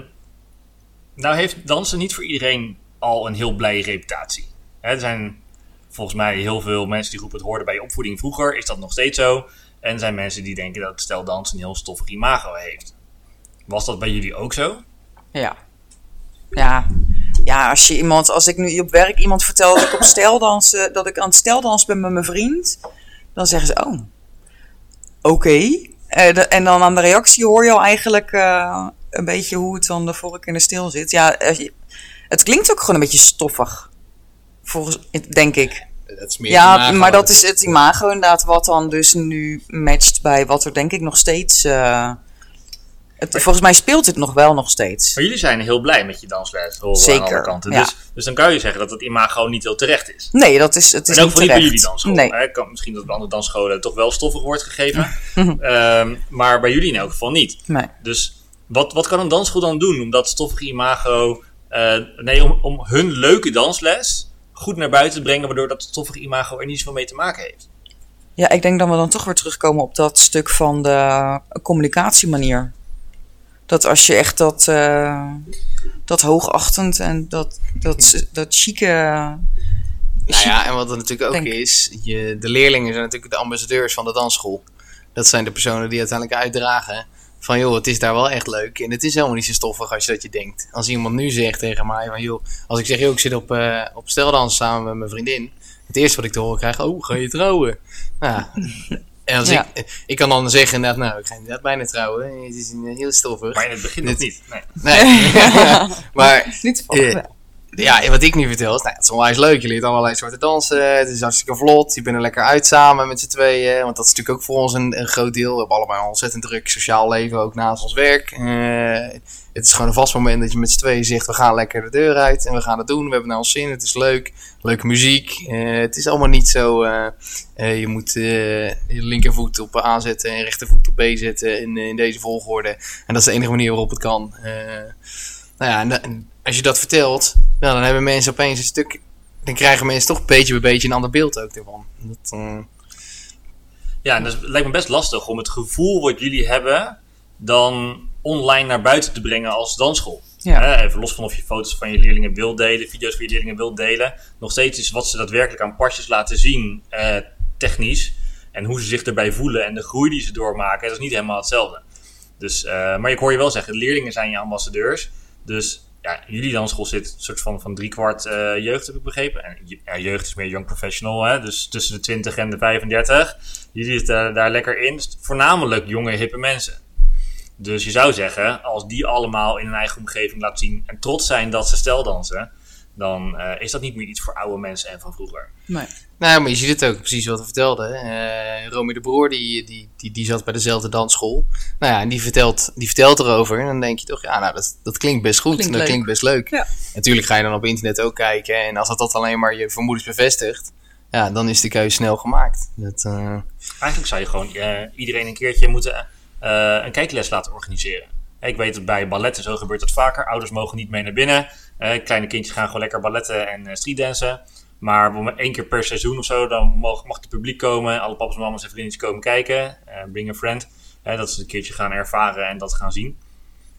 nou 1.15 1.37
heeft 1.37 1.67
dansen 1.67 1.99
niet 1.99 2.15
voor 2.15 2.25
iedereen 2.25 2.79
al 2.99 3.27
een 3.27 3.35
heel 3.35 3.55
blije 3.55 3.83
reputatie. 3.83 4.47
Hè, 4.81 4.91
er 4.91 5.01
zijn 5.01 5.42
volgens 5.93 6.17
mij 6.17 6.37
heel 6.37 6.61
veel 6.61 6.87
mensen 6.87 7.11
die 7.11 7.21
roepen 7.21 7.39
het 7.39 7.47
hoorde 7.47 7.65
bij 7.65 7.75
je 7.75 7.83
opvoeding 7.83 8.19
vroeger. 8.19 8.57
Is 8.57 8.65
dat 8.67 8.79
nog 8.79 8.93
steeds 8.93 9.19
zo? 9.19 9.47
En 9.81 9.99
zijn 9.99 10.15
mensen 10.15 10.45
die 10.45 10.55
denken 10.55 10.83
dat 10.83 11.01
stel 11.01 11.25
dansen 11.25 11.57
een 11.57 11.65
heel 11.65 11.75
stoffig 11.75 12.09
imago 12.09 12.55
heeft. 12.55 12.95
Was 13.67 13.85
dat 13.85 13.99
bij 13.99 14.11
jullie 14.11 14.35
ook 14.35 14.53
zo? 14.53 14.83
Ja. 15.33 15.57
Ja. 16.51 16.87
Ja, 17.45 17.71
als 17.71 17.87
je 17.87 17.97
iemand, 17.97 18.31
als 18.31 18.47
ik 18.47 18.57
nu 18.57 18.79
op 18.79 18.91
werk 18.91 19.19
iemand 19.19 19.45
vertel 19.45 19.75
dat 19.75 19.85
ik 19.85 19.95
op 19.95 20.03
steldansen, 20.03 20.93
dat 20.93 21.07
ik 21.07 21.19
aan 21.19 21.29
het 21.29 21.35
steldansen 21.35 21.87
ben 21.87 22.01
met 22.01 22.11
mijn 22.13 22.25
vriend, 22.25 22.81
dan 23.35 23.47
zeggen 23.47 23.69
ze, 23.69 23.85
oh, 23.85 24.01
oké. 25.23 25.91
Eh, 26.07 26.53
en 26.53 26.65
dan 26.65 26.83
aan 26.83 26.95
de 26.95 27.01
reactie 27.01 27.47
hoor 27.47 27.65
je 27.65 27.73
al 27.73 27.83
eigenlijk 27.83 28.33
eh, 28.33 28.89
een 29.11 29.25
beetje 29.25 29.57
hoe 29.57 29.75
het 29.75 29.87
dan 29.87 30.07
de 30.07 30.15
vork 30.15 30.47
in 30.47 30.53
de 30.53 30.61
stil 30.61 30.91
zit. 30.91 31.11
Ja, 31.11 31.37
eh, 31.37 31.69
het 32.29 32.43
klinkt 32.43 32.71
ook 32.71 32.81
gewoon 32.81 32.95
een 32.95 33.01
beetje 33.01 33.19
stoffig. 33.19 33.91
Volgens, 34.73 34.99
denk 35.29 35.57
ik. 35.57 35.87
Dat 36.07 36.31
is 36.31 36.39
meer 36.39 36.51
Ja, 36.53 36.75
imago. 36.77 36.97
maar 36.97 37.13
dat 37.13 37.29
is 37.29 37.43
het 37.43 37.63
imago 37.63 38.07
inderdaad 38.07 38.45
wat 38.45 38.65
dan 38.65 38.89
dus 38.89 39.15
nu 39.15 39.63
matcht 39.67 40.23
bij 40.23 40.47
wat 40.47 40.65
er 40.65 40.75
denk 40.75 40.93
ik 40.93 41.01
nog 41.01 41.17
steeds 41.17 41.65
eh, 41.65 42.11
Het, 43.17 43.31
volgens 43.31 43.61
mij 43.61 43.73
speelt 43.73 44.07
het 44.07 44.17
nog 44.17 44.33
wel 44.33 44.55
nog 44.55 44.71
steeds. 44.71 45.15
Maar 45.15 45.25
jullie 45.25 45.39
zijn 45.39 45.61
heel 45.61 45.81
blij 45.81 46.05
met 46.07 46.21
je 46.21 46.27
dansles. 46.27 46.79
Zeker, 46.93 47.23
Aan 47.23 47.33
alle 47.33 47.41
kanten. 47.43 47.71
ja. 47.73 47.81
Dus, 47.83 47.97
dus 48.15 48.25
dan 48.25 48.35
kan 48.35 48.53
je 48.53 48.59
zeggen 48.59 48.81
dat 48.81 48.91
het 48.91 49.03
imago 49.03 49.47
niet 49.47 49.63
heel 49.63 49.75
terecht 49.75 50.15
is. 50.15 50.29
Nee, 50.33 50.59
dat 50.59 50.77
is, 50.77 50.93
het 50.93 51.09
is 51.09 51.17
en 51.17 51.23
ook 51.23 51.29
niet 51.29 51.37
bij 51.39 51.47
terecht. 51.47 51.65
jullie 51.65 51.83
dansschool. 51.83 52.15
Nee. 52.15 52.29
Hè? 52.35 52.51
Kan, 52.51 52.71
misschien 52.71 52.95
dat 52.95 53.05
bij 53.05 53.15
andere 53.15 53.31
dansscholen 53.33 53.81
toch 53.81 53.95
wel 53.95 54.11
stoffig 54.11 54.43
wordt 54.43 54.63
gegeven. 54.63 55.11
Ehm, 55.61 56.15
maar 56.29 56.61
bij 56.61 56.73
jullie 56.73 56.89
in 56.93 56.97
elk 56.99 57.11
geval 57.11 57.31
niet. 57.31 57.57
nee. 57.67 57.87
Dus 58.03 58.37
wat, 58.67 58.93
wat 58.93 59.07
kan 59.09 59.21
een 59.21 59.29
dansschool 59.29 59.61
dan 59.61 59.79
doen 59.79 60.01
om 60.01 60.11
dat 60.11 60.29
stoffige 60.29 60.65
imago... 60.65 61.43
eh, 61.69 61.97
nee, 62.17 62.45
om, 62.45 62.59
om 62.63 62.85
hun 62.85 63.11
leuke 63.13 63.51
dansles 63.51 64.31
goed 64.63 64.77
naar 64.77 64.91
buiten 64.91 65.19
te 65.19 65.23
brengen... 65.23 65.47
waardoor 65.47 65.69
dat 65.69 65.83
stoffige 65.83 66.19
imago 66.19 66.59
er 66.59 66.67
niet 66.67 66.79
zoveel 66.79 66.93
mee 66.93 67.05
te 67.05 67.15
maken 67.15 67.43
heeft. 67.43 67.69
Ja, 68.35 68.49
ik 68.49 68.63
denk 68.63 68.79
dat 68.79 68.89
we 68.89 68.95
dan 68.95 69.09
toch 69.09 69.25
weer 69.25 69.35
terugkomen 69.35 69.83
op 69.83 69.95
dat 69.95 70.19
stuk 70.19 70.51
van 70.51 70.83
de 70.83 71.41
communicatiemanier. 71.63 72.73
Dat 73.67 73.87
als 73.87 74.07
je 74.07 74.15
echt 74.15 74.39
dat, 74.39 74.69
eh, 74.69 75.31
dat 76.05 76.21
hoogachtend 76.21 77.01
en 77.01 77.29
dat, 77.29 77.61
dat, 77.75 78.27
dat 78.33 78.55
chique... 78.55 78.87
Nou 80.27 80.45
ja, 80.45 80.67
en 80.67 80.75
wat 80.75 80.91
er 80.91 80.97
natuurlijk 80.97 81.31
ook 81.31 81.43
Denk- 81.45 81.55
is, 81.55 81.99
je, 82.03 82.37
de 82.41 82.49
leerlingen 82.49 82.93
zijn 82.93 83.05
natuurlijk 83.05 83.33
de 83.33 83.39
ambassadeurs 83.39 83.95
van 83.95 84.05
de 84.05 84.13
dansschool. 84.13 84.63
Dat 85.13 85.27
zijn 85.27 85.45
de 85.45 85.53
personen 85.53 85.89
die 85.89 85.99
uiteindelijk 85.99 86.41
uitdragen 86.41 87.07
van 87.45 87.59
joh, 87.59 87.75
het 87.75 87.87
is 87.87 87.99
daar 87.99 88.15
wel 88.15 88.31
echt 88.31 88.47
leuk. 88.47 88.79
En 88.79 88.91
het 88.91 89.05
is 89.05 89.15
helemaal 89.15 89.35
niet 89.35 89.45
zo 89.45 89.53
stoffig 89.53 89.93
als 89.93 90.05
je 90.05 90.13
dat 90.13 90.23
je 90.23 90.29
denkt. 90.29 90.69
Als 90.73 90.89
iemand 90.89 91.15
nu 91.15 91.31
zegt 91.31 91.59
tegen 91.59 91.87
mij 91.87 92.07
van 92.07 92.23
joh, 92.23 92.45
als 92.67 92.81
ik 92.81 92.87
zeg 92.87 92.99
joh, 92.99 93.13
ik 93.13 93.19
zit 93.19 93.35
op, 93.35 93.51
eh 93.51 93.87
op 93.95 94.09
steldans 94.11 94.57
samen 94.57 94.85
met 94.85 94.95
mijn 94.95 95.11
vriendin. 95.11 95.51
Het 95.87 95.97
eerste 95.97 96.17
wat 96.17 96.25
ik 96.25 96.33
te 96.33 96.41
horen 96.41 96.59
krijg, 96.59 96.81
oh, 96.81 97.05
ga 97.05 97.15
je 97.15 97.29
trouwen? 97.29 97.79
Nou, 98.21 98.43
en 99.25 99.39
als 99.39 99.49
Ja. 99.49 99.67
ik, 99.75 100.03
ik 100.07 100.17
kan 100.17 100.29
dan 100.29 100.51
zeggen 100.51 100.77
inderdaad, 100.77 100.99
nou, 100.99 101.21
ik 101.21 101.27
ga 101.27 101.35
inderdaad 101.35 101.63
bijna 101.63 101.85
trouwen. 101.85 102.45
Het 102.45 102.55
is 102.55 102.71
een 102.71 102.95
heel 102.97 103.13
stoffig. 103.13 103.55
Maar 103.55 103.65
in 103.65 103.71
het 103.71 103.83
begin 103.83 104.05
nog 104.05 104.19
niet. 104.19 104.41
Nee. 104.51 104.63
Nee, 105.05 105.33
maar 106.15 106.59
Niet 106.63 106.83
van, 106.87 106.99
Eh, 106.99 107.23
ja, 107.75 108.11
wat 108.11 108.23
ik 108.23 108.35
nu 108.35 108.47
vertel 108.47 108.75
is, 108.75 108.83
nou, 108.83 108.95
het 108.95 109.05
is 109.05 109.11
onwijs 109.11 109.37
leuk. 109.37 109.63
Je 109.63 109.69
leert 109.69 109.83
allerlei 109.83 110.15
soorten 110.15 110.41
dansen. 110.41 110.97
Het 110.99 111.09
is 111.09 111.21
hartstikke 111.21 111.57
vlot. 111.57 111.95
Je 111.95 112.03
bent 112.03 112.17
er 112.17 112.23
lekker 112.23 112.43
uit 112.43 112.67
samen 112.67 113.09
met 113.09 113.21
z'n 113.21 113.27
tweeën. 113.29 113.83
Want 113.83 113.97
dat 113.97 114.05
is 114.05 114.11
natuurlijk 114.11 114.39
ook 114.39 114.45
voor 114.45 114.57
ons 114.59 114.73
een, 114.73 114.99
een 114.99 115.07
groot 115.07 115.35
deel. 115.35 115.53
We 115.53 115.59
hebben 115.59 115.77
allebei 115.77 116.01
een 116.01 116.07
ontzettend 116.07 116.43
druk 116.43 116.69
sociaal 116.69 117.09
leven, 117.09 117.39
ook 117.39 117.55
naast 117.55 117.83
ons 117.83 117.93
werk. 117.93 118.31
Eh, 118.31 119.21
het 119.53 119.65
is 119.65 119.73
gewoon 119.73 119.87
een 119.87 119.95
vast 119.95 120.15
moment 120.15 120.41
dat 120.41 120.53
je 120.53 120.59
met 120.59 120.71
z'n 120.71 120.79
tweeën 120.79 121.05
zegt, 121.05 121.27
we 121.27 121.35
gaan 121.35 121.55
lekker 121.55 121.83
de 121.83 121.91
deur 121.91 122.15
uit. 122.17 122.47
En 122.47 122.55
we 122.55 122.61
gaan 122.61 122.79
het 122.79 122.87
doen. 122.87 123.05
We 123.05 123.11
hebben 123.11 123.29
naar 123.29 123.39
ons 123.39 123.51
zin. 123.53 123.71
Het 123.71 123.83
is 123.83 123.95
leuk. 123.95 124.33
Leuke 124.63 124.87
muziek. 124.87 125.31
Eh, 125.49 125.79
het 125.79 125.97
is 125.97 126.07
allemaal 126.07 126.29
niet 126.29 126.49
zo... 126.49 126.83
eh, 126.83 127.79
je 127.81 127.87
moet 127.87 128.13
je 128.13 128.77
linkervoet 128.87 129.59
op 129.59 129.77
A 129.77 130.01
zetten 130.01 130.31
en 130.31 130.43
rechtervoet 130.43 130.89
op 130.89 130.97
B 130.97 131.03
zetten 131.15 131.61
in, 131.61 131.77
in 131.77 131.97
deze 131.97 132.21
volgorde. 132.21 132.69
En 132.69 133.15
dat 133.15 133.17
is 133.17 133.25
de 133.25 133.33
enige 133.33 133.51
manier 133.51 133.71
waarop 133.71 133.91
het 133.91 133.99
kan. 133.99 134.35
Nou 135.63 135.75
ja, 135.75 136.01
en, 136.03 136.31
als 136.43 136.57
je 136.57 136.63
dat 136.63 136.79
vertelt, 136.79 137.35
nou, 137.61 137.75
dan 137.75 137.83
hebben 137.83 138.03
mensen 138.03 138.33
opeens 138.33 138.59
een 138.59 138.65
stuk. 138.65 139.01
Dan 139.45 139.55
krijgen 139.55 139.87
mensen 139.87 140.15
toch 140.15 140.25
beetje 140.25 140.61
bij 140.61 140.73
beetje 140.73 140.89
een 140.89 140.95
ander 140.95 141.11
beeld 141.11 141.39
ook 141.41 141.53
ervan. 141.53 141.87
Dat, 141.99 142.31
eh, 142.31 142.59
Ja, 144.03 144.17
en 144.17 144.25
dat 144.25 144.33
is- 144.33 144.39
lijkt 144.41 144.67
me 144.67 144.73
best 144.73 144.89
lastig 144.89 145.29
om 145.29 145.39
het 145.39 145.49
gevoel 145.49 146.01
wat 146.01 146.21
jullie 146.21 146.47
hebben... 146.47 146.99
dan 147.37 148.01
online 148.21 148.67
naar 148.69 148.83
buiten 148.83 149.13
te 149.13 149.21
brengen 149.21 149.51
als 149.51 149.77
dansschool. 149.77 150.23
Ja. 150.39 150.83
Even 150.83 151.01
los 151.01 151.15
van 151.15 151.25
of 151.25 151.35
je 151.35 151.43
foto's 151.43 151.77
van 151.77 151.93
je 151.93 151.99
leerlingen 151.99 152.35
wil 152.35 152.55
delen, 152.55 152.89
video's 152.89 153.15
van 153.15 153.25
je 153.25 153.31
leerlingen 153.31 153.57
wil 153.57 153.75
delen. 153.75 154.15
Nog 154.41 154.51
steeds 154.51 154.79
is 154.79 154.91
wat 154.91 155.09
ze 155.09 155.17
daadwerkelijk 155.17 155.63
aan 155.63 155.77
pasjes 155.77 156.09
laten 156.09 156.39
zien, 156.39 156.83
eh, 156.89 157.17
technisch. 157.57 158.15
En 158.53 158.65
hoe 158.65 158.81
ze 158.81 158.87
zich 158.87 159.03
erbij 159.03 159.33
voelen 159.33 159.65
en 159.67 159.75
de 159.75 159.83
groei 159.83 160.11
die 160.11 160.21
ze 160.21 160.33
doormaken, 160.33 160.83
dat 160.89 160.97
is 160.97 161.03
niet 161.03 161.13
helemaal 161.13 161.37
hetzelfde. 161.37 161.83
Dus, 162.39 162.65
eh, 162.65 162.97
maar 162.97 163.11
ik 163.11 163.19
hoor 163.19 163.33
je 163.33 163.39
wel 163.39 163.51
zeggen, 163.51 163.73
de 163.73 163.79
leerlingen 163.79 164.13
zijn 164.13 164.31
je 164.31 164.39
ambassadeurs. 164.39 165.11
Dus 165.45 165.91
ja, 166.03 166.21
jullie 166.27 166.53
dansschool 166.53 166.87
zit 166.87 167.15
soort 167.19 167.41
van, 167.41 167.61
van 167.61 167.75
driekwart 167.75 168.27
eh 168.27 168.59
jeugd, 168.59 168.87
heb 168.87 168.97
ik 168.97 169.03
begrepen. 169.03 169.45
En 169.85 170.03
jeugd 170.03 170.27
is 170.27 170.35
meer 170.35 170.47
young 170.47 170.67
professional, 170.67 171.23
hè? 171.25 171.41
dus 171.41 171.69
tussen 171.69 171.95
de 171.95 172.01
20 172.01 172.37
en 172.37 172.51
de 172.51 172.59
35. 172.59 173.37
Jullie 173.73 173.99
zitten 173.99 174.35
daar 174.35 174.51
lekker 174.51 174.79
in. 174.79 174.97
Dus 174.97 175.17
voornamelijk 175.21 175.87
jonge, 175.87 176.11
hippe 176.11 176.39
mensen. 176.39 176.75
Dus 177.57 177.85
je 177.85 177.91
zou 177.91 178.13
zeggen, 178.13 178.63
als 178.63 178.87
die 178.87 179.07
allemaal 179.07 179.59
in 179.59 179.67
hun 179.67 179.75
eigen 179.75 179.99
omgeving 179.99 180.41
laten 180.41 180.59
zien 180.59 180.83
en 180.87 180.99
trots 180.99 181.27
zijn 181.27 181.51
dat 181.51 181.69
ze 181.69 181.77
steldansen, 181.77 182.51
dan 182.95 183.39
eh, 183.39 183.61
is 183.63 183.71
dat 183.71 183.81
niet 183.81 183.97
meer 183.97 184.07
iets 184.07 184.21
voor 184.21 184.35
oude 184.35 184.59
mensen 184.59 184.91
en 184.91 185.01
van 185.01 185.13
vroeger. 185.13 185.49
Nee. 185.67 185.87
nou, 186.19 186.41
maar 186.41 186.51
je 186.51 186.57
ziet 186.57 186.69
het 186.69 186.85
ook 186.85 186.99
precies 186.99 187.27
wat 187.27 187.39
we 187.39 187.45
vertelden. 187.45 187.95
Eh 187.95 188.69
Romy 188.69 188.93
de 188.93 189.01
Broer, 189.01 189.29
die, 189.29 189.65
die, 189.65 189.89
die, 189.97 190.11
die 190.11 190.25
zat 190.25 190.45
bij 190.45 190.53
dezelfde 190.53 190.89
dansschool. 190.89 191.47
Nou 191.79 191.93
ja, 191.93 192.01
en 192.01 192.09
die 192.09 192.23
vertelt, 192.23 192.73
die 192.75 192.87
vertelt 192.87 193.19
erover. 193.19 193.61
En 193.61 193.67
dan 193.67 193.81
denk 193.81 193.99
je 193.99 194.07
toch, 194.07 194.23
ja, 194.23 194.39
nou, 194.39 194.55
dat, 194.55 194.79
dat 194.83 194.99
klinkt 194.99 195.23
best 195.23 195.41
goed. 195.41 195.55
Klinkt 195.55 195.73
dat 195.73 195.81
leuk. 195.81 195.89
klinkt 195.89 196.07
best 196.07 196.23
leuk. 196.23 196.51
Ja. 196.51 196.67
Natuurlijk 196.95 197.27
ga 197.27 197.37
je 197.37 197.43
dan 197.43 197.55
op 197.55 197.65
internet 197.65 198.01
ook 198.01 198.15
kijken. 198.15 198.67
En 198.67 198.77
als 198.77 198.89
dat, 198.89 198.99
dat 198.99 199.13
alleen 199.13 199.39
maar 199.39 199.55
je 199.57 199.71
vermoedens 199.71 200.07
bevestigt, 200.07 200.73
ja, 201.11 201.31
dan 201.31 201.49
is 201.49 201.61
de 201.61 201.69
keuze 201.69 201.97
snel 201.97 202.17
gemaakt. 202.17 202.71
Dat, 202.77 203.05
eh, 203.05 203.37
Eigenlijk 203.79 204.07
zou 204.07 204.21
je 204.21 204.27
gewoon 204.27 204.55
eh, 204.55 204.81
iedereen 204.95 205.27
een 205.27 205.35
keertje 205.35 205.69
moeten 205.69 206.07
eh, 206.39 206.81
een 206.85 206.93
kijkles 206.93 207.31
laten 207.31 207.53
organiseren. 207.53 208.09
Ik 208.41 208.57
weet 208.57 208.75
dat 208.75 208.85
bij 208.85 209.09
balletten 209.09 209.43
zo 209.43 209.57
gebeurt 209.57 209.81
dat 209.81 209.91
vaker. 209.91 210.27
Ouders 210.27 210.51
mogen 210.51 210.77
niet 210.77 210.91
mee 210.91 211.03
naar 211.03 211.13
binnen. 211.13 211.49
Eh, 211.83 212.05
kleine 212.05 212.27
kindjes 212.27 212.55
gaan 212.55 212.67
gewoon 212.67 212.81
lekker 212.81 213.01
balletten 213.01 213.49
en 213.49 213.67
eh, 213.67 213.75
streetdansen. 213.75 214.41
Maar 214.79 215.37
één 215.37 215.53
keer 215.53 215.65
per 215.65 215.85
seizoen 215.85 216.19
of 216.19 216.25
zo, 216.25 216.47
dan 216.47 216.69
mag, 216.69 217.05
mag 217.05 217.17
het 217.17 217.29
publiek 217.29 217.59
komen. 217.59 218.01
Alle 218.01 218.17
papa's, 218.17 218.37
mama's 218.37 218.65
en 218.65 218.71
vriendjes 218.71 219.03
komen 219.03 219.21
kijken. 219.21 219.87
Eh, 219.87 220.03
bring 220.13 220.29
a 220.29 220.35
friend. 220.35 220.69
Dat 221.03 221.29
ze 221.29 221.35
het 221.35 221.39
een 221.39 221.47
keertje 221.47 221.73
gaan 221.73 221.93
ervaren 221.93 222.49
en 222.49 222.59
dat 222.59 222.75
gaan 222.75 222.93
zien. 222.93 223.19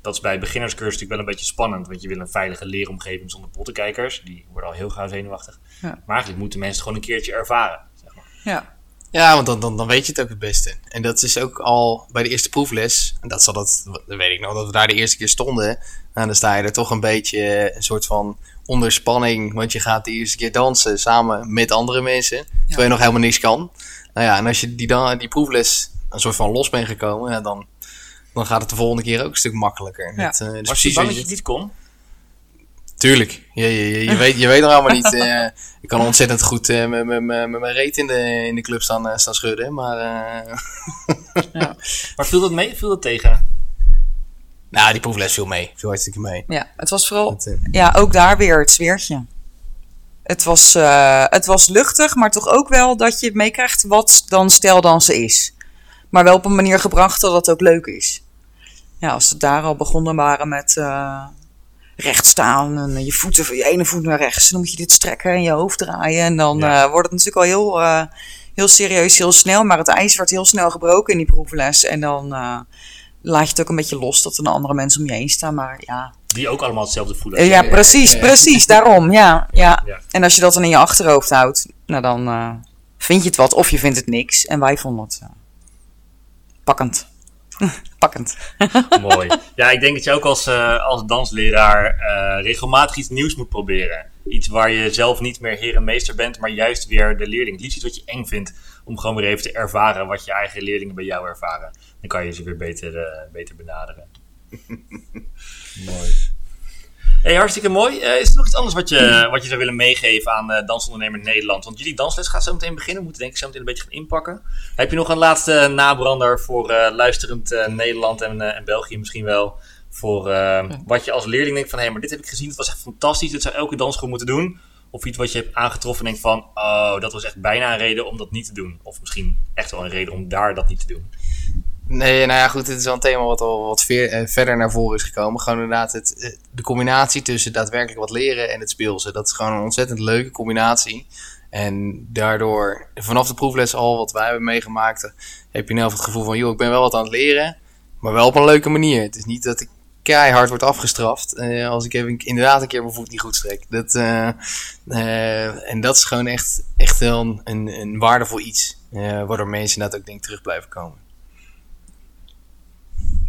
Dat 0.01 0.13
is 0.13 0.19
bij 0.19 0.39
beginnerscursus 0.39 0.93
natuurlijk 0.93 1.11
wel 1.11 1.19
een 1.19 1.35
beetje 1.35 1.53
spannend. 1.53 1.87
Want 1.87 2.01
je 2.01 2.07
wil 2.07 2.19
een 2.19 2.27
veilige 2.27 2.65
leeromgeving 2.65 3.31
zonder 3.31 3.49
pottenkijkers. 3.49 4.21
Die 4.21 4.45
worden 4.51 4.69
al 4.69 4.75
heel 4.75 4.89
gauw 4.89 5.07
zenuwachtig. 5.07 5.59
Ja. 5.81 5.87
Maar 5.87 6.15
eigenlijk 6.15 6.39
moeten 6.39 6.59
mensen 6.59 6.77
het 6.77 6.87
gewoon 6.87 6.97
een 6.97 7.07
keertje 7.07 7.33
ervaren. 7.33 7.79
Zeg 7.93 8.15
maar. 8.15 8.25
Ja. 8.43 8.75
Ja, 9.13 9.33
want 9.33 9.45
dan, 9.45 9.59
dan, 9.59 9.77
dan 9.77 9.87
weet 9.87 10.05
je 10.05 10.11
het 10.11 10.21
ook 10.21 10.29
het 10.29 10.39
beste. 10.39 10.73
En 10.87 11.01
dat 11.01 11.23
is 11.23 11.37
ook 11.37 11.59
al 11.59 12.05
bij 12.11 12.23
de 12.23 12.29
eerste 12.29 12.49
proefles. 12.49 13.15
En 13.21 13.27
dat 13.27 13.43
zal 13.43 13.53
dat, 13.53 13.81
dat 13.85 14.01
weet 14.05 14.31
ik 14.31 14.39
nog, 14.39 14.53
dat 14.53 14.65
we 14.65 14.71
daar 14.71 14.87
de 14.87 14.93
eerste 14.93 15.17
keer 15.17 15.29
stonden. 15.29 15.79
Nou, 16.13 16.27
dan 16.27 16.35
sta 16.35 16.55
je 16.55 16.63
er 16.63 16.71
toch 16.71 16.89
een 16.89 16.99
beetje 16.99 17.75
een 17.75 17.83
soort 17.83 18.05
van 18.05 18.37
onder 18.65 18.91
spanning. 18.91 19.53
Want 19.53 19.71
je 19.71 19.79
gaat 19.79 20.05
de 20.05 20.11
eerste 20.11 20.37
keer 20.37 20.51
dansen 20.51 20.99
samen 20.99 21.53
met 21.53 21.71
andere 21.71 22.01
mensen. 22.01 22.45
Terwijl 22.67 22.83
je 22.83 22.89
nog 22.89 22.99
helemaal 22.99 23.21
niks 23.21 23.39
kan. 23.39 23.71
Nou 24.13 24.27
ja, 24.27 24.37
en 24.37 24.47
als 24.47 24.61
je 24.61 24.75
die, 24.75 24.87
dan, 24.87 25.17
die 25.17 25.27
proefles 25.27 25.91
een 26.09 26.19
soort 26.19 26.35
van 26.35 26.51
los 26.51 26.69
bent 26.69 26.87
gekomen, 26.87 27.31
ja, 27.31 27.41
dan, 27.41 27.65
dan 28.33 28.45
gaat 28.45 28.61
het 28.61 28.69
de 28.69 28.75
volgende 28.75 29.03
keer 29.03 29.23
ook 29.23 29.29
een 29.29 29.35
stuk 29.35 29.53
makkelijker. 29.53 30.13
Ja. 30.17 30.31
Eh, 30.31 30.39
dus 30.39 30.39
Was 30.39 30.53
je 30.55 30.63
precies 30.63 30.93
bang 30.93 31.07
wat 31.07 31.15
dat 31.15 31.15
je 31.15 31.15
je 31.15 31.19
het 31.19 31.29
niet 31.29 31.41
kon? 31.41 31.71
Tuurlijk. 33.03 33.41
Je, 33.53 33.63
je, 33.63 33.89
je, 33.89 34.03
je 34.03 34.15
weet, 34.15 34.37
je 34.39 34.47
weet 34.47 34.61
nog 34.61 34.71
allemaal 34.71 34.91
niet. 34.91 35.13
eh, 35.13 35.45
ik 35.81 35.87
kan 35.89 36.01
ontzettend 36.01 36.41
goed 36.41 36.69
eh, 36.69 36.85
met, 36.87 37.05
met, 37.05 37.21
met, 37.21 37.49
met 37.49 37.59
mijn 37.61 37.73
reet 37.73 37.97
in 37.97 38.07
de, 38.07 38.45
in 38.47 38.55
de 38.55 38.61
club 38.61 38.81
staan, 38.81 39.09
eh, 39.09 39.17
staan 39.17 39.33
schudden. 39.33 39.73
Maar 39.73 39.97
eh, 39.97 40.57
Maar 42.15 42.25
viel 42.25 42.39
dat 42.39 42.51
mee? 42.51 42.75
Viel 42.75 42.89
dat 42.89 43.01
tegen? 43.01 43.47
nou, 44.69 44.91
die 44.91 45.01
proefles 45.01 45.33
viel 45.33 45.45
mee. 45.45 45.71
Viel 45.75 45.89
hartstikke 45.89 46.19
mee. 46.19 46.43
ja, 46.47 46.67
het 46.77 46.89
was 46.89 47.07
vooral 47.07 47.41
Ja, 47.71 47.93
ook 47.97 48.13
daar 48.13 48.37
weer 48.37 48.59
het 48.59 48.71
sfeertje. 48.71 49.25
Het 50.23 50.43
was, 50.43 50.75
eh, 50.75 51.25
het 51.29 51.45
was 51.45 51.67
luchtig, 51.67 52.15
maar 52.15 52.31
toch 52.31 52.47
ook 52.47 52.67
wel 52.69 52.97
dat 52.97 53.19
je 53.19 53.31
meekrijgt 53.33 53.83
wat 53.83 54.23
dan 54.27 54.49
steldansen 54.49 55.15
is. 55.15 55.53
Maar 56.09 56.23
wel 56.23 56.35
op 56.35 56.45
een 56.45 56.55
manier 56.55 56.79
gebracht 56.79 57.21
dat 57.21 57.33
het 57.33 57.49
ook 57.49 57.61
leuk 57.61 57.85
is. 57.85 58.23
Ja, 58.99 59.09
als 59.09 59.27
ze 59.27 59.37
daar 59.37 59.63
al 59.63 59.75
begonnen 59.75 60.15
waren 60.15 60.47
met 60.49 60.77
eh 60.77 61.25
recht 62.03 62.25
staan 62.25 62.77
en 62.77 63.05
je 63.05 63.11
voeten, 63.11 63.55
je 63.55 63.63
ene 63.65 63.85
voet 63.85 64.03
naar 64.03 64.17
rechts, 64.17 64.49
dan 64.49 64.59
moet 64.59 64.71
je 64.71 64.77
dit 64.77 64.91
strekken 64.91 65.31
en 65.31 65.41
je 65.41 65.51
hoofd 65.51 65.77
draaien. 65.77 66.23
En 66.25 66.37
dan 66.37 66.57
Ja. 66.57 66.83
eh, 66.83 66.89
wordt 66.91 67.09
het 67.11 67.17
natuurlijk 67.23 67.37
al 67.37 67.61
heel, 67.61 67.81
eh, 67.81 68.01
heel 68.53 68.67
serieus, 68.67 69.17
heel 69.17 69.31
snel. 69.31 69.63
Maar 69.63 69.77
het 69.77 69.87
ijs 69.87 70.15
werd 70.15 70.29
heel 70.29 70.45
snel 70.45 70.69
gebroken 70.71 71.11
in 71.11 71.17
die 71.17 71.27
proefles. 71.27 71.85
En 71.85 71.99
dan 71.99 72.33
eh, 72.33 72.59
laat 73.21 73.43
je 73.43 73.49
het 73.49 73.61
ook 73.61 73.69
een 73.69 73.75
beetje 73.75 73.99
los 73.99 74.21
dat 74.21 74.37
er 74.37 74.43
dan 74.43 74.53
andere 74.53 74.73
mensen 74.73 75.01
om 75.01 75.07
je 75.07 75.13
heen 75.13 75.29
staan. 75.29 75.53
Maar 75.55 75.77
ja, 75.85 76.13
Die 76.27 76.49
ook 76.49 76.61
allemaal 76.61 76.83
hetzelfde 76.83 77.15
voelen. 77.15 77.39
eh, 77.39 77.47
Ja, 77.47 77.61
precies, 77.63 78.17
precies. 78.19 78.65
Daarom, 78.65 79.11
ja, 79.11 79.47
ja. 79.51 79.83
Ja. 79.85 79.99
En 80.11 80.23
als 80.23 80.35
je 80.35 80.41
dat 80.41 80.53
dan 80.53 80.63
in 80.63 80.69
je 80.69 80.77
achterhoofd 80.77 81.29
houdt, 81.29 81.65
nou 81.85 82.01
dan 82.01 82.27
eh, 82.27 82.49
vind 82.97 83.21
je 83.21 83.27
het 83.27 83.37
wat 83.37 83.53
of 83.53 83.69
je 83.69 83.79
vindt 83.79 83.97
het 83.97 84.07
niks. 84.07 84.45
En 84.45 84.59
wij 84.59 84.77
vonden 84.77 85.03
het 85.05 85.19
eh, 85.23 85.29
pakkend. 86.63 87.07
pakkend. 87.99 88.37
Mooi. 89.01 89.29
Ja, 89.55 89.71
ik 89.71 89.79
denk 89.79 89.95
dat 89.95 90.03
je 90.03 90.11
ook 90.11 90.23
als, 90.23 90.47
eh, 90.47 90.85
als 90.85 91.05
dansleraar 91.05 91.85
eh, 91.85 92.43
regelmatig 92.43 92.95
iets 92.95 93.09
nieuws 93.09 93.35
moet 93.35 93.49
proberen. 93.49 94.05
Iets 94.25 94.47
waar 94.47 94.71
je 94.71 94.93
zelf 94.93 95.19
niet 95.19 95.39
meer 95.39 95.57
heer 95.57 95.75
en 95.75 95.83
meester 95.83 96.15
bent, 96.15 96.39
maar 96.39 96.49
juist 96.49 96.87
weer 96.87 97.17
de 97.17 97.27
leerling. 97.27 97.59
Liefst 97.59 97.75
iets 97.75 97.85
wat 97.85 97.95
je 97.95 98.01
eng 98.05 98.25
vindt, 98.25 98.53
om 98.83 98.97
gewoon 98.97 99.15
weer 99.15 99.25
even 99.25 99.43
te 99.43 99.51
ervaren 99.51 100.07
wat 100.07 100.25
je 100.25 100.33
eigen 100.33 100.63
leerlingen 100.63 100.95
bij 100.95 101.05
jou 101.05 101.27
ervaren. 101.27 101.71
Dan 101.99 102.09
kan 102.09 102.25
je 102.25 102.31
ze 102.31 102.43
weer 102.43 102.57
beter, 102.57 102.97
eh, 102.97 103.31
beter 103.31 103.55
benaderen. 103.55 104.07
Mooi. 105.85 106.32
Hartstikke 107.23 107.69
mooi. 107.69 107.99
Uh, 107.99 108.19
is 108.19 108.29
er 108.29 108.35
nog 108.35 108.45
iets 108.45 108.55
anders 108.55 108.73
wat 108.73 108.89
je, 108.89 109.27
wat 109.31 109.41
je 109.41 109.47
zou 109.47 109.59
willen 109.59 109.75
meegeven 109.75 110.31
aan 110.31 110.51
uh, 110.51 110.65
Dansondernemer 110.65 111.19
Nederland? 111.19 111.65
Want 111.65 111.77
jullie 111.77 111.95
dansles 111.95 112.27
gaat 112.27 112.43
zo 112.43 112.53
meteen 112.53 112.75
beginnen. 112.75 112.97
We 112.97 113.03
moeten 113.03 113.21
denk 113.21 113.33
ik 113.33 113.37
zo 113.37 113.45
meteen 113.45 113.61
een 113.61 113.67
beetje 113.67 113.83
gaan 113.83 113.91
inpakken. 113.91 114.41
Heb 114.75 114.89
je 114.89 114.95
nog 114.95 115.09
een 115.09 115.17
laatste 115.17 115.67
nabrander 115.75 116.39
voor 116.39 116.71
uh, 116.71 116.87
luisterend 116.91 117.67
Nederland 117.67 118.21
en, 118.21 118.55
en 118.55 118.65
België 118.65 118.97
misschien 118.97 119.23
wel? 119.23 119.55
Voor 119.89 120.23
wat 120.85 121.05
je 121.05 121.11
als 121.11 121.25
leerling 121.25 121.55
denkt 121.55 121.69
van, 121.69 121.79
hé, 121.79 121.83
hey, 121.83 121.93
maar 121.93 122.01
dit 122.01 122.11
heb 122.11 122.19
ik 122.19 122.27
gezien. 122.27 122.47
Het 122.47 122.57
was 122.57 122.67
echt 122.67 122.79
fantastisch. 122.79 123.31
Dit 123.31 123.41
zou 123.41 123.55
elke 123.55 123.75
dansgroep 123.75 124.09
moeten 124.09 124.27
doen. 124.27 124.59
Of 124.89 125.05
iets 125.05 125.17
wat 125.17 125.31
je 125.31 125.37
hebt 125.37 125.55
aangetroffen 125.55 126.05
en 126.05 126.11
denkt 126.11 126.27
van, 126.27 126.45
oh, 126.53 126.99
dat 126.99 127.13
was 127.13 127.23
echt 127.23 127.41
bijna 127.41 127.73
een 127.73 127.79
reden 127.79 128.07
om 128.07 128.17
dat 128.17 128.31
niet 128.31 128.45
te 128.45 128.53
doen. 128.53 128.79
Of 128.83 128.99
misschien 128.99 129.37
echt 129.53 129.71
wel 129.71 129.83
een 129.83 129.89
reden 129.89 130.13
om 130.13 130.27
daar 130.27 130.55
dat 130.55 130.67
niet 130.67 130.79
te 130.79 130.93
doen. 130.93 131.09
Nee, 131.87 132.25
nou 132.25 132.39
ja, 132.39 132.47
goed, 132.47 132.65
dit 132.65 132.77
is 132.77 132.83
wel 132.85 132.93
een 132.93 132.99
thema 132.99 133.23
wat 133.23 133.41
al 133.41 133.65
wat 133.65 133.83
veer, 133.83 134.27
verder 134.27 134.57
naar 134.57 134.71
voren 134.71 134.97
is 134.97 135.03
gekomen. 135.03 135.41
Gewoon 135.41 135.59
inderdaad 135.59 135.91
het, 135.91 136.37
de 136.51 136.61
combinatie 136.61 137.21
tussen 137.21 137.53
daadwerkelijk 137.53 137.99
wat 137.99 138.09
leren 138.09 138.53
en 138.53 138.59
het 138.59 138.69
speelse. 138.69 139.11
Dat 139.11 139.25
is 139.25 139.31
gewoon 139.31 139.53
een 139.53 139.61
ontzettend 139.61 139.99
leuke 139.99 140.31
combinatie. 140.31 141.07
En 141.49 142.05
daardoor, 142.09 142.87
vanaf 142.95 143.27
de 143.27 143.33
proefles 143.33 143.75
al, 143.75 143.97
wat 143.97 144.11
wij 144.11 144.23
hebben 144.23 144.43
meegemaakt, 144.43 145.13
heb 145.51 145.67
je 145.67 145.73
nou 145.73 145.91
het 145.91 146.01
gevoel 146.01 146.23
van, 146.23 146.37
joh, 146.37 146.51
ik 146.51 146.57
ben 146.57 146.69
wel 146.69 146.81
wat 146.81 146.93
aan 146.93 147.03
het 147.03 147.11
leren, 147.11 147.57
maar 147.99 148.13
wel 148.13 148.27
op 148.27 148.35
een 148.35 148.45
leuke 148.45 148.69
manier. 148.69 149.01
Het 149.01 149.15
is 149.15 149.25
niet 149.25 149.43
dat 149.43 149.61
ik 149.61 149.69
keihard 150.01 150.49
word 150.49 150.63
afgestraft 150.63 151.39
als 151.67 151.85
ik 151.85 151.93
even, 151.93 152.17
inderdaad 152.17 152.61
een 152.61 152.67
keer 152.67 152.81
mijn 152.81 152.93
voet 152.93 153.09
niet 153.09 153.19
goed 153.19 153.35
strek. 153.35 153.65
Dat, 153.69 153.95
en 155.65 155.81
dat 155.81 155.95
is 155.95 156.03
gewoon 156.03 156.27
echt, 156.27 156.63
echt 156.77 156.99
wel 156.99 157.41
een, 157.43 157.67
een, 157.67 157.97
waardevol 157.97 158.39
iets, 158.39 158.77
waardoor 158.91 159.47
mensen 159.47 159.79
dat 159.79 159.95
ook 159.95 160.05
denk 160.05 160.23
terug 160.23 160.41
blijven 160.41 160.69
komen. 160.69 161.02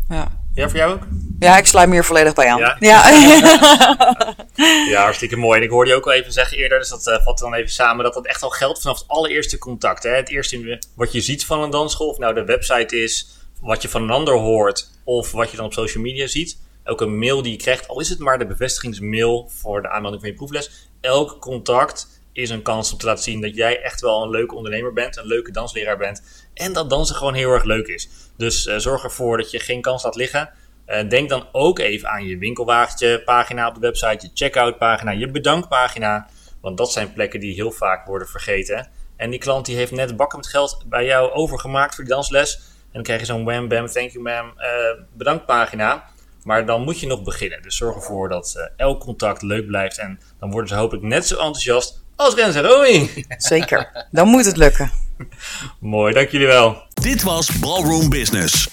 Ja. 0.09 0.43
Ja, 0.55 0.69
voor 0.69 0.79
jou 0.79 0.93
ook? 0.93 1.07
Ja, 1.39 1.59
ik 1.59 1.67
sluit 1.67 1.89
me 1.89 1.95
hier 1.95 2.05
volledig 2.05 2.35
bij 2.35 2.49
aan. 2.49 2.59
Ja, 2.59 2.77
ja. 2.79 3.09
ja 4.93 5.03
hartstikke 5.03 5.37
mooi. 5.37 5.59
En 5.59 5.65
ik 5.65 5.71
hoorde 5.71 5.91
je 5.91 5.97
ook 5.97 6.07
al 6.07 6.13
even 6.13 6.33
zeggen 6.33 6.57
eerder, 6.59 6.79
dus 6.79 6.89
dat 6.89 7.07
uh, 7.07 7.25
vat 7.25 7.39
dan 7.39 7.55
even 7.55 7.71
samen, 7.71 8.05
dat 8.05 8.15
dat 8.15 8.27
echt 8.27 8.43
al 8.43 8.51
geldt 8.51 8.81
vanaf 8.81 8.99
het 8.99 9.09
allereerste 9.09 9.59
contact. 9.59 10.03
Hè? 10.03 10.11
Het 10.11 10.29
eerste 10.29 10.83
wat 10.95 11.13
je 11.13 11.21
ziet 11.21 11.47
van 11.47 11.63
een 11.63 11.71
dansschool, 11.71 12.09
of 12.09 12.19
nou 12.19 12.35
de 12.35 12.45
website 12.45 13.03
is, 13.03 13.29
wat 13.61 13.83
je 13.83 13.89
van 13.89 14.03
een 14.03 14.11
ander 14.11 14.35
hoort, 14.35 14.91
of 15.05 15.33
wat 15.33 15.51
je 15.51 15.57
dan 15.57 15.67
op 15.67 15.73
social 15.73 16.03
media 16.03 16.27
ziet. 16.27 16.59
Elke 16.83 17.07
mail 17.07 17.43
die 17.43 17.53
je 17.53 17.59
krijgt, 17.59 17.89
al 17.89 18.01
is 18.01 18.09
het 18.09 18.19
maar 18.19 18.39
de 18.39 18.47
bevestigingsmail 18.47 19.51
voor 19.61 19.83
de 19.83 19.89
aanmelding 19.89 20.23
van 20.23 20.31
je 20.31 20.37
proefles. 20.37 20.89
Elk 21.01 21.41
contact 21.41 22.09
is 22.33 22.51
een 22.51 22.63
kans 22.63 22.93
om 22.93 22.99
te 22.99 23.07
laten 23.07 23.25
zien 23.25 23.41
dat 23.41 23.55
jij 23.55 23.83
echt 23.83 24.01
wel 24.01 24.23
een 24.23 24.31
leuke 24.31 24.55
ondernemer 24.55 24.93
bent, 24.93 25.17
een 25.17 25.27
leuke 25.27 25.51
dansleraar 25.51 25.97
bent. 25.97 26.44
En 26.55 26.73
dat 26.73 26.91
dansen 26.91 27.17
gewoon 27.17 27.35
heel 27.35 27.51
erg 27.51 27.65
leuk 27.65 27.87
is. 27.87 28.09
Dus 28.37 28.67
uh, 28.67 28.77
zorg 28.77 29.05
ervoor 29.05 29.37
dat 29.37 29.51
je 29.51 29.59
geen 29.59 29.81
kans 29.81 30.03
laat 30.03 30.17
liggen. 30.17 30.51
Uh, 30.87 31.09
denk 31.09 31.29
dan 31.29 31.47
ook 31.53 31.79
even 31.79 32.09
aan 32.09 32.27
je 32.27 32.39
winkelwagentje 32.39 33.23
pagina 33.25 33.69
op 33.69 33.75
de 33.75 33.81
website, 33.81 34.27
je 34.27 34.31
checkout 34.35 34.79
pagina, 34.79 35.11
je 35.11 35.31
bedankpagina. 35.31 36.29
Want 36.61 36.77
dat 36.77 36.93
zijn 36.93 37.13
plekken 37.13 37.41
die 37.41 37.55
heel 37.55 37.71
vaak 37.71 38.07
worden 38.07 38.29
vergeten. 38.29 38.89
En 39.17 39.31
die 39.31 39.39
klant 39.39 39.67
die 39.67 39.77
heeft 39.77 39.93
net 39.93 40.17
bakken 40.17 40.39
met 40.39 40.49
geld 40.49 40.83
bij 40.87 41.05
jou 41.05 41.33
overgemaakt 41.33 41.95
voor 41.95 42.05
die 42.05 42.13
dansles. 42.13 42.57
En 42.57 42.91
dan 42.93 43.03
krijg 43.03 43.21
je 43.21 43.27
zo'n 43.27 43.45
wham 43.45 43.69
bam, 43.69 43.87
thank 43.87 44.11
you 44.11 44.23
ma'am, 44.23 44.53
uh, 44.57 44.65
bedankpagina. 45.13 46.05
Maar 46.43 46.67
dan 46.67 46.83
moet 46.83 47.01
je 47.01 47.07
nog 47.07 47.23
beginnen. 47.23 47.63
Dus 47.63 47.77
zorg 47.77 47.95
ervoor 47.95 48.29
dat 48.29 48.71
elk 48.77 49.01
contact 49.01 49.43
leuk 49.43 49.67
blijft. 49.67 49.99
En 49.99 50.21
dan 50.41 50.51
worden 50.51 50.69
ze 50.69 50.75
hopelijk 50.75 51.05
net 51.07 51.27
zo 51.27 51.35
enthousiast 51.35 52.03
als 52.17 52.35
Rens 52.35 52.57
en. 52.57 53.25
Zeker, 53.39 54.07
dan 54.11 54.29
moet 54.29 54.45
het 54.45 54.57
lukken. 54.57 55.04
Mooi, 55.81 56.13
dank 56.13 56.29
jullie 56.29 56.47
wel. 56.47 56.83
Dit 56.95 57.23
was 57.23 57.59
Ballroom 57.59 58.09
Business, 58.11 58.69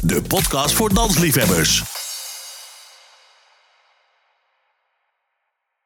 de 0.00 0.22
podcast 0.22 0.74
voor 0.74 0.94
dansliefhebbers. 0.94 2.03